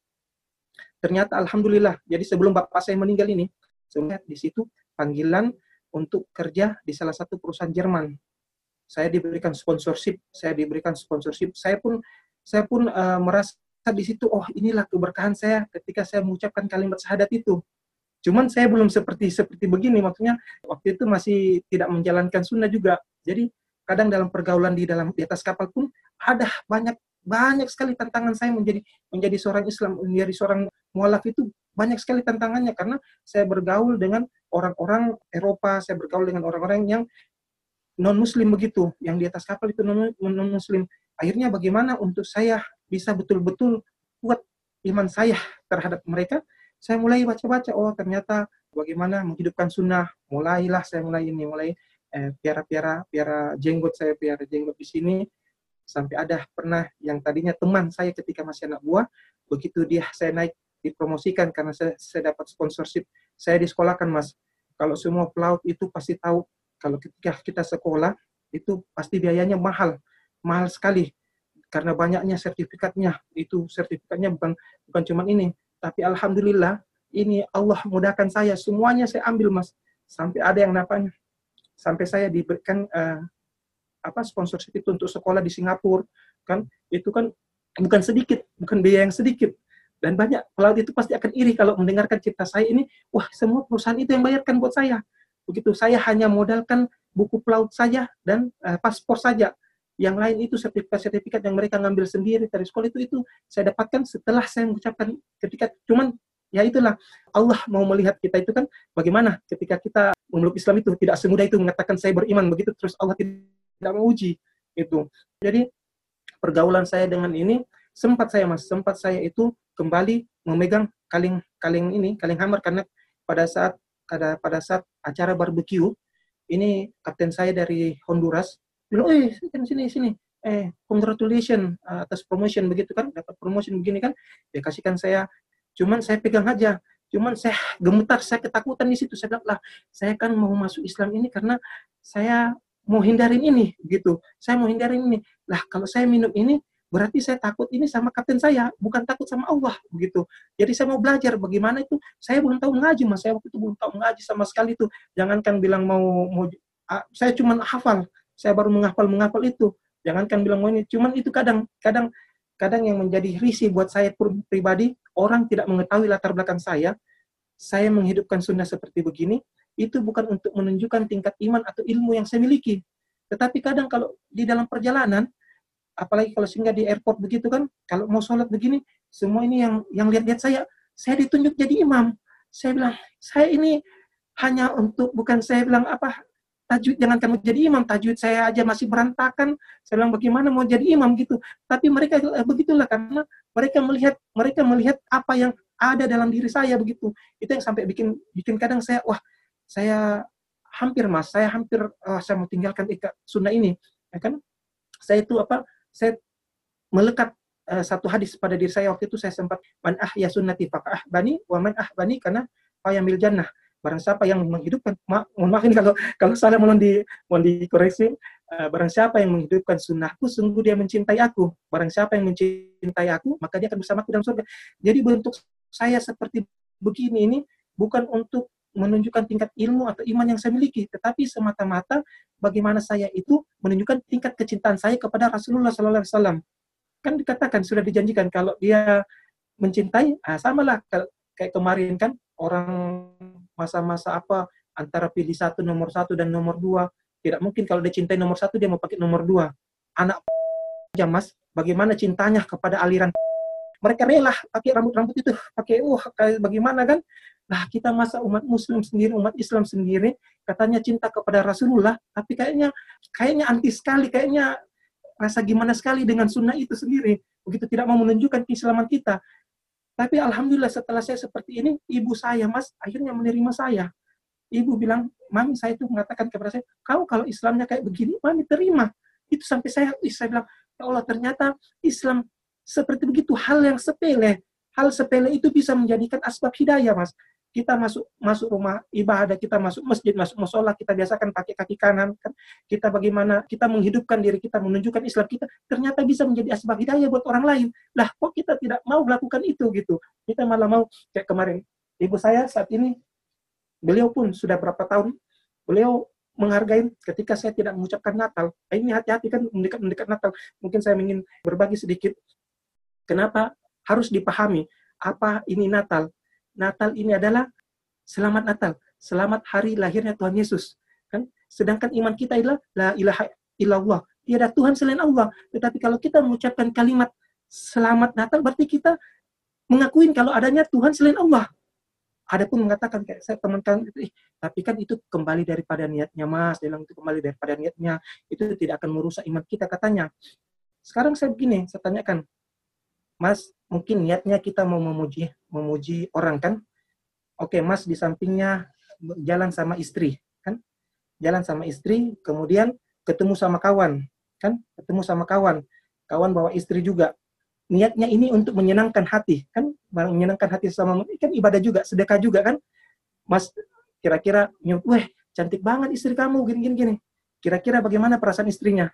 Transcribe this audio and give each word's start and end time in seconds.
ternyata 1.01 1.41
alhamdulillah. 1.41 1.97
Jadi 2.05 2.23
sebelum 2.23 2.53
bapak 2.53 2.85
saya 2.85 2.93
meninggal 2.93 3.25
ini, 3.33 3.49
saya 3.91 4.23
di 4.23 4.37
situ 4.39 4.63
panggilan 4.95 5.51
untuk 5.91 6.31
kerja 6.31 6.79
di 6.87 6.95
salah 6.95 7.11
satu 7.11 7.35
perusahaan 7.35 7.69
Jerman 7.69 8.15
saya 8.91 9.07
diberikan 9.07 9.55
sponsorship, 9.55 10.19
saya 10.35 10.51
diberikan 10.51 10.91
sponsorship, 10.91 11.55
saya 11.55 11.79
pun 11.79 12.03
saya 12.43 12.67
pun 12.67 12.91
uh, 12.91 13.23
merasa 13.23 13.55
di 13.95 14.03
situ, 14.03 14.27
oh 14.27 14.43
inilah 14.51 14.83
keberkahan 14.83 15.31
saya 15.31 15.63
ketika 15.71 16.03
saya 16.03 16.19
mengucapkan 16.27 16.67
kalimat 16.67 16.99
syahadat 16.99 17.31
itu. 17.31 17.63
Cuman 18.19 18.51
saya 18.51 18.67
belum 18.67 18.91
seperti 18.91 19.31
seperti 19.31 19.71
begini, 19.71 20.03
maksudnya 20.03 20.35
waktu 20.67 20.99
itu 20.99 21.07
masih 21.07 21.39
tidak 21.71 21.87
menjalankan 21.87 22.43
sunnah 22.43 22.67
juga. 22.67 22.99
Jadi 23.23 23.47
kadang 23.87 24.11
dalam 24.11 24.27
pergaulan 24.27 24.75
di 24.75 24.83
dalam 24.83 25.15
di 25.15 25.23
atas 25.23 25.39
kapal 25.39 25.71
pun 25.71 25.87
ada 26.19 26.51
banyak 26.67 26.99
banyak 27.23 27.71
sekali 27.71 27.95
tantangan 27.95 28.35
saya 28.35 28.51
menjadi 28.51 28.83
menjadi 29.07 29.37
seorang 29.39 29.65
Islam, 29.71 30.03
menjadi 30.03 30.33
seorang 30.35 30.61
mualaf 30.91 31.23
itu 31.27 31.51
banyak 31.71 31.97
sekali 31.97 32.21
tantangannya 32.21 32.75
karena 32.75 32.99
saya 33.23 33.47
bergaul 33.47 33.95
dengan 33.95 34.27
orang-orang 34.51 35.15
Eropa, 35.31 35.79
saya 35.79 35.95
bergaul 35.95 36.27
dengan 36.27 36.43
orang-orang 36.43 36.83
yang 36.87 37.03
non 37.99 38.17
muslim 38.17 38.51
begitu 38.51 38.91
yang 39.03 39.19
di 39.19 39.27
atas 39.27 39.47
kapal 39.47 39.71
itu 39.71 39.83
non, 39.83 40.11
muslim 40.49 40.87
akhirnya 41.19 41.53
bagaimana 41.53 41.99
untuk 41.99 42.25
saya 42.25 42.63
bisa 42.89 43.13
betul-betul 43.15 43.83
kuat 44.19 44.43
iman 44.89 45.07
saya 45.07 45.39
terhadap 45.71 46.03
mereka? 46.03 46.43
Saya 46.81 46.97
mulai 46.97 47.23
baca-baca 47.23 47.71
oh 47.77 47.93
ternyata 47.93 48.49
bagaimana 48.73 49.21
menghidupkan 49.21 49.69
sunnah. 49.69 50.09
Mulailah 50.33 50.81
saya 50.81 51.05
mulai 51.05 51.29
ini 51.29 51.45
mulai 51.45 51.69
eh, 52.09 52.29
piara-piara 52.41 53.05
piara 53.07 53.53
jenggot 53.55 53.93
saya 53.95 54.17
piara 54.17 54.43
jenggot 54.43 54.75
di 54.75 54.87
sini. 54.87 55.17
Sampai 55.85 56.17
ada 56.17 56.41
pernah 56.51 56.87
yang 57.03 57.21
tadinya 57.21 57.53
teman 57.53 57.93
saya 57.93 58.09
ketika 58.15 58.41
masih 58.41 58.71
anak 58.71 58.81
buah 58.81 59.05
begitu 59.45 59.83
dia 59.83 60.07
saya 60.15 60.31
naik 60.31 60.55
dipromosikan 60.81 61.53
karena 61.53 61.71
saya, 61.71 61.93
saya 61.97 62.33
dapat 62.33 62.49
sponsorship. 62.49 63.05
Saya 63.37 63.61
disekolahkan 63.61 64.09
mas. 64.09 64.33
Kalau 64.75 64.97
semua 64.97 65.29
pelaut 65.29 65.61
itu 65.61 65.87
pasti 65.93 66.17
tahu 66.17 66.41
kalau 66.81 66.97
ketika 66.97 67.37
kita 67.45 67.61
sekolah 67.61 68.17
itu 68.49 68.81
pasti 68.97 69.21
biayanya 69.21 69.55
mahal, 69.55 70.01
mahal 70.41 70.67
sekali. 70.67 71.13
Karena 71.71 71.95
banyaknya 71.95 72.35
sertifikatnya. 72.35 73.21
Itu 73.31 73.69
sertifikatnya 73.69 74.33
bukan 74.33 74.57
bukan 74.89 75.03
cuma 75.07 75.23
ini, 75.29 75.53
tapi 75.79 76.03
alhamdulillah 76.03 76.81
ini 77.15 77.45
Allah 77.53 77.79
mudahkan 77.87 78.27
saya. 78.27 78.57
Semuanya 78.57 79.07
saya 79.07 79.23
ambil 79.29 79.53
Mas. 79.53 79.71
Sampai 80.09 80.43
ada 80.43 80.59
yang 80.59 80.75
namanya 80.75 81.15
sampai 81.81 82.05
saya 82.05 82.27
diberikan 82.27 82.85
uh, 82.91 83.23
apa 84.05 84.21
sponsorship 84.21 84.75
itu 84.77 84.93
untuk 84.93 85.07
sekolah 85.07 85.39
di 85.39 85.49
Singapura 85.53 86.03
kan? 86.43 86.67
Itu 86.91 87.13
kan 87.13 87.31
bukan 87.79 88.01
sedikit, 88.03 88.43
bukan 88.59 88.83
biaya 88.83 89.07
yang 89.07 89.15
sedikit 89.15 89.55
dan 90.01 90.17
banyak 90.17 90.41
pelaut 90.57 90.77
itu 90.81 90.91
pasti 90.91 91.13
akan 91.13 91.29
iri 91.31 91.53
kalau 91.53 91.77
mendengarkan 91.77 92.17
cerita 92.17 92.43
saya 92.43 92.65
ini 92.65 92.89
wah 93.13 93.29
semua 93.31 93.63
perusahaan 93.69 93.95
itu 93.95 94.11
yang 94.11 94.25
bayarkan 94.25 94.57
buat 94.57 94.73
saya 94.73 95.05
Begitu 95.51 95.73
saya 95.73 95.97
hanya 96.07 96.29
modalkan 96.29 96.85
buku 97.11 97.41
pelaut 97.41 97.73
saja 97.73 98.07
dan 98.23 98.53
uh, 98.63 98.77
paspor 98.79 99.17
saja. 99.17 99.51
Yang 99.99 100.15
lain 100.17 100.37
itu 100.49 100.55
sertifikat-sertifikat 100.57 101.43
yang 101.45 101.53
mereka 101.59 101.77
ngambil 101.77 102.07
sendiri 102.09 102.47
dari 102.49 102.65
sekolah 102.65 102.89
itu 102.89 102.99
itu 103.03 103.17
saya 103.45 103.69
dapatkan 103.69 104.01
setelah 104.07 104.47
saya 104.47 104.65
mengucapkan 104.65 105.13
ketika 105.37 105.69
cuman 105.85 106.15
ya 106.49 106.65
itulah 106.65 106.97
Allah 107.35 107.59
mau 107.69 107.85
melihat 107.85 108.17
kita 108.17 108.41
itu 108.41 108.49
kan 108.55 108.65
bagaimana 108.97 109.37
ketika 109.45 109.77
kita 109.77 110.03
memeluk 110.31 110.57
Islam 110.57 110.81
itu 110.81 110.89
tidak 110.97 111.15
semudah 111.21 111.45
itu 111.45 111.57
mengatakan 111.59 111.99
saya 112.01 112.17
beriman 112.17 112.49
begitu 112.49 112.73
terus 112.73 112.97
Allah 112.97 113.13
tidak 113.13 113.91
mau 113.93 114.07
uji 114.09 114.39
itu. 114.73 114.99
Jadi 115.43 115.69
pergaulan 116.41 116.87
saya 116.87 117.05
dengan 117.05 117.29
ini 117.35 117.61
sempat 117.93 118.31
saya 118.31 118.47
mas 118.47 118.65
sempat 118.65 118.97
saya 118.97 119.21
itu 119.21 119.51
kembali 119.81 120.45
memegang 120.45 120.85
kaling 121.09 121.41
kaling 121.57 121.89
ini 121.97 122.13
kaling 122.21 122.37
hammer 122.37 122.61
karena 122.61 122.85
pada 123.25 123.49
saat 123.49 123.73
pada 124.05 124.37
pada 124.37 124.61
saat 124.61 124.85
acara 125.01 125.33
barbecue 125.33 125.89
ini 126.51 126.93
kapten 127.01 127.33
saya 127.33 127.49
dari 127.55 127.97
Honduras 128.05 128.61
bilang, 128.91 129.07
eh 129.07 129.31
sini 129.63 129.87
sini, 129.87 130.11
eh 130.43 130.75
congratulations 130.83 131.79
uh, 131.87 132.03
atas 132.03 132.27
promotion 132.27 132.67
begitu 132.67 132.91
kan, 132.91 133.07
dapat 133.15 133.39
promotion 133.39 133.79
begini 133.79 134.03
kan, 134.03 134.11
dia 134.51 134.59
kasihkan 134.59 134.99
saya, 134.99 135.31
cuman 135.79 136.03
saya 136.03 136.19
pegang 136.19 136.43
aja, 136.43 136.83
cuman 137.07 137.39
saya 137.39 137.55
gemetar, 137.79 138.19
saya 138.19 138.43
ketakutan 138.43 138.91
di 138.91 138.99
situ, 138.99 139.15
saya 139.15 139.39
bilang 139.39 139.55
lah, 139.55 139.59
saya 139.95 140.13
kan 140.19 140.35
mau 140.35 140.51
masuk 140.51 140.83
Islam 140.83 141.15
ini 141.15 141.31
karena 141.31 141.55
saya 142.03 142.51
mau 142.83 142.99
hindarin 142.99 143.39
ini 143.39 143.71
gitu, 143.87 144.19
saya 144.35 144.59
mau 144.59 144.67
hindarin 144.67 145.07
ini, 145.07 145.23
lah 145.47 145.63
kalau 145.71 145.87
saya 145.87 146.03
minum 146.03 146.35
ini 146.35 146.59
berarti 146.91 147.23
saya 147.23 147.39
takut 147.39 147.71
ini 147.71 147.87
sama 147.87 148.11
kapten 148.11 148.35
saya, 148.35 148.67
bukan 148.75 149.07
takut 149.07 149.23
sama 149.23 149.47
Allah 149.47 149.79
begitu. 149.87 150.27
Jadi 150.59 150.75
saya 150.75 150.91
mau 150.91 150.99
belajar 150.99 151.39
bagaimana 151.39 151.79
itu. 151.79 151.95
Saya 152.19 152.43
belum 152.43 152.59
tahu 152.59 152.75
mengaji, 152.75 153.07
mas. 153.07 153.23
Saya 153.23 153.33
waktu 153.39 153.47
itu 153.47 153.57
belum 153.57 153.79
tahu 153.79 153.95
mengaji 153.95 154.21
sama 154.27 154.43
sekali 154.43 154.75
itu. 154.75 154.85
Jangankan 155.15 155.63
bilang 155.63 155.87
mau 155.87 156.27
mau 156.27 156.45
saya 157.15 157.31
cuma 157.31 157.63
hafal. 157.63 158.03
Saya 158.35 158.51
baru 158.51 158.67
menghafal 158.67 159.07
menghafal 159.07 159.41
itu. 159.47 159.71
Jangankan 160.03 160.43
bilang 160.43 160.59
mau 160.59 160.67
ini. 160.67 160.83
Cuman 160.83 161.15
itu 161.15 161.31
kadang 161.31 161.63
kadang 161.79 162.11
kadang 162.59 162.83
yang 162.85 162.99
menjadi 162.99 163.39
risih 163.39 163.71
buat 163.73 163.89
saya 163.89 164.13
pribadi, 164.45 164.93
orang 165.15 165.47
tidak 165.47 165.65
mengetahui 165.65 166.05
latar 166.11 166.35
belakang 166.35 166.59
saya. 166.59 166.93
Saya 167.55 167.87
menghidupkan 167.93 168.41
sunnah 168.41 168.65
seperti 168.65 169.05
begini, 169.05 169.39
itu 169.77 170.01
bukan 170.01 170.37
untuk 170.37 170.51
menunjukkan 170.53 171.07
tingkat 171.07 171.33
iman 171.45 171.61
atau 171.65 171.85
ilmu 171.85 172.17
yang 172.17 172.25
saya 172.25 172.41
miliki. 172.41 172.81
Tetapi 173.29 173.57
kadang 173.63 173.87
kalau 173.87 174.17
di 174.27 174.43
dalam 174.43 174.67
perjalanan, 174.67 175.29
apalagi 175.95 176.31
kalau 176.35 176.47
singgah 176.47 176.73
di 176.75 176.87
airport 176.87 177.21
begitu 177.21 177.47
kan, 177.47 177.67
kalau 177.85 178.07
mau 178.07 178.23
sholat 178.23 178.47
begini, 178.47 178.81
semua 179.11 179.43
ini 179.43 179.63
yang 179.63 179.83
yang 179.91 180.07
lihat-lihat 180.07 180.39
saya, 180.39 180.61
saya 180.95 181.19
ditunjuk 181.21 181.55
jadi 181.55 181.83
imam. 181.83 182.15
Saya 182.51 182.71
bilang, 182.75 182.95
saya 183.19 183.47
ini 183.51 183.79
hanya 184.39 184.71
untuk, 184.75 185.11
bukan 185.11 185.39
saya 185.43 185.67
bilang 185.67 185.87
apa, 185.87 186.23
tajwid 186.71 186.95
jangan 186.95 187.17
kamu 187.19 187.35
jadi 187.43 187.59
imam, 187.67 187.83
tajwid 187.83 188.15
saya 188.15 188.47
aja 188.47 188.63
masih 188.63 188.87
berantakan. 188.87 189.59
Saya 189.83 189.99
bilang 189.99 190.15
bagaimana 190.15 190.47
mau 190.47 190.63
jadi 190.63 190.95
imam 190.95 191.11
gitu. 191.19 191.35
Tapi 191.67 191.91
mereka 191.91 192.19
eh, 192.19 192.45
begitulah 192.47 192.87
karena 192.87 193.27
mereka 193.51 193.79
melihat 193.83 194.15
mereka 194.31 194.61
melihat 194.63 194.97
apa 195.11 195.33
yang 195.35 195.51
ada 195.75 196.07
dalam 196.07 196.31
diri 196.31 196.47
saya 196.47 196.79
begitu. 196.79 197.11
Itu 197.41 197.51
yang 197.51 197.63
sampai 197.63 197.83
bikin 197.83 198.15
bikin 198.31 198.55
kadang 198.55 198.79
saya 198.79 199.03
wah 199.03 199.19
saya 199.67 200.23
hampir 200.71 201.03
mas, 201.11 201.31
saya 201.31 201.51
hampir 201.51 201.83
uh, 201.83 202.21
saya 202.23 202.39
mau 202.39 202.47
tinggalkan 202.47 202.87
sunnah 203.27 203.51
ini, 203.51 203.75
ya 204.15 204.19
kan? 204.23 204.39
Saya 205.03 205.27
itu 205.27 205.35
apa 205.35 205.67
saya 205.91 206.17
melekat 206.91 207.35
uh, 207.71 207.83
satu 207.83 208.07
hadis 208.11 208.35
pada 208.35 208.55
diri 208.59 208.71
saya. 208.71 208.89
Waktu 208.91 209.07
itu 209.11 209.15
saya 209.19 209.31
sempat 209.35 209.59
man 209.83 209.95
ah 209.99 210.11
ya 210.17 210.27
sunnati 210.27 210.67
ah 210.71 211.03
bani 211.07 211.39
wa 211.47 211.59
man 211.59 211.73
ah 211.77 211.87
bani 211.93 212.17
karena 212.17 212.47
fayamil 212.83 213.19
jannah. 213.19 213.47
Barang 213.81 213.97
siapa 213.97 214.29
yang 214.29 214.45
menghidupkan 214.45 214.93
ma 215.09 215.25
mohon 215.33 215.49
maaf 215.49 215.65
ini 215.65 215.73
kalau 215.73 215.93
kalau 216.15 216.37
salah 216.37 216.61
mohon 216.61 216.77
di 216.77 217.01
mohon 217.29 217.41
dikoreksi. 217.43 218.13
Uh, 218.51 218.67
barang 218.67 218.91
siapa 218.91 219.23
yang 219.23 219.31
menghidupkan 219.31 219.79
sunnahku 219.79 220.27
sungguh 220.27 220.59
dia 220.59 220.75
mencintai 220.75 221.17
aku. 221.23 221.55
Barang 221.71 221.87
siapa 221.87 222.19
yang 222.19 222.29
mencintai 222.29 223.07
aku 223.09 223.39
maka 223.39 223.55
dia 223.57 223.71
akan 223.71 223.79
bersamaku 223.79 224.07
dalam 224.11 224.25
surga. 224.27 224.43
Jadi 224.83 224.99
bentuk 225.01 225.33
saya 225.71 225.97
seperti 226.03 226.43
begini 226.83 227.19
ini 227.25 227.39
bukan 227.79 228.05
untuk 228.11 228.51
menunjukkan 228.71 229.27
tingkat 229.27 229.49
ilmu 229.55 229.87
atau 229.91 230.03
iman 230.07 230.25
yang 230.35 230.39
saya 230.39 230.55
miliki, 230.55 230.87
tetapi 230.87 231.27
semata-mata 231.27 232.03
bagaimana 232.39 232.79
saya 232.79 233.11
itu 233.11 233.43
menunjukkan 233.61 234.01
tingkat 234.07 234.33
kecintaan 234.33 234.79
saya 234.79 234.95
kepada 234.95 235.29
Rasulullah 235.29 235.69
Sallallahu 235.69 236.01
Alaihi 236.01 236.13
Wasallam. 236.15 236.37
Kan 237.03 237.13
dikatakan 237.19 237.61
sudah 237.61 237.83
dijanjikan 237.83 238.31
kalau 238.31 238.55
dia 238.57 239.05
mencintai, 239.61 240.17
ah, 240.25 240.41
samalah. 240.41 240.81
Kayak 241.37 241.53
kemarin 241.53 241.93
kan 241.97 242.11
orang 242.41 242.69
masa-masa 243.53 244.17
apa 244.17 244.49
antara 244.73 245.09
pilih 245.13 245.33
satu 245.33 245.61
nomor 245.61 245.93
satu 245.93 246.17
dan 246.17 246.33
nomor 246.33 246.57
dua. 246.57 246.89
Tidak 247.21 247.37
mungkin 247.37 247.69
kalau 247.69 247.85
dia 247.85 247.93
cintai 247.93 248.17
nomor 248.17 248.37
satu 248.37 248.57
dia 248.57 248.65
mau 248.65 248.81
pakai 248.81 248.97
nomor 248.97 249.21
dua. 249.21 249.53
Anak 249.93 250.25
aja 250.97 251.05
mas. 251.05 251.37
Bagaimana 251.51 251.93
cintanya 251.93 252.41
kepada 252.41 252.81
aliran? 252.81 253.11
Mereka 253.81 254.05
rela 254.05 254.33
pakai 254.49 254.69
rambut-rambut 254.73 255.15
itu. 255.17 255.33
Pakai 255.53 255.81
uh 255.85 256.01
bagaimana 256.41 256.85
kan 256.85 256.99
Lah 257.51 257.67
kita 257.67 257.91
masa 257.91 258.23
umat 258.23 258.47
muslim 258.47 258.79
sendiri, 258.79 259.11
umat 259.11 259.35
Islam 259.35 259.67
sendiri 259.67 260.15
katanya 260.47 260.79
cinta 260.79 261.11
kepada 261.11 261.43
Rasulullah, 261.43 261.99
tapi 262.15 262.39
kayaknya 262.39 262.71
kayaknya 263.11 263.45
anti 263.51 263.67
sekali, 263.67 264.07
kayaknya 264.07 264.55
rasa 265.19 265.43
gimana 265.43 265.75
sekali 265.75 266.07
dengan 266.07 266.31
sunnah 266.31 266.55
itu 266.55 266.71
sendiri. 266.79 267.19
Begitu 267.43 267.67
tidak 267.67 267.91
mau 267.91 267.99
menunjukkan 267.99 268.47
keislaman 268.47 268.87
kita. 268.87 269.19
Tapi 269.99 270.15
alhamdulillah 270.23 270.71
setelah 270.71 271.03
saya 271.03 271.19
seperti 271.19 271.59
ini, 271.59 271.75
ibu 271.91 272.15
saya 272.15 272.47
mas 272.47 272.71
akhirnya 272.79 273.11
menerima 273.11 273.51
saya. 273.51 273.91
Ibu 274.47 274.79
bilang, 274.79 275.11
mami 275.27 275.59
saya 275.59 275.75
itu 275.75 275.83
mengatakan 275.91 276.31
kepada 276.31 276.55
saya, 276.55 276.63
kau 276.87 277.03
kalau 277.03 277.27
Islamnya 277.27 277.67
kayak 277.67 277.83
begini, 277.83 278.15
mami 278.23 278.47
terima. 278.47 278.87
Itu 279.27 279.43
sampai 279.43 279.67
saya, 279.67 279.91
saya 280.07 280.27
bilang, 280.31 280.47
ya 280.79 280.83
Allah 280.87 281.03
ternyata 281.03 281.45
Islam 281.83 282.23
seperti 282.63 283.03
begitu 283.03 283.35
hal 283.35 283.59
yang 283.59 283.75
sepele. 283.75 284.39
Hal 284.71 284.87
sepele 284.95 285.35
itu 285.35 285.51
bisa 285.51 285.75
menjadikan 285.75 286.23
asbab 286.23 286.55
hidayah, 286.55 286.95
mas 286.95 287.11
kita 287.51 287.75
masuk 287.75 288.07
masuk 288.15 288.47
rumah 288.47 288.79
ibadah, 288.95 289.35
kita 289.35 289.59
masuk 289.59 289.83
masjid, 289.83 290.15
masuk 290.15 290.39
musola, 290.39 290.71
kita 290.71 290.95
biasakan 290.95 291.35
pakai 291.35 291.53
kaki 291.53 291.75
kanan, 291.75 292.15
kan? 292.15 292.31
Kita 292.63 292.87
bagaimana 292.87 293.43
kita 293.43 293.67
menghidupkan 293.67 294.23
diri 294.23 294.39
kita, 294.39 294.63
menunjukkan 294.63 295.03
Islam 295.03 295.27
kita, 295.27 295.45
ternyata 295.67 295.99
bisa 296.07 296.23
menjadi 296.23 296.55
asbab 296.55 296.79
hidayah 296.79 297.11
buat 297.11 297.27
orang 297.27 297.43
lain. 297.43 297.67
Lah, 297.91 298.07
kok 298.15 298.31
kita 298.31 298.55
tidak 298.55 298.79
mau 298.87 299.03
melakukan 299.03 299.43
itu 299.43 299.67
gitu? 299.75 299.99
Kita 300.23 300.47
malah 300.47 300.71
mau 300.71 300.87
kayak 301.11 301.27
kemarin. 301.27 301.59
Ibu 301.99 302.15
saya 302.15 302.47
saat 302.47 302.71
ini, 302.71 302.95
beliau 303.83 304.09
pun 304.09 304.31
sudah 304.31 304.55
berapa 304.55 304.87
tahun, 304.87 305.13
beliau 305.67 306.07
menghargai 306.39 306.87
ketika 307.03 307.35
saya 307.35 307.51
tidak 307.51 307.75
mengucapkan 307.75 308.15
Natal. 308.15 308.55
Nah, 308.71 308.75
ini 308.79 308.95
hati-hati 308.95 309.27
kan 309.27 309.43
mendekat-mendekat 309.51 310.07
Natal. 310.07 310.31
Mungkin 310.63 310.79
saya 310.79 310.95
ingin 310.95 311.21
berbagi 311.43 311.75
sedikit. 311.75 312.15
Kenapa 313.03 313.51
harus 313.83 314.07
dipahami 314.07 314.65
apa 315.03 315.43
ini 315.51 315.67
Natal? 315.67 316.07
Natal 316.61 316.93
ini 316.93 317.17
adalah 317.17 317.49
selamat 318.05 318.43
Natal, 318.45 318.71
selamat 319.01 319.41
hari 319.49 319.73
lahirnya 319.73 320.13
Tuhan 320.13 320.37
Yesus. 320.37 320.77
Kan? 321.09 321.25
Sedangkan 321.49 321.89
iman 321.97 322.13
kita 322.13 322.37
adalah 322.37 322.61
la 322.77 322.93
ilaha 322.93 323.25
illallah. 323.57 324.05
Tiada 324.21 324.53
Tuhan 324.53 324.77
selain 324.77 325.01
Allah. 325.01 325.33
Tetapi 325.49 325.81
kalau 325.81 325.97
kita 325.97 326.21
mengucapkan 326.21 326.69
kalimat 326.69 327.09
selamat 327.49 328.13
Natal 328.13 328.39
berarti 328.45 328.69
kita 328.69 328.95
mengakuin 329.67 330.13
kalau 330.13 330.31
adanya 330.31 330.61
Tuhan 330.69 330.93
selain 330.93 331.17
Allah. 331.17 331.49
Ada 332.31 332.47
pun 332.47 332.63
mengatakan 332.63 333.03
kayak 333.03 333.27
saya 333.27 333.35
teman-teman 333.43 333.91
eh, 333.99 334.07
tapi 334.39 334.63
kan 334.63 334.79
itu 334.79 334.95
kembali 335.11 335.43
daripada 335.43 335.83
niatnya 335.83 336.23
Mas, 336.23 336.63
dia 336.63 336.71
bilang 336.71 336.87
itu 336.87 336.95
kembali 336.95 337.19
daripada 337.19 337.59
niatnya, 337.59 337.99
itu 338.31 338.55
tidak 338.55 338.79
akan 338.79 338.89
merusak 338.95 339.23
iman 339.27 339.43
kita 339.43 339.67
katanya. 339.67 340.07
Sekarang 340.79 341.11
saya 341.19 341.35
begini, 341.35 341.67
saya 341.67 341.83
tanyakan, 341.83 342.23
Mas, 343.21 343.53
mungkin 343.69 344.01
niatnya 344.01 344.41
kita 344.41 344.65
mau 344.65 344.81
memuji 344.81 345.29
memuji 345.53 346.09
orang 346.17 346.41
kan? 346.41 346.53
Oke, 347.37 347.61
Mas 347.61 347.85
di 347.85 347.93
sampingnya 347.93 348.65
jalan 349.21 349.53
sama 349.53 349.77
istri, 349.77 350.17
kan? 350.41 350.57
Jalan 351.21 351.45
sama 351.45 351.69
istri, 351.69 352.17
kemudian 352.25 352.73
ketemu 353.05 353.37
sama 353.37 353.61
kawan, 353.61 354.01
kan? 354.41 354.57
Ketemu 354.73 355.05
sama 355.05 355.29
kawan. 355.29 355.61
Kawan 356.09 356.33
bawa 356.33 356.49
istri 356.57 356.81
juga. 356.81 357.13
Niatnya 357.69 358.09
ini 358.09 358.33
untuk 358.33 358.57
menyenangkan 358.57 359.05
hati, 359.05 359.45
kan? 359.53 359.69
Menyenangkan 359.93 360.49
hati 360.49 360.73
sama 360.73 360.97
kan 361.21 361.29
ibadah 361.29 361.61
juga, 361.61 361.85
sedekah 361.85 362.17
juga 362.17 362.41
kan? 362.41 362.55
Mas 363.29 363.53
kira-kira 364.01 364.49
nyut, 364.65 364.81
weh, 364.89 365.05
cantik 365.37 365.61
banget 365.61 365.93
istri 365.93 366.17
kamu 366.17 366.41
gini-gini 366.49 366.73
gini. 366.73 366.95
Kira-kira 367.37 367.85
bagaimana 367.85 368.17
perasaan 368.17 368.49
istrinya? 368.49 368.89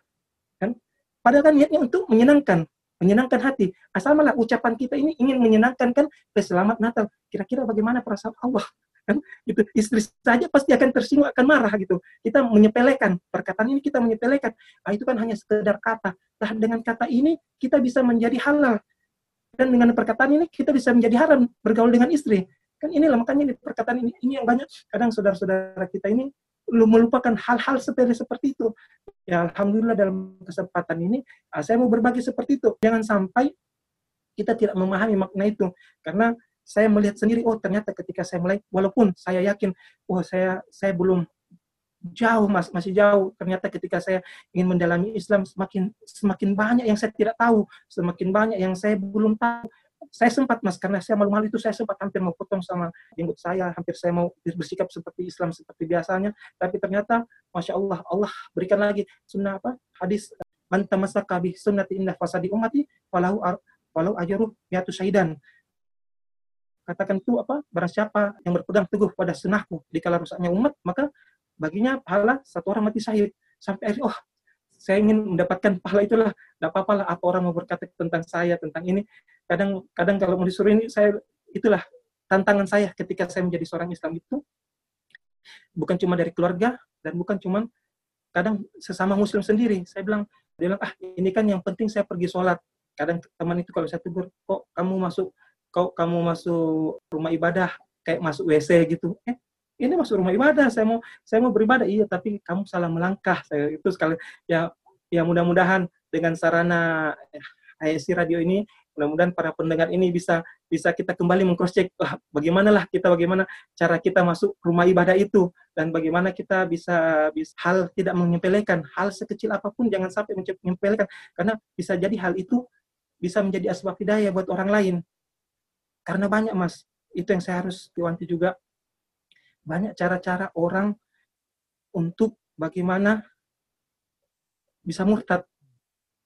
Kan? 0.59 0.75
Padahal 1.23 1.43
kan 1.47 1.53
niatnya 1.55 1.79
untuk 1.79 2.07
menyenangkan, 2.11 2.67
menyenangkan 3.01 3.39
hati. 3.41 3.73
Asal 3.93 4.17
malah 4.17 4.33
ucapan 4.33 4.73
kita 4.73 4.97
ini 4.97 5.13
ingin 5.17 5.37
menyenangkan 5.37 5.93
kan 5.93 6.05
selamat 6.33 6.77
Natal. 6.81 7.05
Kira-kira 7.29 7.63
bagaimana 7.65 8.01
perasaan 8.01 8.33
Allah? 8.41 8.65
Kan 9.07 9.23
itu 9.47 9.63
istri 9.71 10.03
saja 10.03 10.51
pasti 10.51 10.75
akan 10.75 10.89
tersinggung, 10.91 11.29
akan 11.31 11.45
marah 11.47 11.71
gitu. 11.79 12.03
Kita 12.19 12.43
menyepelekan 12.43 13.15
perkataan 13.31 13.71
ini 13.71 13.79
kita 13.79 14.03
menyepelekan. 14.03 14.51
Ah, 14.83 14.91
itu 14.91 15.07
kan 15.07 15.15
hanya 15.15 15.39
sekedar 15.39 15.79
kata. 15.79 16.11
Nah, 16.43 16.51
dengan 16.53 16.83
kata 16.83 17.07
ini 17.07 17.39
kita 17.55 17.79
bisa 17.79 18.03
menjadi 18.03 18.35
halal. 18.43 18.83
Dan 19.57 19.73
dengan 19.73 19.95
perkataan 19.95 20.37
ini 20.37 20.45
kita 20.51 20.75
bisa 20.75 20.91
menjadi 20.91 21.15
haram 21.23 21.47
bergaul 21.63 21.89
dengan 21.89 22.11
istri. 22.11 22.45
Kan 22.77 22.93
inilah 22.93 23.17
makanya 23.17 23.49
di 23.49 23.55
perkataan 23.57 24.05
ini 24.05 24.11
ini 24.21 24.37
yang 24.37 24.45
banyak 24.45 24.67
kadang 24.91 25.09
saudara-saudara 25.09 25.87
kita 25.89 26.13
ini 26.13 26.29
melupakan 26.67 27.33
hal-hal 27.35 27.79
sepele 27.79 28.11
seperti 28.11 28.53
itu. 28.53 28.71
Ya 29.27 29.47
Alhamdulillah 29.47 29.95
dalam 29.95 30.39
kesempatan 30.43 30.97
ini 31.03 31.23
ah, 31.51 31.63
saya 31.63 31.79
mau 31.79 31.87
berbagi 31.87 32.19
seperti 32.23 32.59
itu. 32.59 32.75
Jangan 32.79 33.01
sampai 33.03 33.51
kita 34.37 34.53
tidak 34.53 34.75
memahami 34.77 35.15
makna 35.17 35.43
itu. 35.49 35.71
Karena 36.05 36.35
saya 36.67 36.91
melihat 36.91 37.15
sendiri, 37.15 37.47
oh 37.47 37.55
ternyata 37.55 37.95
ketika 37.95 38.27
saya 38.27 38.43
mulai, 38.43 38.59
walaupun 38.67 39.15
saya 39.15 39.39
yakin, 39.39 39.71
oh 40.11 40.19
saya 40.19 40.59
saya 40.67 40.91
belum 40.91 41.23
jauh 42.13 42.47
mas 42.47 42.69
masih 42.71 42.93
jauh 42.93 43.33
ternyata 43.35 43.67
ketika 43.67 43.97
saya 43.97 44.19
ingin 44.53 44.69
mendalami 44.69 45.17
Islam 45.17 45.43
semakin 45.43 45.91
semakin 46.05 46.53
banyak 46.53 46.85
yang 46.85 46.95
saya 46.95 47.11
tidak 47.11 47.35
tahu 47.35 47.65
semakin 47.89 48.29
banyak 48.29 48.59
yang 48.61 48.77
saya 48.77 48.95
belum 48.95 49.35
tahu 49.35 49.65
saya 50.11 50.31
sempat 50.31 50.59
mas 50.63 50.79
karena 50.79 50.99
saya 51.03 51.15
malu-malu 51.19 51.51
itu 51.51 51.59
saya 51.59 51.75
sempat 51.75 51.97
hampir 52.01 52.19
mau 52.23 52.33
potong 52.33 52.63
sama 52.63 52.91
jenggot 53.13 53.37
saya 53.39 53.71
hampir 53.75 53.95
saya 53.95 54.11
mau 54.15 54.33
bersikap 54.43 54.87
seperti 54.89 55.29
Islam 55.29 55.53
seperti 55.53 55.83
biasanya. 55.87 56.31
Tapi 56.57 56.75
ternyata 56.81 57.23
masya 57.51 57.75
Allah 57.75 57.99
Allah 58.07 58.31
berikan 58.51 58.79
lagi 58.79 59.05
sunnah 59.27 59.59
apa 59.59 59.75
hadis 60.01 60.31
manta 60.67 60.95
masa 60.99 61.23
bi 61.39 61.55
sunnati 61.55 61.99
indah 61.99 62.15
fasadi 62.19 62.51
umati 62.51 62.83
walau 63.11 63.39
walau 63.95 64.13
ajaruh 64.19 64.51
yaitu 64.67 64.91
syahidan. 64.91 65.39
Katakan 66.87 67.19
itu 67.19 67.35
apa 67.39 67.63
barang 67.67 67.91
siapa 67.91 68.39
yang 68.47 68.55
berpegang 68.55 68.87
teguh 68.87 69.11
pada 69.11 69.35
sunnahku 69.35 69.83
di 69.91 69.99
kala 69.99 70.23
rusaknya 70.23 70.47
umat 70.51 70.71
maka 70.83 71.11
baginya 71.59 71.99
pahala 71.99 72.39
satu 72.47 72.71
orang 72.71 72.91
mati 72.91 73.03
syahid. 73.03 73.31
Sampai 73.57 73.89
akhir 73.89 74.05
oh 74.05 74.17
saya 74.77 75.01
ingin 75.01 75.35
mendapatkan 75.35 75.81
pahala 75.81 76.01
itulah. 76.05 76.29
Tidak 76.31 76.69
apa-apa 76.69 76.91
lah 77.03 77.05
apa 77.09 77.23
orang 77.25 77.49
mau 77.49 77.55
berkata 77.57 77.89
tentang 77.97 78.23
saya 78.23 78.55
tentang 78.61 78.85
ini. 78.85 79.01
Kadang 79.49 79.83
kadang 79.91 80.17
kalau 80.21 80.37
mau 80.37 80.47
disuruh 80.47 80.73
ini 80.73 80.87
saya 80.87 81.17
itulah 81.51 81.81
tantangan 82.29 82.69
saya 82.69 82.93
ketika 82.93 83.25
saya 83.27 83.43
menjadi 83.43 83.65
seorang 83.65 83.89
Islam 83.91 84.21
itu. 84.21 84.39
Bukan 85.73 85.97
cuma 85.97 86.13
dari 86.13 86.29
keluarga 86.31 86.77
dan 87.01 87.13
bukan 87.17 87.37
cuma 87.41 87.65
kadang 88.31 88.61
sesama 88.77 89.17
muslim 89.17 89.41
sendiri. 89.41 89.81
Saya 89.89 90.05
bilang 90.05 90.23
dia 90.57 90.73
bilang 90.73 90.81
ah 90.81 90.91
ini 91.01 91.29
kan 91.33 91.45
yang 91.49 91.61
penting 91.65 91.89
saya 91.89 92.05
pergi 92.05 92.29
sholat. 92.29 92.61
Kadang 92.97 93.21
teman 93.37 93.61
itu 93.61 93.69
kalau 93.73 93.89
saya 93.89 94.01
tegur 94.01 94.29
kok 94.45 94.69
kamu 94.73 94.93
masuk 94.97 95.33
kok 95.73 95.93
kamu 95.93 96.17
masuk 96.21 97.01
rumah 97.09 97.29
ibadah 97.33 97.69
kayak 98.05 98.21
masuk 98.21 98.49
WC 98.49 98.97
gitu? 98.97 99.17
Eh 99.25 99.37
ini 99.77 99.93
masuk 99.93 100.21
rumah 100.21 100.33
ibadah 100.33 100.67
saya 100.73 100.85
mau 100.89 100.99
saya 101.21 101.39
mau 101.41 101.53
beribadah. 101.53 101.85
Iya 101.85 102.09
tapi 102.09 102.41
kamu 102.41 102.65
salah 102.65 102.89
melangkah. 102.89 103.45
Saya 103.45 103.73
itu 103.73 103.87
sekali 103.93 104.17
ya 104.49 104.73
ya 105.07 105.21
mudah-mudahan 105.23 105.87
dengan 106.09 106.33
sarana 106.33 107.13
ISC 107.77 108.17
radio 108.17 108.41
ini 108.41 108.65
mudah-mudahan 108.97 109.29
para 109.29 109.53
pendengar 109.53 109.93
ini 109.93 110.09
bisa 110.09 110.41
bisa 110.65 110.89
kita 110.89 111.13
kembali 111.13 111.45
mengcross 111.45 111.69
check 111.69 111.93
wah, 112.01 112.17
bagaimana 112.33 112.73
lah 112.73 112.89
kita 112.89 113.13
bagaimana 113.13 113.45
cara 113.77 114.01
kita 114.01 114.25
masuk 114.25 114.57
rumah 114.65 114.89
ibadah 114.89 115.13
itu? 115.13 115.53
Dan 115.77 115.93
bagaimana 115.93 116.33
kita 116.33 116.65
bisa, 116.65 117.29
bisa 117.29 117.53
hal 117.61 117.93
tidak 117.93 118.17
menyepelekan 118.17 118.81
hal 118.97 119.13
sekecil 119.13 119.53
apa 119.53 119.69
pun 119.69 119.85
jangan 119.93 120.09
sampai 120.09 120.33
menyepelekan. 120.41 121.05
Karena 121.37 121.53
bisa 121.77 121.93
jadi 121.93 122.17
hal 122.17 122.33
itu 122.33 122.65
bisa 123.21 123.45
menjadi 123.45 123.77
asbab 123.77 123.93
hidayah 124.01 124.33
buat 124.33 124.49
orang 124.49 124.69
lain. 124.73 124.95
Karena 126.01 126.25
banyak 126.25 126.57
mas 126.57 126.81
itu 127.13 127.29
yang 127.29 127.43
saya 127.45 127.61
harus 127.61 127.93
diwanti 127.93 128.25
juga 128.25 128.57
banyak 129.67 129.91
cara-cara 129.99 130.47
orang 130.55 130.95
untuk 131.91 132.39
bagaimana 132.55 133.19
bisa 134.79 135.03
murtad. 135.03 135.43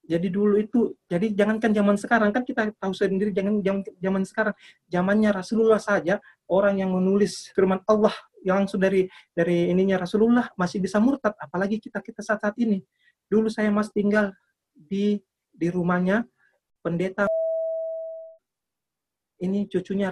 Jadi 0.05 0.27
dulu 0.27 0.59
itu, 0.59 0.93
jadi 1.07 1.33
jangankan 1.33 1.71
zaman 1.71 1.95
sekarang 1.97 2.29
kan 2.35 2.43
kita 2.45 2.73
tahu 2.77 2.91
sendiri 2.91 3.31
jangan 3.31 3.63
zaman, 3.63 3.81
zaman 3.97 4.23
sekarang, 4.27 4.55
zamannya 4.91 5.29
Rasulullah 5.31 5.79
saja 5.79 6.19
orang 6.51 6.83
yang 6.83 6.91
menulis 6.91 7.49
firman 7.55 7.79
Allah 7.87 8.11
yang 8.43 8.65
langsung 8.65 8.81
dari 8.81 9.07
dari 9.31 9.69
ininya 9.71 10.01
Rasulullah 10.01 10.49
masih 10.57 10.83
bisa 10.83 10.97
murtad, 10.99 11.37
apalagi 11.37 11.79
kita 11.79 12.01
kita 12.01 12.21
saat, 12.21 12.43
saat 12.43 12.57
ini. 12.59 12.81
Dulu 13.29 13.47
saya 13.47 13.71
mas 13.71 13.93
tinggal 13.93 14.35
di 14.75 15.21
di 15.53 15.67
rumahnya 15.69 16.25
pendeta 16.81 17.29
ini 19.41 19.69
cucunya 19.69 20.09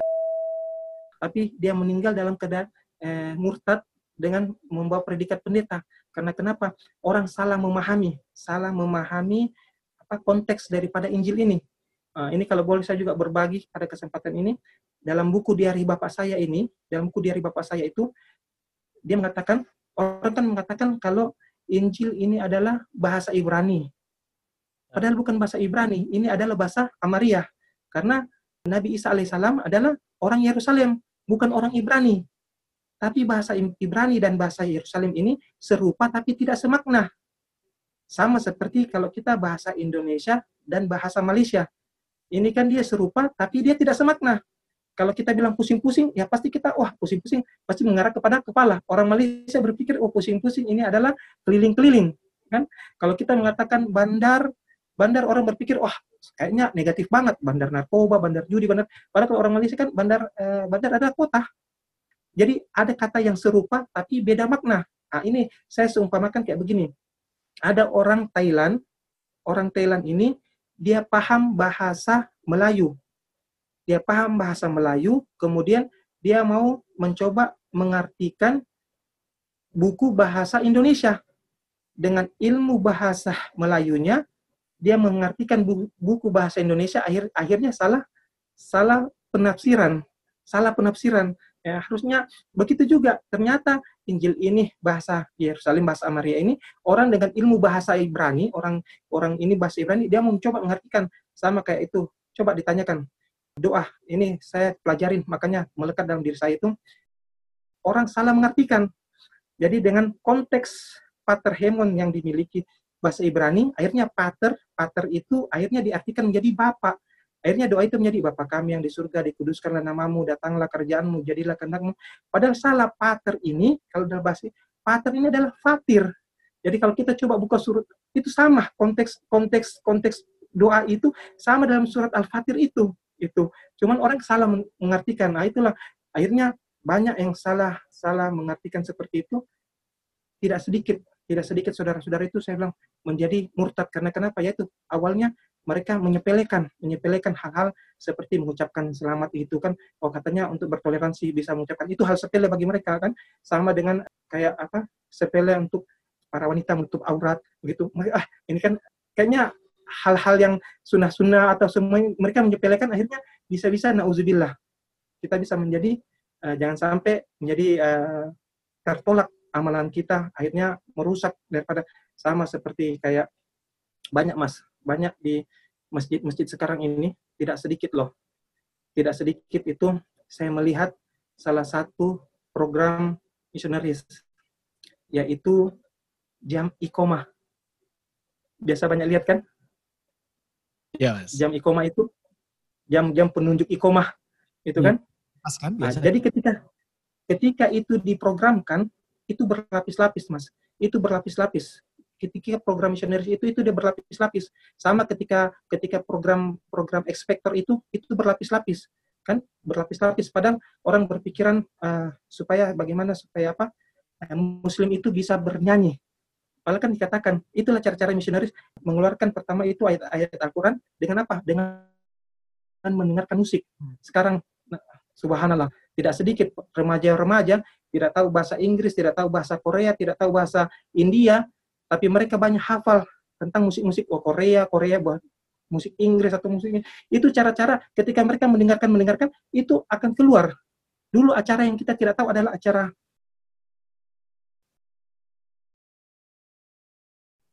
tapi 1.19 1.51
dia 1.59 1.75
meninggal 1.75 2.15
dalam 2.15 2.39
keadaan 2.39 2.71
eh, 3.03 3.33
murtad 3.35 3.83
dengan 4.19 4.51
membawa 4.67 4.99
predikat 5.03 5.39
pendeta. 5.39 5.79
Karena 6.11 6.35
kenapa? 6.35 6.75
Orang 6.99 7.31
salah 7.31 7.55
memahami, 7.55 8.19
salah 8.35 8.75
memahami 8.75 9.55
apa 10.03 10.19
konteks 10.19 10.67
daripada 10.67 11.07
Injil 11.07 11.39
ini. 11.39 11.63
Uh, 12.17 12.33
ini 12.33 12.43
kalau 12.43 12.65
boleh 12.65 12.81
saya 12.81 12.97
juga 12.97 13.13
berbagi 13.13 13.69
pada 13.69 13.85
kesempatan 13.85 14.33
ini 14.33 14.57
dalam 14.99 15.31
buku 15.31 15.55
diari 15.55 15.85
bapak 15.87 16.11
saya 16.11 16.35
ini, 16.35 16.67
dalam 16.91 17.07
buku 17.07 17.23
diari 17.23 17.39
bapak 17.39 17.63
saya 17.63 17.85
itu 17.85 18.11
dia 18.99 19.15
mengatakan 19.15 19.63
orang 19.95 20.33
kan 20.35 20.45
mengatakan 20.45 20.89
kalau 20.99 21.37
Injil 21.69 22.17
ini 22.17 22.41
adalah 22.41 22.81
bahasa 22.91 23.31
Ibrani. 23.31 23.87
Padahal 24.89 25.15
bukan 25.15 25.37
bahasa 25.37 25.61
Ibrani, 25.61 26.09
ini 26.09 26.25
adalah 26.25 26.57
bahasa 26.57 26.89
Amariah. 26.97 27.45
Karena 27.93 28.25
Nabi 28.65 28.97
Isa 28.97 29.13
alaihissalam 29.13 29.61
adalah 29.61 29.93
orang 30.17 30.41
Yerusalem 30.41 30.97
bukan 31.29 31.53
orang 31.53 31.71
Ibrani. 31.77 32.25
Tapi 32.99 33.23
bahasa 33.23 33.55
Ibrani 33.55 34.19
dan 34.19 34.35
bahasa 34.35 34.67
Yerusalem 34.67 35.15
ini 35.15 35.39
serupa 35.55 36.11
tapi 36.11 36.35
tidak 36.35 36.59
semakna. 36.59 37.07
Sama 38.03 38.43
seperti 38.43 38.91
kalau 38.91 39.07
kita 39.07 39.39
bahasa 39.39 39.71
Indonesia 39.79 40.43
dan 40.67 40.85
bahasa 40.85 41.23
Malaysia. 41.23 41.63
Ini 42.29 42.51
kan 42.51 42.67
dia 42.67 42.83
serupa 42.83 43.31
tapi 43.33 43.63
dia 43.63 43.73
tidak 43.73 43.95
semakna. 43.95 44.43
Kalau 44.99 45.15
kita 45.15 45.31
bilang 45.31 45.55
pusing-pusing, 45.55 46.11
ya 46.11 46.27
pasti 46.27 46.51
kita, 46.51 46.75
wah 46.75 46.91
pusing-pusing, 46.99 47.39
pasti 47.63 47.87
mengarah 47.87 48.11
kepada 48.11 48.43
kepala. 48.43 48.83
Orang 48.83 49.07
Malaysia 49.07 49.63
berpikir, 49.63 49.95
oh 49.95 50.11
pusing-pusing 50.11 50.67
ini 50.67 50.83
adalah 50.83 51.15
keliling-keliling. 51.47 52.11
kan? 52.51 52.67
Kalau 52.99 53.15
kita 53.15 53.31
mengatakan 53.31 53.87
bandar, 53.87 54.51
bandar 54.99 55.23
orang 55.23 55.47
berpikir, 55.47 55.79
wah 55.79 55.95
kayaknya 56.35 56.75
negatif 56.75 57.07
banget, 57.07 57.39
bandar 57.39 57.71
narkoba, 57.71 58.19
bandar 58.19 58.43
judi, 58.51 58.67
bandar. 58.67 58.91
Padahal 59.07 59.27
kalau 59.31 59.39
orang 59.39 59.53
Malaysia 59.55 59.79
kan 59.79 59.87
bandar, 59.95 60.27
eh, 60.35 60.67
bandar 60.67 60.91
adalah 60.99 61.15
kota. 61.15 61.47
Jadi 62.39 62.63
ada 62.71 62.95
kata 62.95 63.19
yang 63.19 63.35
serupa 63.35 63.83
tapi 63.91 64.23
beda 64.23 64.47
makna. 64.47 64.87
Nah, 65.11 65.21
ini 65.27 65.51
saya 65.67 65.91
seumpamakan 65.91 66.47
kayak 66.47 66.55
begini. 66.55 66.87
Ada 67.59 67.91
orang 67.91 68.31
Thailand, 68.31 68.79
orang 69.43 69.67
Thailand 69.67 70.07
ini 70.07 70.39
dia 70.79 71.03
paham 71.03 71.51
bahasa 71.59 72.31
Melayu 72.47 72.95
dia 73.89 73.97
paham 73.97 74.37
bahasa 74.37 74.69
Melayu, 74.69 75.25
kemudian 75.41 75.89
dia 76.21 76.45
mau 76.45 76.85
mencoba 76.93 77.57
mengartikan 77.73 78.61
buku 79.73 80.13
bahasa 80.13 80.61
Indonesia. 80.61 81.25
Dengan 81.97 82.29
ilmu 82.37 82.77
bahasa 82.77 83.33
Melayunya, 83.57 84.29
dia 84.77 84.93
mengartikan 84.93 85.65
buku, 85.97 86.29
bahasa 86.29 86.61
Indonesia 86.61 87.01
akhir, 87.01 87.33
akhirnya 87.33 87.73
salah 87.73 88.05
salah 88.53 89.09
penafsiran, 89.33 90.05
salah 90.45 90.69
penafsiran. 90.77 91.33
Ya, 91.59 91.83
harusnya 91.83 92.23
begitu 92.55 92.87
juga. 92.87 93.19
Ternyata 93.27 93.83
Injil 94.07 94.39
ini 94.39 94.71
bahasa 94.79 95.27
Yerusalem 95.35 95.83
bahasa 95.83 96.07
Amaria 96.07 96.39
ini 96.39 96.55
orang 96.87 97.11
dengan 97.11 97.35
ilmu 97.35 97.59
bahasa 97.59 97.99
Ibrani, 97.99 98.47
orang 98.55 98.79
orang 99.11 99.35
ini 99.43 99.59
bahasa 99.59 99.83
Ibrani 99.83 100.07
dia 100.07 100.23
mencoba 100.23 100.63
mengartikan 100.63 101.11
sama 101.35 101.59
kayak 101.59 101.91
itu. 101.91 102.07
Coba 102.31 102.55
ditanyakan 102.55 103.03
doa 103.59 103.83
ini 104.07 104.39
saya 104.39 104.73
pelajarin 104.79 105.27
makanya 105.27 105.67
melekat 105.75 106.07
dalam 106.07 106.23
diri 106.23 106.39
saya 106.39 106.55
itu 106.55 106.71
orang 107.83 108.07
salah 108.07 108.31
mengartikan 108.31 108.87
jadi 109.59 109.83
dengan 109.83 110.15
konteks 110.23 110.95
pater 111.27 111.53
hemon 111.59 111.91
yang 111.99 112.09
dimiliki 112.09 112.63
bahasa 113.03 113.27
Ibrani 113.27 113.75
akhirnya 113.75 114.07
pater 114.07 114.55
pater 114.73 115.11
itu 115.11 115.45
akhirnya 115.51 115.83
diartikan 115.83 116.31
menjadi 116.31 116.49
bapak 116.55 116.95
akhirnya 117.39 117.67
doa 117.71 117.87
itu 117.87 117.95
menjadi 117.95 118.31
bapak 118.31 118.47
kami 118.59 118.75
yang 118.75 118.83
di 118.83 118.91
surga 118.91 119.23
dikuduskanlah 119.31 119.83
namamu 119.83 120.27
datanglah 120.27 120.67
kerjaanmu 120.67 121.23
jadilah 121.23 121.55
kehendakmu 121.55 121.95
padahal 122.27 122.55
salah 122.55 122.89
pater 122.91 123.39
ini 123.45 123.79
kalau 123.87 124.05
dalam 124.07 124.23
bahasa 124.23 124.51
pater 124.83 125.11
ini 125.15 125.31
adalah 125.31 125.55
fatir 125.63 126.07
jadi 126.59 126.75
kalau 126.75 126.93
kita 126.95 127.15
coba 127.15 127.39
buka 127.39 127.55
surat 127.55 127.87
itu 128.11 128.27
sama 128.27 128.67
konteks 128.75 129.23
konteks 129.31 129.79
konteks 129.79 130.23
doa 130.51 130.83
itu 130.89 131.13
sama 131.39 131.69
dalam 131.69 131.87
surat 131.87 132.11
al-fatir 132.11 132.57
itu 132.59 132.91
itu. 133.19 133.51
Cuman 133.77 133.99
orang 133.99 134.19
salah 134.23 134.47
mengartikan. 134.79 135.35
Nah, 135.35 135.45
itulah 135.45 135.75
akhirnya 136.15 136.55
banyak 136.81 137.19
yang 137.19 137.35
salah 137.35 137.77
salah 137.91 138.31
mengartikan 138.31 138.81
seperti 138.81 139.27
itu. 139.27 139.43
Tidak 140.39 140.59
sedikit, 140.63 140.97
tidak 141.27 141.43
sedikit 141.43 141.75
saudara-saudara 141.75 142.23
itu 142.31 142.39
saya 142.39 142.55
bilang 142.55 142.73
menjadi 143.03 143.51
murtad 143.59 143.91
karena 143.91 144.07
kenapa 144.07 144.39
ya 144.39 144.55
itu 144.55 144.63
awalnya 144.87 145.35
mereka 145.69 146.01
menyepelekan 146.01 146.73
menyepelekan 146.81 147.37
hal-hal 147.37 147.69
seperti 148.01 148.41
mengucapkan 148.41 148.89
selamat 148.89 149.29
itu 149.37 149.61
kan 149.61 149.77
oh 150.01 150.09
katanya 150.09 150.49
untuk 150.49 150.73
bertoleransi 150.73 151.29
bisa 151.29 151.53
mengucapkan 151.53 151.85
itu 151.85 152.01
hal 152.01 152.17
sepele 152.17 152.49
bagi 152.49 152.65
mereka 152.65 152.97
kan. 152.97 153.13
Sama 153.45 153.77
dengan 153.77 154.01
kayak 154.25 154.57
apa 154.57 154.89
sepele 155.13 155.53
untuk 155.61 155.85
para 156.33 156.49
wanita 156.49 156.73
menutup 156.73 157.05
aurat 157.05 157.37
begitu 157.61 157.89
ah 158.13 158.25
ini 158.49 158.57
kan 158.61 158.77
kayaknya 159.13 159.53
hal-hal 160.05 160.35
yang 160.37 160.53
sunnah-sunnah 160.85 161.57
atau 161.57 161.65
semua 161.65 161.97
mereka 162.17 162.45
menyepelekan 162.45 162.89
akhirnya 162.93 163.17
bisa-bisa 163.49 163.93
nauzubillah. 163.93 164.53
Kita 165.19 165.35
bisa 165.41 165.57
menjadi 165.57 165.97
uh, 166.45 166.55
jangan 166.55 166.77
sampai 166.77 167.25
menjadi 167.41 167.67
uh, 167.81 168.25
tertolak 168.85 169.29
amalan 169.49 169.89
kita 169.89 170.29
akhirnya 170.37 170.77
merusak 170.93 171.33
daripada 171.49 171.81
sama 172.13 172.45
seperti 172.45 173.01
kayak 173.01 173.27
banyak 174.13 174.37
mas. 174.37 174.61
Banyak 174.85 175.13
di 175.19 175.43
masjid-masjid 175.89 176.45
sekarang 176.45 176.85
ini 176.85 177.17
tidak 177.37 177.57
sedikit 177.57 177.91
loh 177.97 178.13
tidak 178.93 179.13
sedikit 179.17 179.65
itu 179.65 179.97
saya 180.29 180.49
melihat 180.53 180.93
salah 181.37 181.65
satu 181.65 182.21
program 182.53 183.17
misionaris 183.53 184.05
yaitu 185.09 185.73
jam 186.41 186.69
ikomah 186.77 187.25
biasa 188.61 188.85
banyak 188.85 189.09
lihat 189.09 189.25
kan 189.25 189.39
Yes. 190.97 191.37
Jam 191.37 191.53
ikoma 191.53 191.85
itu 191.85 192.09
jam-jam 192.89 193.29
penunjuk 193.29 193.69
ikomah 193.69 194.09
itu 194.65 194.81
kan. 194.81 194.97
Hmm. 194.97 195.39
Mas 195.39 195.55
kan 195.61 195.71
nah, 195.77 195.93
jadi 195.93 196.19
ketika 196.19 196.51
ketika 197.29 197.65
itu 197.69 198.01
diprogramkan 198.01 198.89
itu 199.29 199.45
berlapis-lapis 199.45 200.25
Mas. 200.33 200.49
Itu 200.81 200.97
berlapis-lapis. 200.97 201.83
Ketika 202.19 202.59
program 202.59 202.93
misionaris 202.93 203.31
itu 203.31 203.47
itu 203.47 203.63
dia 203.63 203.71
berlapis-lapis. 203.71 204.51
Sama 204.75 205.07
ketika 205.07 205.55
ketika 205.71 206.03
program 206.03 206.59
program 206.67 207.07
ekspektor 207.07 207.55
itu 207.55 207.79
itu 207.95 208.11
berlapis-lapis 208.11 208.91
kan 209.19 209.45
berlapis-lapis 209.61 210.31
padahal 210.33 210.57
orang 210.81 211.05
berpikiran 211.05 211.61
uh, 211.85 212.09
supaya 212.25 212.73
bagaimana 212.73 213.13
supaya 213.13 213.53
apa 213.53 213.69
uh, 214.25 214.33
muslim 214.65 214.89
itu 214.89 215.13
bisa 215.13 215.37
bernyanyi 215.37 216.01
Padahal 216.69 216.85
kan 216.85 216.91
dikatakan, 216.93 217.33
itulah 217.49 217.81
cara-cara 217.81 218.13
misionaris 218.13 218.53
mengeluarkan 218.85 219.33
pertama 219.33 219.65
itu 219.65 219.89
ayat-ayat 219.89 220.37
Al-Quran 220.37 220.77
dengan 221.01 221.25
apa? 221.25 221.41
Dengan 221.41 221.81
mendengarkan 222.85 223.41
musik. 223.41 223.65
Hmm. 223.79 223.97
Sekarang, 224.03 224.35
nah, 224.69 224.77
subhanallah, 225.17 225.73
tidak 225.97 226.13
sedikit 226.13 226.53
remaja-remaja 226.77 227.65
tidak 227.89 228.13
tahu 228.13 228.27
bahasa 228.29 228.55
Inggris, 228.61 228.93
tidak 228.93 229.17
tahu 229.17 229.33
bahasa 229.33 229.57
Korea, 229.57 229.97
tidak 229.97 230.15
tahu 230.21 230.29
bahasa 230.29 230.69
India, 230.93 231.41
tapi 231.89 232.05
mereka 232.05 232.37
banyak 232.37 232.61
hafal 232.61 233.03
tentang 233.41 233.65
musik-musik 233.65 234.05
oh, 234.13 234.21
Korea, 234.21 234.69
Korea 234.69 235.01
buat 235.01 235.17
musik 235.73 235.97
Inggris 235.97 236.33
atau 236.33 236.53
musik 236.53 236.69
ini. 236.69 236.81
Itu 237.09 237.33
cara-cara 237.33 237.81
ketika 237.97 238.21
mereka 238.21 238.45
mendengarkan 238.45 238.89
mendengarkan 238.93 239.29
itu 239.49 239.81
akan 239.89 240.13
keluar. 240.13 240.53
Dulu 241.09 241.33
acara 241.33 241.65
yang 241.65 241.73
kita 241.73 241.97
tidak 241.97 242.13
tahu 242.13 242.29
adalah 242.29 242.53
acara 242.53 242.93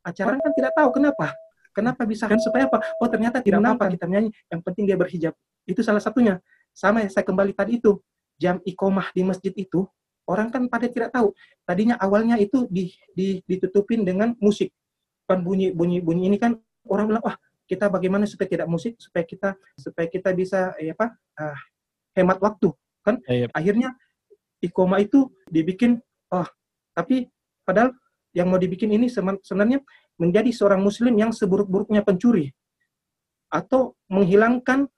acara 0.05 0.37
kan 0.39 0.53
tidak 0.53 0.72
tahu 0.76 0.89
kenapa. 0.93 1.32
Kenapa 1.72 2.09
bisa 2.09 2.24
kan 2.24 2.41
supaya 2.41 2.68
apa? 2.68 2.80
Oh 3.01 3.09
ternyata 3.09 3.41
tidak 3.41 3.61
apa 3.64 3.89
kita 3.93 4.09
nyanyi. 4.09 4.32
Yang 4.49 4.61
penting 4.64 4.84
dia 4.89 4.97
berhijab. 4.97 5.34
Itu 5.68 5.80
salah 5.84 6.01
satunya. 6.01 6.41
Sama 6.76 7.05
yang 7.05 7.12
saya 7.12 7.24
kembali 7.24 7.53
tadi 7.57 7.80
itu 7.80 8.01
jam 8.37 8.61
ikomah 8.64 9.12
di 9.16 9.24
masjid 9.24 9.53
itu 9.57 9.89
orang 10.26 10.50
kan 10.50 10.66
pada 10.66 10.86
tidak 10.90 11.14
tahu. 11.14 11.32
Tadinya 11.62 11.96
awalnya 11.98 12.38
itu 12.38 12.66
di, 12.70 12.92
di, 13.14 13.40
ditutupin 13.46 14.02
dengan 14.02 14.34
musik. 14.42 14.70
Kan 15.26 15.42
bunyi 15.42 15.74
bunyi 15.74 15.98
bunyi 15.98 16.30
ini 16.30 16.38
kan 16.38 16.54
orang 16.86 17.10
bilang 17.10 17.24
wah 17.26 17.36
kita 17.66 17.90
bagaimana 17.90 18.30
supaya 18.30 18.46
tidak 18.46 18.70
musik 18.70 18.94
supaya 19.02 19.26
kita 19.26 19.58
supaya 19.74 20.06
kita 20.06 20.30
bisa 20.30 20.70
ya 20.78 20.94
apa 20.94 21.18
uh, 21.42 21.58
hemat 22.14 22.38
waktu 22.38 22.70
kan 23.02 23.18
ya, 23.26 23.46
ya. 23.46 23.46
akhirnya 23.50 23.90
ikoma 24.62 25.02
itu 25.02 25.26
dibikin 25.50 25.98
oh 26.30 26.46
tapi 26.94 27.26
padahal 27.66 27.90
yang 28.30 28.46
mau 28.46 28.60
dibikin 28.62 28.94
ini 28.94 29.10
sebenarnya 29.10 29.82
menjadi 30.16 30.50
seorang 30.54 30.80
muslim 30.80 31.12
yang 31.18 31.34
seburuk-buruknya 31.34 32.06
pencuri 32.06 32.54
atau 33.52 33.94
menghilangkan 34.10 34.88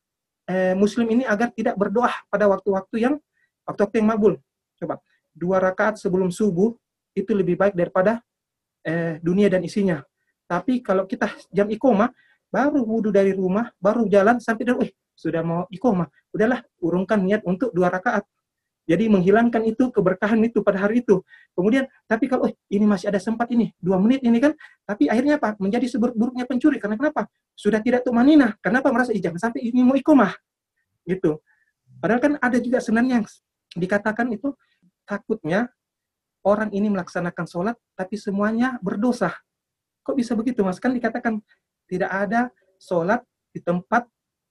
eh, 0.48 0.74
muslim 0.74 1.06
ini 1.12 1.22
agar 1.22 1.52
tidak 1.54 1.76
berdoa 1.78 2.10
pada 2.32 2.48
waktu-waktu 2.48 2.96
yang 2.98 3.14
waktu-waktu 3.68 4.02
yang 4.02 4.08
mabul. 4.08 4.34
Coba 4.78 4.98
dua 5.39 5.62
rakaat 5.62 6.03
sebelum 6.03 6.34
subuh 6.34 6.74
itu 7.14 7.30
lebih 7.30 7.55
baik 7.55 7.78
daripada 7.78 8.18
eh, 8.82 9.22
dunia 9.22 9.47
dan 9.47 9.62
isinya. 9.62 10.03
Tapi 10.51 10.82
kalau 10.82 11.07
kita 11.07 11.30
jam 11.55 11.70
ikoma 11.70 12.11
baru 12.49 12.82
wudhu 12.82 13.12
dari 13.12 13.36
rumah, 13.36 13.70
baru 13.78 14.09
jalan 14.09 14.41
sampai 14.41 14.64
dan, 14.64 14.80
eh 14.82 14.91
sudah 15.12 15.43
mau 15.45 15.62
ikoma, 15.68 16.09
udahlah 16.32 16.64
urungkan 16.80 17.20
niat 17.20 17.45
untuk 17.45 17.70
dua 17.74 17.93
rakaat. 17.93 18.24
Jadi 18.89 19.05
menghilangkan 19.12 19.68
itu 19.68 19.93
keberkahan 19.93 20.41
itu 20.49 20.64
pada 20.64 20.89
hari 20.89 21.05
itu. 21.05 21.20
Kemudian, 21.53 21.84
tapi 22.09 22.24
kalau 22.24 22.49
oh, 22.49 22.53
ini 22.72 22.89
masih 22.89 23.12
ada 23.12 23.20
sempat 23.20 23.53
ini, 23.53 23.68
dua 23.76 24.01
menit 24.01 24.24
ini 24.24 24.41
kan, 24.41 24.57
tapi 24.89 25.12
akhirnya 25.12 25.36
apa? 25.36 25.61
Menjadi 25.61 25.84
seburuk-buruknya 25.93 26.49
pencuri. 26.49 26.80
Karena 26.80 26.97
kenapa? 26.97 27.28
Sudah 27.53 27.84
tidak 27.84 28.01
tuh 28.01 28.16
manina. 28.16 28.57
Kenapa 28.64 28.89
merasa 28.89 29.12
jangan 29.12 29.53
sampai 29.53 29.68
ini 29.68 29.84
mau 29.84 29.93
ikomah? 29.93 30.32
Gitu. 31.05 31.36
Padahal 32.01 32.20
kan 32.22 32.32
ada 32.41 32.57
juga 32.64 32.80
sebenarnya 32.80 33.20
yang 33.20 33.26
dikatakan 33.76 34.24
itu 34.32 34.57
takutnya 35.09 35.72
orang 36.44 36.68
ini 36.70 36.92
melaksanakan 36.92 37.46
sholat, 37.48 37.76
tapi 37.96 38.20
semuanya 38.20 38.76
berdosa. 38.84 39.32
Kok 40.04 40.16
bisa 40.16 40.36
begitu, 40.36 40.61
Mas? 40.61 40.76
Kan 40.76 40.92
dikatakan 40.92 41.40
tidak 41.88 42.12
ada 42.12 42.52
sholat 42.76 43.24
di 43.50 43.64
tempat 43.64 44.04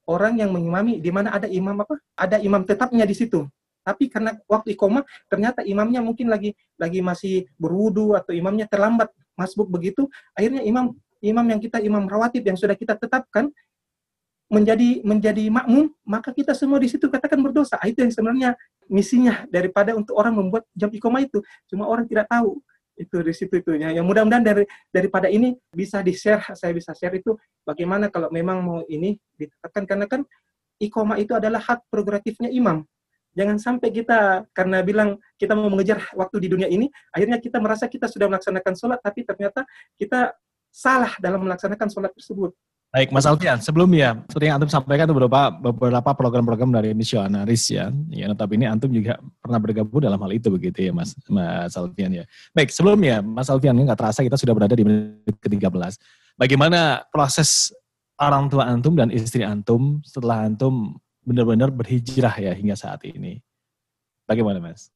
orang 0.10 0.42
yang 0.42 0.50
mengimami, 0.50 0.98
di 0.98 1.12
mana 1.14 1.34
ada 1.38 1.46
imam 1.46 1.78
apa? 1.78 2.02
Ada 2.18 2.42
imam 2.42 2.64
tetapnya 2.64 3.04
di 3.06 3.14
situ 3.14 3.46
Tapi 3.88 4.12
karena 4.12 4.36
waktu 4.52 4.76
ikoma 4.76 5.08
ternyata 5.32 5.64
imamnya 5.64 6.04
mungkin 6.04 6.28
lagi 6.28 6.52
lagi 6.76 7.00
masih 7.00 7.48
berwudu 7.56 8.20
atau 8.20 8.36
imamnya 8.36 8.68
terlambat 8.68 9.08
masbuk 9.40 9.72
begitu, 9.72 10.12
akhirnya 10.36 10.60
imam 10.66 10.92
imam 11.24 11.46
yang 11.48 11.60
kita 11.64 11.80
imam 11.80 12.04
rawatib 12.04 12.44
yang 12.44 12.60
sudah 12.60 12.76
kita 12.76 13.00
tetapkan 13.00 13.48
menjadi 14.48 15.04
menjadi 15.04 15.52
makmum, 15.52 15.92
maka 16.08 16.32
kita 16.32 16.56
semua 16.56 16.80
di 16.80 16.88
situ 16.88 17.12
katakan 17.12 17.40
berdosa. 17.44 17.76
Ah, 17.80 17.88
itu 17.92 18.00
yang 18.00 18.12
sebenarnya 18.12 18.50
misinya 18.88 19.44
daripada 19.52 19.92
untuk 19.92 20.16
orang 20.16 20.40
membuat 20.40 20.64
jam 20.72 20.88
ikoma 20.92 21.20
itu. 21.20 21.44
Cuma 21.68 21.84
orang 21.88 22.08
tidak 22.08 22.32
tahu 22.32 22.64
itu 22.98 23.18
di 23.22 23.34
situ 23.36 23.54
itunya. 23.60 23.92
Yang 23.94 24.06
mudah-mudahan 24.08 24.44
dari 24.44 24.64
daripada 24.90 25.28
ini 25.28 25.54
bisa 25.70 26.00
di 26.00 26.16
share, 26.16 26.56
saya 26.56 26.72
bisa 26.72 26.96
share 26.96 27.20
itu 27.20 27.36
bagaimana 27.68 28.08
kalau 28.08 28.32
memang 28.32 28.58
mau 28.64 28.80
ini 28.88 29.20
ditetapkan 29.36 29.84
karena 29.84 30.06
kan 30.08 30.22
ikoma 30.80 31.20
itu 31.20 31.36
adalah 31.36 31.62
hak 31.62 31.86
prerogatifnya 31.92 32.48
imam. 32.50 32.88
Jangan 33.38 33.62
sampai 33.62 33.94
kita 33.94 34.50
karena 34.50 34.82
bilang 34.82 35.22
kita 35.38 35.54
mau 35.54 35.70
mengejar 35.70 36.10
waktu 36.18 36.42
di 36.42 36.48
dunia 36.50 36.66
ini, 36.66 36.90
akhirnya 37.14 37.38
kita 37.38 37.62
merasa 37.62 37.86
kita 37.86 38.10
sudah 38.10 38.26
melaksanakan 38.34 38.74
sholat, 38.74 38.98
tapi 38.98 39.22
ternyata 39.22 39.62
kita 39.94 40.34
salah 40.74 41.14
dalam 41.22 41.46
melaksanakan 41.46 41.86
sholat 41.86 42.10
tersebut. 42.18 42.58
Baik, 42.88 43.12
Mas 43.12 43.28
Alfian, 43.28 43.60
sebelumnya, 43.60 44.24
seperti 44.32 44.48
yang 44.48 44.64
Antum 44.64 44.72
sampaikan 44.72 45.12
beberapa 45.12 45.52
beberapa 45.52 46.16
program-program 46.16 46.72
dari 46.72 46.96
misionaris 46.96 47.68
ya. 47.68 47.92
Ya, 48.08 48.32
ini 48.32 48.64
Antum 48.64 48.88
juga 48.96 49.20
pernah 49.44 49.60
bergabung 49.60 50.00
dalam 50.00 50.16
hal 50.16 50.32
itu 50.32 50.48
begitu 50.48 50.88
ya, 50.88 50.96
Mas, 50.96 51.12
Mas 51.28 51.76
Alfian 51.76 52.16
ya. 52.16 52.24
Baik, 52.56 52.72
sebelumnya, 52.72 53.20
Mas 53.20 53.52
Alfian, 53.52 53.76
nggak 53.76 54.00
terasa 54.00 54.24
kita 54.24 54.40
sudah 54.40 54.56
berada 54.56 54.72
di 54.72 54.88
menit 54.88 55.36
ke-13. 55.36 56.00
Bagaimana 56.40 57.04
proses 57.12 57.76
orang 58.16 58.48
tua 58.48 58.64
Antum 58.72 58.96
dan 58.96 59.12
istri 59.12 59.44
Antum 59.44 60.00
setelah 60.08 60.48
Antum 60.48 60.96
benar-benar 61.28 61.68
berhijrah 61.76 62.40
ya 62.40 62.56
hingga 62.56 62.80
saat 62.80 63.04
ini? 63.04 63.44
Bagaimana, 64.24 64.64
Mas? 64.64 64.96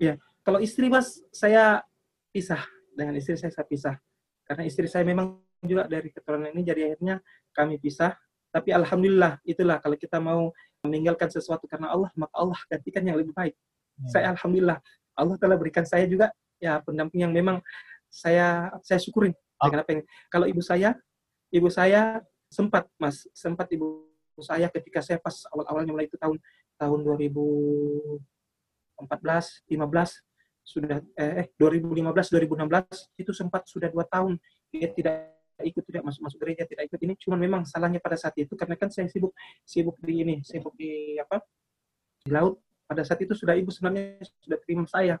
Ya, 0.00 0.16
kalau 0.40 0.64
istri, 0.64 0.88
Mas, 0.88 1.20
saya 1.28 1.84
pisah. 2.32 2.64
Dengan 2.96 3.20
istri 3.20 3.36
saya, 3.36 3.52
saya 3.52 3.68
pisah. 3.68 4.00
Karena 4.48 4.64
istri 4.64 4.88
saya 4.88 5.04
memang 5.04 5.43
juga 5.64 5.88
dari 5.88 6.08
keturunan 6.12 6.50
ini 6.52 6.62
jadi 6.62 6.80
akhirnya 6.92 7.20
kami 7.56 7.80
pisah 7.80 8.14
tapi 8.54 8.70
alhamdulillah 8.70 9.42
itulah 9.42 9.82
kalau 9.82 9.98
kita 9.98 10.22
mau 10.22 10.54
meninggalkan 10.86 11.26
sesuatu 11.26 11.66
karena 11.66 11.90
Allah 11.90 12.12
maka 12.14 12.34
Allah 12.38 12.60
gantikan 12.70 13.02
yang 13.02 13.18
lebih 13.18 13.34
baik 13.34 13.54
hmm. 13.98 14.08
saya 14.12 14.30
alhamdulillah 14.30 14.78
Allah 15.18 15.36
telah 15.40 15.56
berikan 15.58 15.82
saya 15.82 16.06
juga 16.06 16.30
ya 16.62 16.78
pendamping 16.84 17.26
yang 17.26 17.32
memang 17.34 17.58
saya 18.06 18.70
saya 18.86 19.02
syukurin 19.02 19.34
oh. 19.34 19.68
kenapa 19.68 20.06
kalau 20.30 20.46
ibu 20.46 20.62
saya 20.62 20.94
ibu 21.50 21.66
saya 21.66 22.22
sempat 22.46 22.86
mas 22.94 23.26
sempat 23.34 23.66
ibu 23.74 24.06
saya 24.38 24.70
ketika 24.70 25.02
saya 25.02 25.18
pas 25.18 25.34
awal-awalnya 25.50 25.90
mulai 25.94 26.06
itu 26.06 26.18
tahun 26.18 26.38
tahun 26.78 26.98
2014 27.02 28.22
15 29.02 29.74
sudah 30.64 30.98
eh 31.18 31.50
2015 31.58 32.38
2016 32.38 33.20
itu 33.20 33.32
sempat 33.34 33.66
sudah 33.66 33.90
dua 33.90 34.06
tahun 34.06 34.38
dia 34.70 34.90
tidak 34.90 35.33
ikut 35.62 35.84
tidak 35.86 36.02
masuk 36.02 36.26
masuk 36.26 36.38
gereja 36.42 36.66
tidak 36.66 36.90
ikut. 36.90 36.98
Ini 36.98 37.14
cuma 37.20 37.36
memang 37.38 37.62
salahnya 37.62 38.02
pada 38.02 38.18
saat 38.18 38.34
itu 38.40 38.56
karena 38.58 38.74
kan 38.74 38.90
saya 38.90 39.06
sibuk 39.06 39.30
sibuk 39.62 39.96
di 40.02 40.24
ini 40.26 40.34
sibuk 40.42 40.74
di 40.74 41.20
apa? 41.20 41.38
Di 42.26 42.30
laut. 42.34 42.58
Pada 42.84 43.00
saat 43.00 43.22
itu 43.24 43.32
sudah 43.32 43.56
ibu 43.56 43.72
sebenarnya 43.72 44.20
sudah 44.44 44.58
terima 44.60 44.84
saya. 44.84 45.16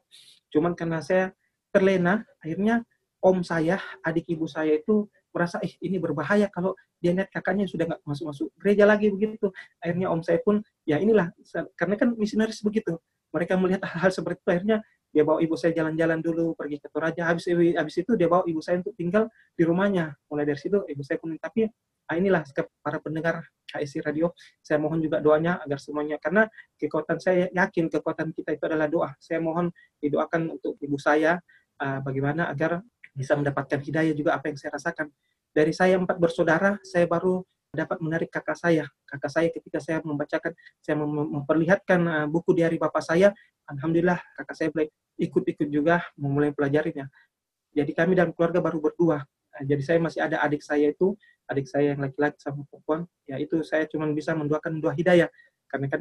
Cuman 0.52 0.76
karena 0.76 1.00
saya 1.00 1.32
terlena 1.72 2.26
akhirnya 2.42 2.84
om 3.24 3.40
saya 3.40 3.80
adik 4.04 4.28
ibu 4.28 4.44
saya 4.44 4.76
itu 4.76 5.08
merasa 5.32 5.58
eh 5.64 5.74
ini 5.82 5.98
berbahaya 5.98 6.46
kalau 6.52 6.76
dia 7.00 7.10
lihat 7.16 7.32
kakaknya 7.32 7.66
sudah 7.66 7.88
nggak 7.90 8.02
masuk 8.04 8.30
masuk 8.30 8.46
gereja 8.60 8.84
lagi 8.84 9.08
begitu. 9.08 9.48
Akhirnya 9.80 10.12
om 10.12 10.20
saya 10.20 10.42
pun 10.44 10.60
ya 10.84 11.00
inilah. 11.00 11.32
Karena 11.78 11.94
kan 11.96 12.12
misionaris 12.18 12.60
begitu 12.60 13.00
mereka 13.34 13.58
melihat 13.58 13.82
hal-hal 13.90 14.14
seperti 14.14 14.38
itu 14.38 14.50
akhirnya 14.54 14.78
dia 15.14 15.22
bawa 15.22 15.38
ibu 15.38 15.54
saya 15.54 15.70
jalan-jalan 15.70 16.18
dulu 16.18 16.58
pergi 16.58 16.82
ke 16.82 16.90
Toraja. 16.90 17.30
Habis 17.30 17.46
habis 17.50 17.94
itu 18.02 18.12
dia 18.18 18.26
bawa 18.26 18.42
ibu 18.50 18.58
saya 18.58 18.82
untuk 18.82 18.98
tinggal 18.98 19.30
di 19.54 19.62
rumahnya. 19.62 20.14
Mulai 20.26 20.46
dari 20.50 20.58
situ 20.58 20.82
ibu 20.90 21.02
saya 21.06 21.22
pun 21.22 21.38
tapi 21.38 21.70
ah 22.04 22.18
inilah 22.18 22.42
para 22.82 22.98
pendengar 22.98 23.46
KSI 23.70 24.02
Radio. 24.02 24.34
Saya 24.58 24.82
mohon 24.82 24.98
juga 24.98 25.22
doanya 25.22 25.62
agar 25.62 25.78
semuanya 25.78 26.18
karena 26.18 26.50
kekuatan 26.74 27.22
saya 27.22 27.46
yakin 27.54 27.86
kekuatan 27.94 28.34
kita 28.34 28.58
itu 28.58 28.64
adalah 28.66 28.90
doa. 28.90 29.14
Saya 29.22 29.38
mohon 29.38 29.70
didoakan 30.02 30.58
untuk 30.58 30.74
ibu 30.82 30.98
saya 30.98 31.38
uh, 31.78 32.02
bagaimana 32.02 32.50
agar 32.50 32.82
bisa 33.14 33.38
mendapatkan 33.38 33.78
hidayah 33.78 34.18
juga 34.18 34.34
apa 34.34 34.50
yang 34.50 34.58
saya 34.58 34.74
rasakan. 34.74 35.14
Dari 35.54 35.70
saya 35.70 35.94
empat 35.94 36.18
bersaudara 36.18 36.82
saya 36.82 37.06
baru 37.06 37.46
dapat 37.74 37.98
menarik 38.00 38.30
kakak 38.30 38.56
saya. 38.56 38.86
Kakak 39.04 39.30
saya 39.30 39.48
ketika 39.50 39.78
saya 39.82 39.98
membacakan, 40.00 40.54
saya 40.80 40.94
mem 40.96 41.42
memperlihatkan 41.42 42.00
uh, 42.06 42.26
buku 42.30 42.54
di 42.54 42.62
hari 42.62 42.78
bapak 42.78 43.02
saya, 43.02 43.34
alhamdulillah 43.68 44.18
kakak 44.38 44.56
saya 44.56 44.68
ikut-ikut 45.18 45.68
juga 45.70 46.02
memulai 46.18 46.50
pelajarinya. 46.54 47.06
Jadi 47.74 47.90
kami 47.90 48.14
dan 48.14 48.30
keluarga 48.30 48.62
baru 48.62 48.78
berdua. 48.78 49.26
Nah, 49.26 49.62
jadi 49.66 49.82
saya 49.82 49.98
masih 49.98 50.22
ada 50.22 50.42
adik 50.42 50.62
saya 50.62 50.90
itu, 50.90 51.14
adik 51.50 51.66
saya 51.66 51.94
yang 51.94 52.00
laki-laki 52.02 52.38
sama 52.38 52.62
perempuan. 52.70 53.06
Ya 53.26 53.38
itu 53.38 53.62
saya 53.66 53.86
cuma 53.90 54.06
bisa 54.14 54.34
mendoakan 54.34 54.78
dua 54.78 54.94
hidayah. 54.94 55.30
Karena 55.66 55.90
kan 55.90 56.00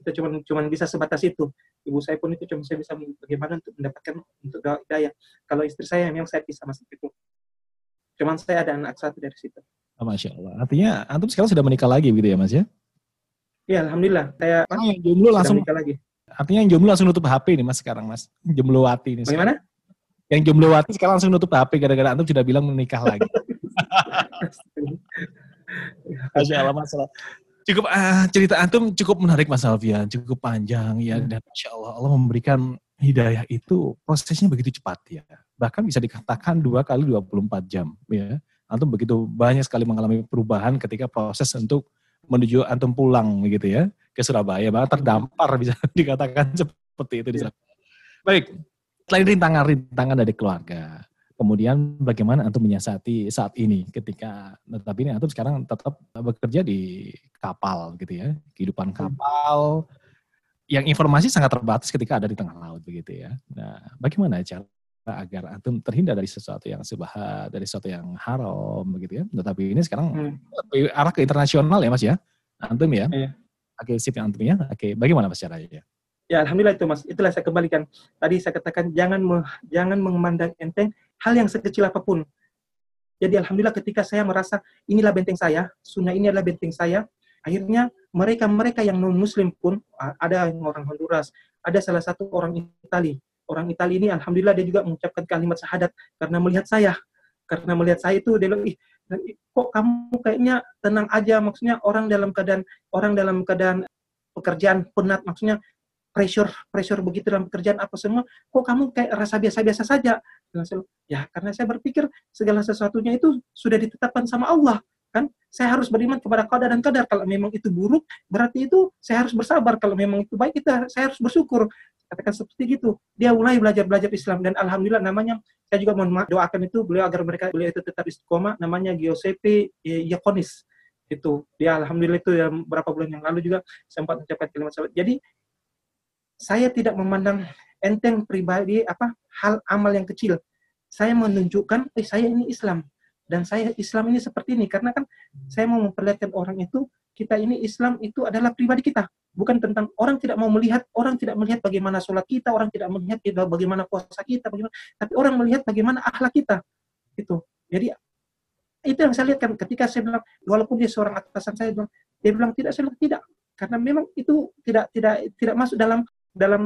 kita 0.00 0.10
cuma 0.16 0.28
cuma 0.44 0.60
bisa 0.68 0.88
sebatas 0.88 1.20
itu. 1.24 1.52
Ibu 1.84 2.00
saya 2.00 2.16
pun 2.16 2.32
itu 2.32 2.44
cuma 2.48 2.64
saya 2.64 2.80
bisa 2.80 2.96
bagaimana 2.96 3.60
untuk 3.60 3.72
mendapatkan 3.76 4.14
untuk 4.44 4.60
doa 4.60 4.76
hidayah. 4.88 5.12
Kalau 5.44 5.62
istri 5.64 5.84
saya 5.84 6.08
memang 6.08 6.28
saya 6.28 6.44
pisah 6.44 6.64
masih 6.64 6.84
itu. 6.88 7.08
Cuman 8.20 8.36
saya 8.36 8.64
ada 8.64 8.76
anak 8.76 9.00
satu 9.00 9.16
dari 9.16 9.36
situ. 9.36 9.60
Oh, 10.00 10.08
Masya 10.08 10.32
Allah. 10.32 10.64
Artinya 10.64 11.04
antum 11.12 11.28
sekarang 11.28 11.52
sudah 11.52 11.60
menikah 11.60 11.84
lagi 11.84 12.08
gitu 12.08 12.24
ya 12.24 12.36
Mas 12.40 12.56
ya? 12.56 12.64
Iya, 13.68 13.84
Alhamdulillah. 13.84 14.32
Saya 14.40 14.64
ah, 14.64 14.80
yang 14.80 15.00
jomblo 15.04 15.28
langsung 15.28 15.60
menikah 15.60 15.76
lagi. 15.76 15.94
Artinya 16.32 16.60
yang 16.64 16.70
jomblo 16.72 16.88
langsung 16.88 17.06
nutup 17.12 17.28
HP 17.28 17.46
nih 17.60 17.66
Mas 17.68 17.78
sekarang 17.84 18.08
Mas. 18.08 18.32
Jomblo 18.40 18.88
wati 18.88 19.20
nih. 19.20 19.28
Bagaimana? 19.28 19.60
Yang 20.32 20.40
jomblo 20.48 20.72
wati 20.72 20.96
sekarang 20.96 21.20
langsung 21.20 21.28
nutup 21.28 21.52
HP 21.52 21.76
gara-gara 21.76 22.16
antum 22.16 22.24
sudah 22.24 22.40
bilang 22.40 22.64
menikah 22.64 23.04
lagi. 23.04 23.28
Masya 26.32 26.64
Allah 26.64 26.72
masalah. 26.72 27.12
Cukup 27.68 27.84
uh, 27.84 28.24
cerita 28.32 28.56
antum 28.56 28.96
cukup 28.96 29.20
menarik 29.20 29.52
Mas 29.52 29.68
Alfian, 29.68 30.08
cukup 30.08 30.40
panjang 30.40 30.96
ya 31.04 31.20
hmm. 31.20 31.28
dan 31.28 31.44
Masya 31.44 31.68
Allah 31.76 31.92
Allah 31.92 32.10
memberikan 32.16 32.72
hidayah 32.96 33.44
itu 33.52 34.00
prosesnya 34.08 34.48
begitu 34.48 34.80
cepat 34.80 34.96
ya. 35.12 35.22
Bahkan 35.60 35.84
bisa 35.84 36.00
dikatakan 36.00 36.56
dua 36.64 36.80
kali 36.88 37.04
24 37.04 37.68
jam 37.68 37.92
ya 38.08 38.40
antum 38.70 38.88
begitu 38.88 39.26
banyak 39.26 39.66
sekali 39.66 39.82
mengalami 39.82 40.22
perubahan 40.22 40.78
ketika 40.78 41.10
proses 41.10 41.50
untuk 41.58 41.90
menuju 42.30 42.62
antum 42.64 42.94
pulang 42.94 43.42
begitu 43.42 43.74
ya 43.74 43.82
ke 44.14 44.22
Surabaya, 44.22 44.70
bahkan 44.70 44.98
terdampar 44.98 45.50
bisa 45.58 45.74
dikatakan 45.98 46.54
seperti 46.54 47.26
itu 47.26 47.30
di 47.34 47.38
sana. 47.42 47.56
Baik, 48.22 48.54
selain 49.10 49.26
rintangan-rintangan 49.26 50.16
dari 50.18 50.32
keluarga, 50.36 51.02
kemudian 51.34 51.96
bagaimana 51.98 52.46
antum 52.46 52.62
menyiasati 52.62 53.32
saat 53.32 53.56
ini 53.56 53.88
ketika 53.88 54.54
tetapi 54.62 54.98
ini 55.08 55.10
antum 55.16 55.30
sekarang 55.30 55.64
tetap 55.64 55.98
bekerja 56.14 56.60
di 56.62 57.10
kapal 57.42 57.98
gitu 57.98 58.12
ya, 58.12 58.28
kehidupan 58.54 58.92
hmm. 58.92 58.96
kapal 58.96 59.88
yang 60.70 60.86
informasi 60.86 61.26
sangat 61.26 61.50
terbatas 61.50 61.90
ketika 61.90 62.22
ada 62.22 62.30
di 62.30 62.38
tengah 62.38 62.54
laut 62.54 62.84
begitu 62.86 63.26
ya. 63.26 63.34
Nah, 63.50 63.82
bagaimana 63.98 64.38
cara 64.46 64.62
agar 65.18 65.58
antum 65.58 65.82
terhindar 65.82 66.14
dari 66.14 66.30
sesuatu 66.30 66.70
yang 66.70 66.84
subhat, 66.86 67.50
dari 67.50 67.66
sesuatu 67.66 67.90
yang 67.90 68.14
haram 68.20 68.86
begitu 68.94 69.22
ya. 69.22 69.24
Tetapi 69.26 69.74
ini 69.74 69.82
sekarang 69.82 70.06
hmm. 70.14 70.34
lebih 70.70 70.80
arah 70.94 71.12
ke 71.14 71.20
internasional 71.24 71.80
ya 71.82 71.90
Mas 71.90 72.04
ya. 72.04 72.14
Antum 72.60 72.90
ya. 72.92 73.10
Iya. 73.10 73.30
Oke, 73.80 73.96
sip 73.96 74.14
yang 74.14 74.30
antum 74.30 74.44
ya. 74.44 74.56
Oke, 74.68 74.94
bagaimana 74.94 75.26
Mas 75.26 75.40
caranya? 75.40 75.82
Ya, 76.30 76.38
alhamdulillah 76.44 76.76
itu 76.76 76.86
Mas. 76.86 77.02
Itulah 77.08 77.32
saya 77.34 77.42
kembalikan. 77.42 77.88
Tadi 78.20 78.36
saya 78.38 78.52
katakan 78.54 78.92
jangan 78.94 79.18
me, 79.18 79.42
jangan 79.66 79.98
memandang 79.98 80.52
enteng 80.60 80.94
hal 81.24 81.32
yang 81.34 81.48
sekecil 81.50 81.88
apa 81.88 81.98
pun. 81.98 82.22
Jadi 83.20 83.36
alhamdulillah 83.36 83.74
ketika 83.74 84.04
saya 84.04 84.22
merasa 84.22 84.60
inilah 84.86 85.12
benteng 85.12 85.36
saya, 85.36 85.68
sunnah 85.84 86.12
ini 86.12 86.28
adalah 86.32 86.46
benteng 86.46 86.72
saya, 86.72 87.04
akhirnya 87.44 87.92
mereka-mereka 88.12 88.80
yang 88.80 88.96
non 88.96 89.12
muslim 89.12 89.52
pun 89.52 89.80
ada 90.16 90.48
orang 90.48 90.88
Honduras, 90.88 91.28
ada 91.60 91.76
salah 91.84 92.00
satu 92.00 92.28
orang 92.32 92.64
Italia 92.80 93.20
orang 93.50 93.66
Italia 93.66 93.96
ini 93.98 94.08
alhamdulillah 94.14 94.54
dia 94.54 94.66
juga 94.66 94.86
mengucapkan 94.86 95.26
kalimat 95.26 95.58
syahadat 95.58 95.90
karena 96.22 96.38
melihat 96.38 96.66
saya. 96.70 96.94
Karena 97.50 97.74
melihat 97.74 97.98
saya 97.98 98.22
itu 98.22 98.38
dia 98.38 98.46
bilang 98.46 98.62
ih 98.62 98.78
kok 99.50 99.68
kamu 99.74 100.16
kayaknya 100.22 100.54
tenang 100.78 101.10
aja? 101.10 101.42
Maksudnya 101.42 101.82
orang 101.82 102.06
dalam 102.06 102.30
keadaan 102.30 102.62
orang 102.94 103.12
dalam 103.18 103.42
keadaan 103.42 103.82
pekerjaan 104.30 104.86
penat. 104.94 105.26
Maksudnya 105.26 105.58
pressure 106.14 106.50
pressure 106.70 107.02
begitu 107.02 107.34
dalam 107.34 107.50
pekerjaan 107.50 107.82
apa 107.82 107.98
semua. 107.98 108.22
Kok 108.54 108.62
kamu 108.62 108.82
kayak 108.94 109.10
rasa 109.18 109.42
biasa-biasa 109.42 109.82
saja? 109.82 110.22
Ya 111.10 111.26
karena 111.34 111.50
saya 111.50 111.66
berpikir 111.66 112.06
segala 112.30 112.62
sesuatunya 112.62 113.18
itu 113.18 113.42
sudah 113.50 113.78
ditetapkan 113.82 114.30
sama 114.30 114.46
Allah 114.46 114.78
kan? 115.10 115.26
Saya 115.50 115.74
harus 115.74 115.90
beriman 115.90 116.22
kepada 116.22 116.46
qadar 116.46 116.70
dan 116.70 116.78
kadar 116.78 117.04
kalau 117.10 117.26
memang 117.26 117.50
itu 117.50 117.66
buruk 117.66 118.06
berarti 118.30 118.70
itu 118.70 118.94
saya 119.02 119.26
harus 119.26 119.34
bersabar. 119.34 119.74
Kalau 119.82 119.98
memang 119.98 120.22
itu 120.22 120.38
baik 120.38 120.62
kita 120.62 120.86
saya 120.86 121.10
harus 121.10 121.18
bersyukur 121.18 121.66
katakan 122.10 122.34
seperti 122.34 122.74
itu 122.74 122.98
dia 123.14 123.30
mulai 123.30 123.62
belajar 123.62 123.86
belajar 123.86 124.10
Islam. 124.10 124.42
Dan 124.42 124.58
alhamdulillah 124.58 125.02
namanya 125.02 125.38
saya 125.70 125.78
juga 125.78 125.94
mohon 125.94 126.26
doakan 126.26 126.60
itu 126.66 126.82
beliau 126.82 127.06
agar 127.06 127.22
mereka 127.22 127.54
beliau 127.54 127.70
itu 127.70 127.80
tetap 127.80 128.02
istiqomah. 128.04 128.58
Namanya 128.58 128.92
Giuseppe 128.98 129.70
Iaconis 129.86 130.66
itu 131.10 131.42
dia 131.58 131.78
alhamdulillah 131.78 132.22
itu 132.22 132.32
ya 132.34 132.46
beberapa 132.50 132.94
bulan 132.94 133.10
yang 133.10 133.22
lalu 133.26 133.42
juga 133.42 133.58
sempat 133.90 134.22
mencapai 134.22 134.46
kalimat 134.46 134.70
salat 134.70 134.94
jadi 134.94 135.18
saya 136.38 136.70
tidak 136.70 136.94
memandang 136.94 137.42
enteng 137.84 138.24
pribadi 138.24 138.80
apa 138.84 139.12
hal 139.44 139.60
amal 139.68 139.92
yang 139.92 140.08
kecil. 140.08 140.40
Saya 140.90 141.14
menunjukkan, 141.14 141.92
eh 141.94 142.02
saya 142.02 142.26
ini 142.26 142.48
Islam 142.48 142.82
dan 143.30 143.46
saya 143.46 143.70
Islam 143.78 144.10
ini 144.10 144.18
seperti 144.18 144.58
ini 144.58 144.66
karena 144.66 144.90
kan 144.90 145.06
saya 145.46 145.70
mau 145.70 145.78
memperlihatkan 145.86 146.34
orang 146.34 146.58
itu 146.58 146.90
kita 147.14 147.38
ini 147.38 147.62
Islam 147.62 148.02
itu 148.02 148.26
adalah 148.26 148.50
pribadi 148.50 148.82
kita. 148.82 149.06
Bukan 149.30 149.62
tentang 149.62 149.86
orang 149.94 150.18
tidak 150.18 150.34
mau 150.34 150.50
melihat 150.50 150.82
orang 150.90 151.14
tidak 151.14 151.38
melihat 151.38 151.62
bagaimana 151.62 152.02
sholat 152.02 152.26
kita 152.26 152.50
orang 152.50 152.66
tidak 152.74 152.90
melihat 152.90 153.22
bagaimana 153.46 153.86
puasa 153.86 154.26
kita 154.26 154.50
bagaimana 154.50 154.74
tapi 154.98 155.12
orang 155.14 155.38
melihat 155.38 155.62
bagaimana 155.62 156.02
akhlak 156.02 156.34
kita 156.34 156.66
itu 157.14 157.38
jadi 157.70 157.94
itu 158.82 158.98
yang 158.98 159.14
saya 159.14 159.30
lihat 159.30 159.38
kan 159.38 159.54
ketika 159.54 159.86
saya 159.86 160.02
bilang 160.02 160.22
walaupun 160.42 160.74
dia 160.82 160.90
seorang 160.90 161.22
atasan 161.22 161.54
saya 161.54 161.70
bilang 161.70 161.90
dia 162.18 162.32
bilang 162.34 162.50
tidak 162.50 162.74
saya 162.74 162.90
bilang 162.90 162.98
tidak. 162.98 163.22
Karena 163.54 163.76
memang 163.78 164.04
itu 164.18 164.50
tidak 164.66 164.90
tidak 164.90 165.14
tidak 165.38 165.54
masuk 165.54 165.76
dalam 165.78 166.02
dalam 166.34 166.62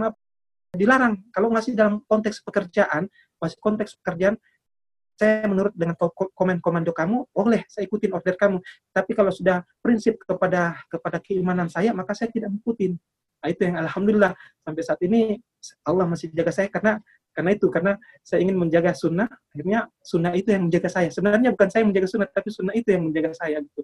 dilarang. 0.72 1.20
Kalau 1.28 1.52
masih 1.52 1.76
dalam 1.76 2.00
konteks 2.08 2.40
pekerjaan 2.40 3.12
masih 3.42 3.58
konteks 3.60 4.00
pekerjaan 4.00 4.40
saya 5.14 5.46
menurut 5.46 5.70
dengan 5.74 5.94
komen 6.34 6.58
komando 6.58 6.90
kamu, 6.90 7.30
boleh 7.30 7.62
saya 7.70 7.86
ikutin 7.86 8.10
order 8.14 8.34
kamu. 8.34 8.58
Tapi 8.90 9.10
kalau 9.14 9.30
sudah 9.30 9.62
prinsip 9.78 10.18
kepada 10.26 10.78
kepada 10.90 11.22
keimanan 11.22 11.70
saya, 11.70 11.94
maka 11.94 12.14
saya 12.18 12.30
tidak 12.34 12.50
mengikutin. 12.50 12.98
Nah, 13.44 13.48
itu 13.52 13.60
yang 13.62 13.76
alhamdulillah 13.76 14.32
sampai 14.64 14.82
saat 14.82 15.00
ini 15.04 15.36
Allah 15.84 16.08
masih 16.08 16.32
jaga 16.32 16.48
saya 16.48 16.72
karena 16.72 16.96
karena 17.34 17.50
itu 17.52 17.66
karena 17.68 17.92
saya 18.22 18.40
ingin 18.40 18.56
menjaga 18.56 18.94
sunnah. 18.94 19.28
Akhirnya 19.52 19.90
sunnah 20.00 20.32
itu 20.32 20.48
yang 20.54 20.70
menjaga 20.70 20.88
saya. 20.88 21.08
Sebenarnya 21.10 21.50
bukan 21.52 21.68
saya 21.68 21.82
menjaga 21.84 22.08
sunnah, 22.08 22.28
tapi 22.30 22.48
sunnah 22.48 22.74
itu 22.74 22.88
yang 22.94 23.04
menjaga 23.10 23.34
saya 23.34 23.60
gitu. 23.60 23.82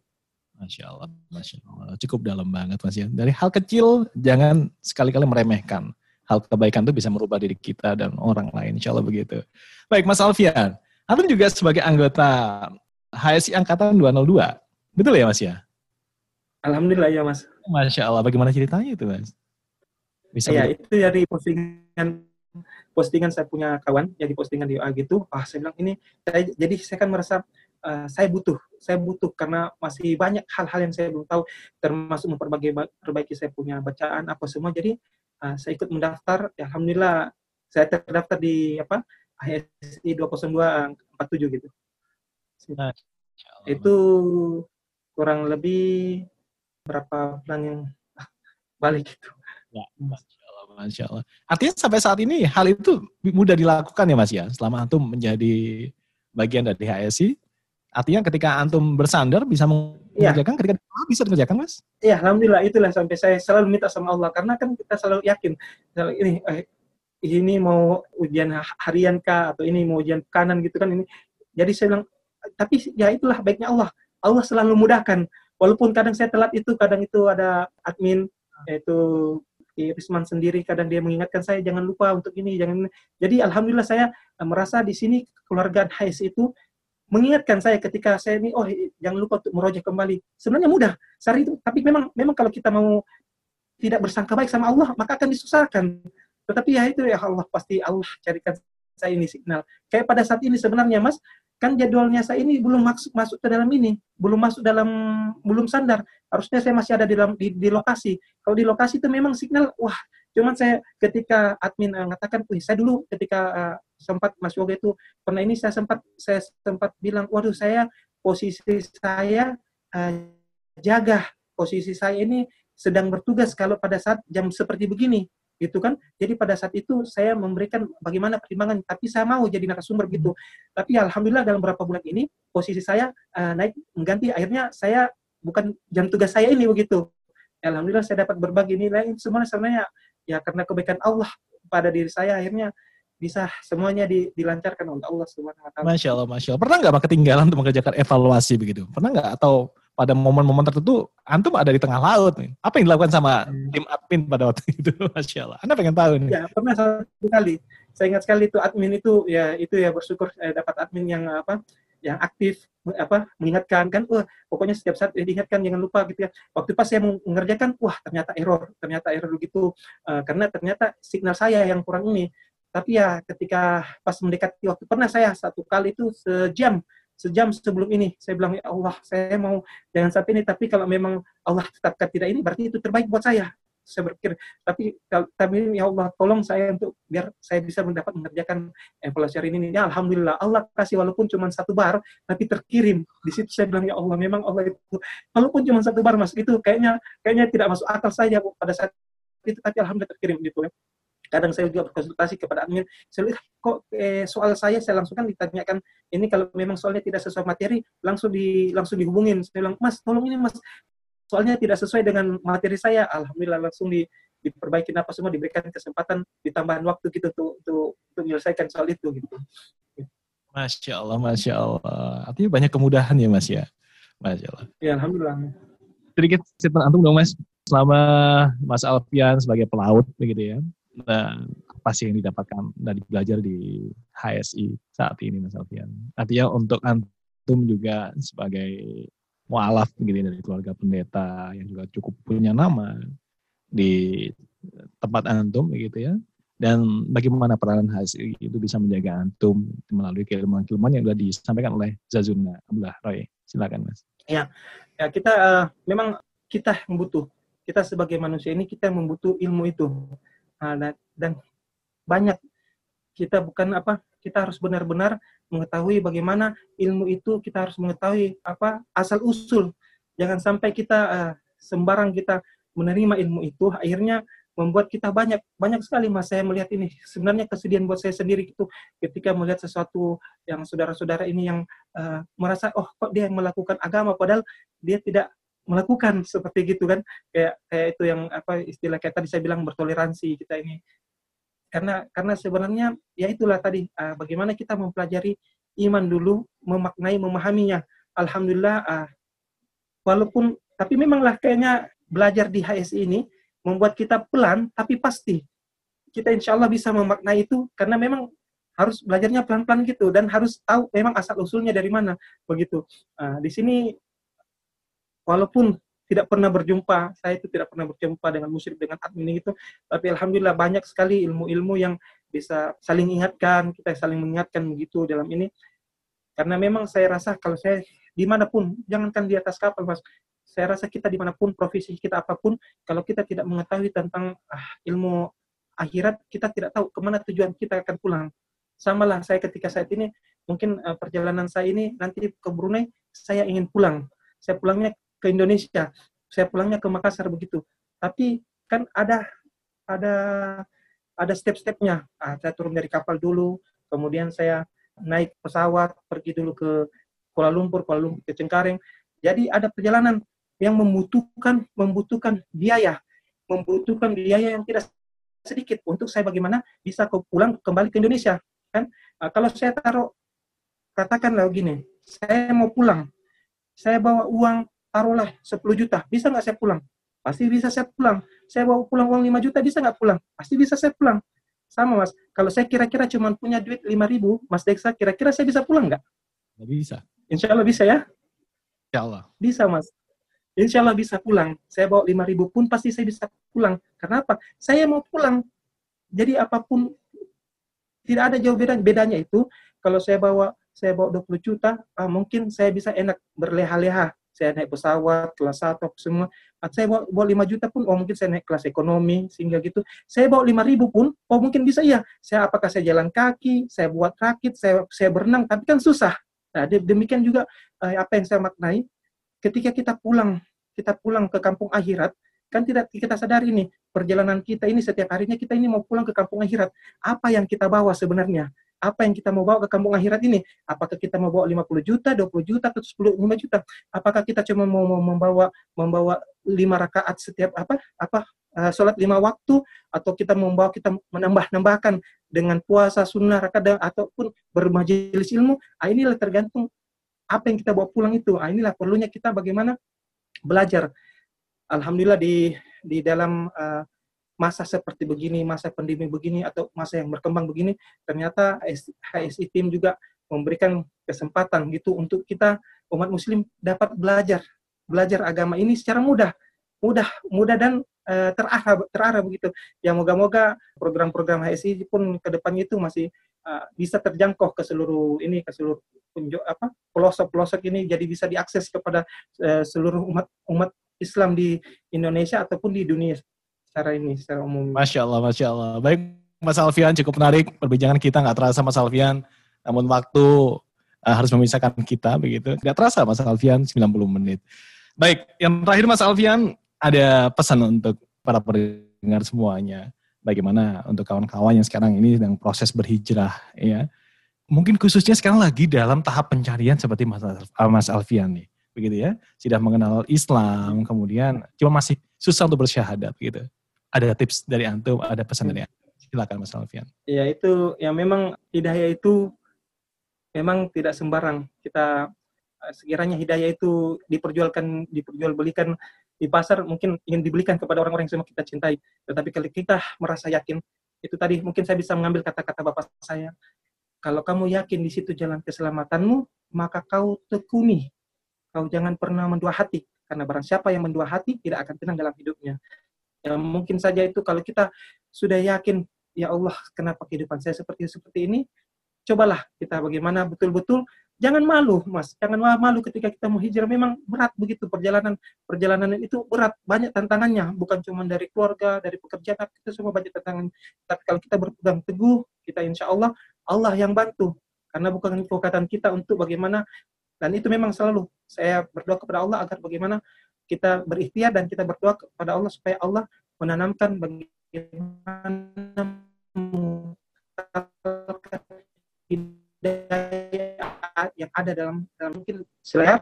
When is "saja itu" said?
543.77-544.25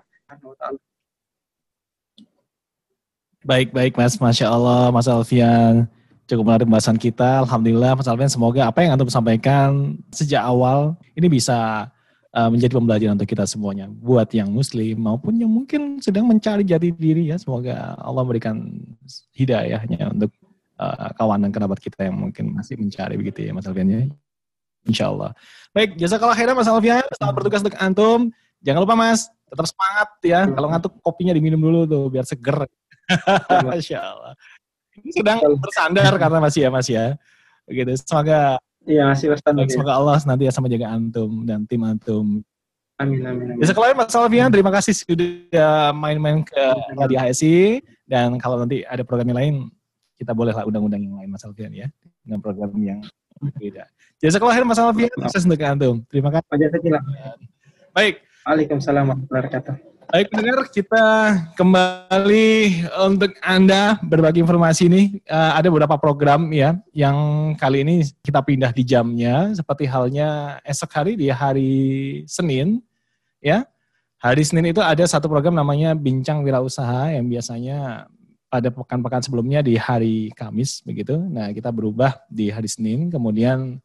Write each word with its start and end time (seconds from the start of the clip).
Baik, 3.49 3.73
baik 3.73 3.97
Mas. 3.97 4.21
Masya 4.21 4.45
Allah, 4.53 4.93
Mas 4.93 5.09
Alfian. 5.09 5.89
Cukup 6.29 6.45
menarik 6.45 6.69
pembahasan 6.69 7.01
kita. 7.01 7.49
Alhamdulillah, 7.49 7.97
Mas 7.97 8.05
Alfian. 8.05 8.29
Semoga 8.29 8.69
apa 8.69 8.85
yang 8.85 8.93
Anda 8.93 9.09
sampaikan 9.09 9.97
sejak 10.13 10.45
awal 10.45 11.01
ini 11.17 11.33
bisa 11.33 11.89
uh, 12.39 12.49
menjadi 12.49 12.79
pembelajaran 12.79 13.15
untuk 13.19 13.31
kita 13.31 13.45
semuanya. 13.51 13.91
Buat 13.91 14.31
yang 14.31 14.55
muslim 14.55 15.03
maupun 15.03 15.35
yang 15.43 15.51
mungkin 15.51 15.99
sedang 15.99 16.31
mencari 16.31 16.63
jati 16.63 16.95
diri 16.95 17.35
ya. 17.35 17.37
Semoga 17.37 17.99
Allah 17.99 18.23
memberikan 18.23 18.63
hidayahnya 19.35 20.15
untuk 20.15 20.31
uh, 20.79 21.11
kawan 21.19 21.43
dan 21.43 21.51
kerabat 21.51 21.83
kita 21.83 22.07
yang 22.07 22.17
mungkin 22.31 22.55
masih 22.55 22.79
mencari 22.79 23.19
begitu 23.19 23.51
ya 23.51 23.51
Mas 23.51 23.67
Alfian 23.67 23.91
ya. 23.91 24.01
Insya 24.87 25.11
Allah. 25.11 25.35
Baik, 25.75 25.99
jasa 25.99 26.17
kalau 26.17 26.33
khairan 26.33 26.55
Mas 26.55 26.71
Alfian. 26.71 27.03
Selamat 27.19 27.35
bertugas 27.35 27.61
untuk 27.67 27.77
Antum. 27.83 28.21
Jangan 28.63 28.81
lupa 28.87 28.95
Mas, 28.95 29.27
tetap 29.51 29.67
semangat 29.67 30.09
ya. 30.23 30.41
Kalau 30.47 30.69
ngantuk 30.71 30.93
kopinya 31.03 31.35
diminum 31.35 31.61
dulu 31.61 31.81
tuh 31.87 32.05
biar 32.09 32.25
seger. 32.25 32.67
Masya 33.67 33.99
Allah. 33.99 34.33
Ini 34.99 35.11
sedang 35.15 35.39
bersandar 35.63 36.13
karena 36.19 36.39
masih 36.43 36.61
ya 36.67 36.71
Mas 36.71 36.89
ya. 36.91 37.15
Begitu. 37.69 37.95
Semoga 38.01 38.59
Iya, 38.89 39.13
masih 39.13 39.37
Baik, 39.37 39.69
semoga 39.69 40.01
Allah 40.01 40.17
nanti 40.25 40.49
ya 40.49 40.53
sama 40.53 40.65
jaga 40.73 40.97
antum 40.97 41.45
dan 41.45 41.69
tim 41.69 41.85
antum. 41.85 42.41
Amin, 42.97 43.21
amin, 43.21 43.55
amin. 43.55 43.63
Kalian 43.63 43.95
Mas 44.01 44.17
Alfian, 44.17 44.49
terima 44.49 44.73
kasih 44.73 44.97
sudah 44.97 45.93
main-main 45.93 46.41
ke 46.41 46.65
Radio 46.97 47.21
HSI. 47.21 47.85
Dan 48.09 48.41
kalau 48.41 48.65
nanti 48.65 48.83
ada 48.89 49.05
program 49.05 49.29
yang 49.29 49.39
lain, 49.39 49.55
kita 50.17 50.33
bolehlah 50.33 50.65
undang-undang 50.65 51.05
yang 51.05 51.21
lain 51.21 51.29
Mas 51.29 51.45
Alfian 51.45 51.71
ya. 51.71 51.87
Dengan 52.25 52.41
program 52.41 52.73
yang 52.81 53.05
beda. 53.61 53.85
Jasa 54.19 54.41
kelahiran 54.41 54.67
Mas 54.67 54.81
Alfian, 54.81 55.13
sukses 55.21 55.45
untuk 55.45 55.61
antum. 55.63 56.01
Terima 56.09 56.33
kasih. 56.33 56.49
Baik. 57.93 58.25
Waalaikumsalam 58.49 59.05
warahmatullahi 59.05 59.45
wabarakatuh. 59.47 59.98
Baik 60.09 60.33
pendengar, 60.33 60.65
kita 60.73 61.05
kembali 61.53 62.81
untuk 63.05 63.29
Anda 63.45 64.01
berbagi 64.01 64.41
informasi 64.41 64.89
ini. 64.89 65.21
Uh, 65.29 65.53
ada 65.53 65.69
beberapa 65.69 66.01
program 66.01 66.49
ya 66.49 66.81
yang 66.97 67.53
kali 67.61 67.85
ini 67.85 68.09
kita 68.25 68.41
pindah 68.41 68.73
di 68.73 68.89
jamnya 68.89 69.53
seperti 69.53 69.85
halnya 69.85 70.57
esok 70.65 70.97
hari 70.97 71.13
di 71.13 71.29
hari 71.29 71.77
Senin 72.25 72.81
ya. 73.45 73.69
Hari 74.17 74.41
Senin 74.49 74.73
itu 74.73 74.81
ada 74.81 75.05
satu 75.05 75.29
program 75.29 75.53
namanya 75.53 75.93
Bincang 75.93 76.41
Wirausaha 76.41 77.13
yang 77.13 77.29
biasanya 77.29 78.09
pada 78.49 78.73
pekan-pekan 78.73 79.21
sebelumnya 79.21 79.61
di 79.61 79.77
hari 79.77 80.33
Kamis 80.33 80.81
begitu. 80.89 81.21
Nah, 81.21 81.53
kita 81.53 81.69
berubah 81.69 82.17
di 82.33 82.49
hari 82.49 82.67
Senin 82.73 83.13
kemudian 83.13 83.77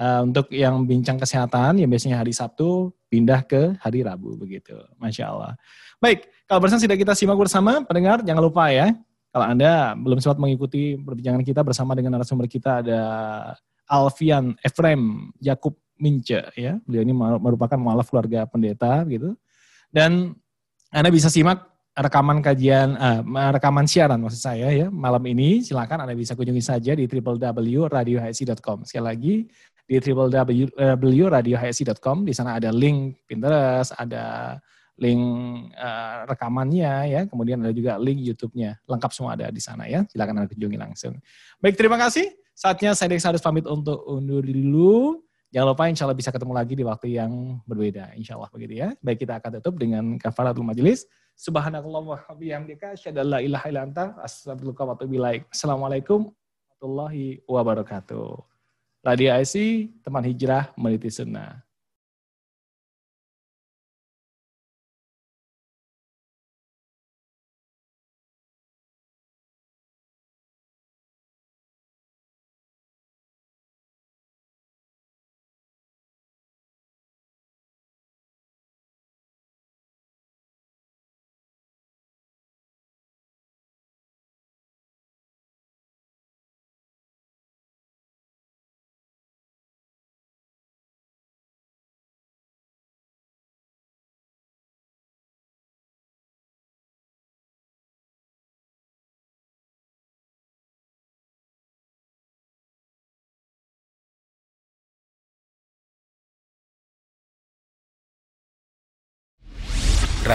Uh, 0.00 0.24
untuk 0.24 0.48
yang 0.48 0.80
bincang 0.88 1.20
kesehatan 1.20 1.76
yang 1.76 1.92
biasanya 1.92 2.24
hari 2.24 2.32
Sabtu 2.32 2.88
pindah 3.12 3.44
ke 3.44 3.76
hari 3.84 4.00
Rabu 4.00 4.32
begitu. 4.40 4.72
Masya 4.96 5.28
Allah. 5.28 5.52
Baik, 6.00 6.24
kalau 6.48 6.64
bersama 6.64 6.80
sudah 6.80 6.96
kita 6.96 7.12
simak 7.12 7.36
bersama, 7.36 7.84
pendengar 7.84 8.24
jangan 8.24 8.40
lupa 8.40 8.72
ya, 8.72 8.96
kalau 9.30 9.46
Anda 9.46 9.94
belum 9.94 10.18
sempat 10.18 10.42
mengikuti 10.42 10.98
perbincangan 10.98 11.44
kita 11.46 11.60
bersama 11.62 11.94
dengan 11.94 12.18
narasumber 12.18 12.50
kita 12.50 12.82
ada 12.82 13.00
Alfian 13.86 14.58
Efrem 14.64 15.30
Yakub 15.38 15.78
Mince 16.00 16.50
ya. 16.58 16.80
Beliau 16.82 17.04
ini 17.06 17.14
merupakan 17.14 17.78
mualaf 17.78 18.10
keluarga 18.10 18.48
pendeta 18.48 19.04
gitu. 19.06 19.38
Dan 19.92 20.34
Anda 20.90 21.14
bisa 21.14 21.30
simak 21.30 21.62
rekaman 21.94 22.42
kajian, 22.42 22.96
uh, 22.96 23.22
rekaman 23.54 23.86
siaran 23.86 24.18
maksud 24.18 24.40
saya 24.40 24.70
ya 24.74 24.90
malam 24.90 25.22
ini. 25.30 25.62
Silakan 25.62 26.02
Anda 26.08 26.18
bisa 26.18 26.34
kunjungi 26.34 26.62
saja 26.62 26.98
di 26.98 27.06
www.radiohsi.com. 27.06 28.82
Sekali 28.82 29.04
lagi 29.04 29.34
di 29.90 29.98
www.radiohsi.com. 29.98 32.22
Di 32.22 32.30
sana 32.30 32.62
ada 32.62 32.70
link 32.70 33.26
Pinterest, 33.26 33.90
ada 33.98 34.54
link 35.02 35.18
uh, 35.74 36.30
rekamannya 36.30 37.10
ya, 37.10 37.26
kemudian 37.26 37.58
ada 37.58 37.74
juga 37.74 37.98
link 37.98 38.22
YouTube-nya. 38.22 38.78
Lengkap 38.86 39.10
semua 39.10 39.34
ada 39.34 39.50
di 39.50 39.58
sana 39.58 39.90
ya. 39.90 40.06
Silakan 40.06 40.38
Anda 40.38 40.46
kunjungi 40.46 40.78
langsung. 40.78 41.18
Baik, 41.58 41.74
terima 41.74 41.98
kasih. 41.98 42.30
Saatnya 42.54 42.94
saya 42.94 43.10
Dex 43.10 43.26
harus 43.26 43.42
pamit 43.42 43.66
untuk 43.66 43.98
undur 44.06 44.46
dulu. 44.46 45.26
Jangan 45.50 45.74
lupa 45.74 45.90
insya 45.90 46.06
Allah 46.06 46.14
bisa 46.14 46.30
ketemu 46.30 46.54
lagi 46.54 46.78
di 46.78 46.86
waktu 46.86 47.18
yang 47.18 47.58
berbeda. 47.66 48.14
Insya 48.14 48.38
Allah 48.38 48.46
begitu 48.54 48.78
ya. 48.78 48.94
Baik 49.02 49.26
kita 49.26 49.42
akan 49.42 49.58
tutup 49.58 49.74
dengan 49.82 50.14
kafaratul 50.22 50.62
majelis. 50.62 51.02
Subhanallah 51.34 52.04
wa 52.04 52.20
bihamdika 52.36 52.92
asyhadu 52.94 53.26
ilaha 53.42 53.66
illa 53.66 53.82
anta 53.82 54.14
Assalamualaikum 54.22 56.30
warahmatullahi 56.30 57.42
wabarakatuh. 57.48 58.49
Radio 59.00 59.32
IC, 59.32 59.88
teman 60.04 60.20
hijrah, 60.28 60.76
meniti 60.76 61.08
sunnah. 61.08 61.69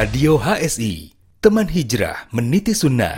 Radio 0.05 0.37
HSI, 0.37 1.17
teman 1.41 1.65
hijrah 1.65 2.29
meniti 2.29 2.77
sunnah. 2.77 3.17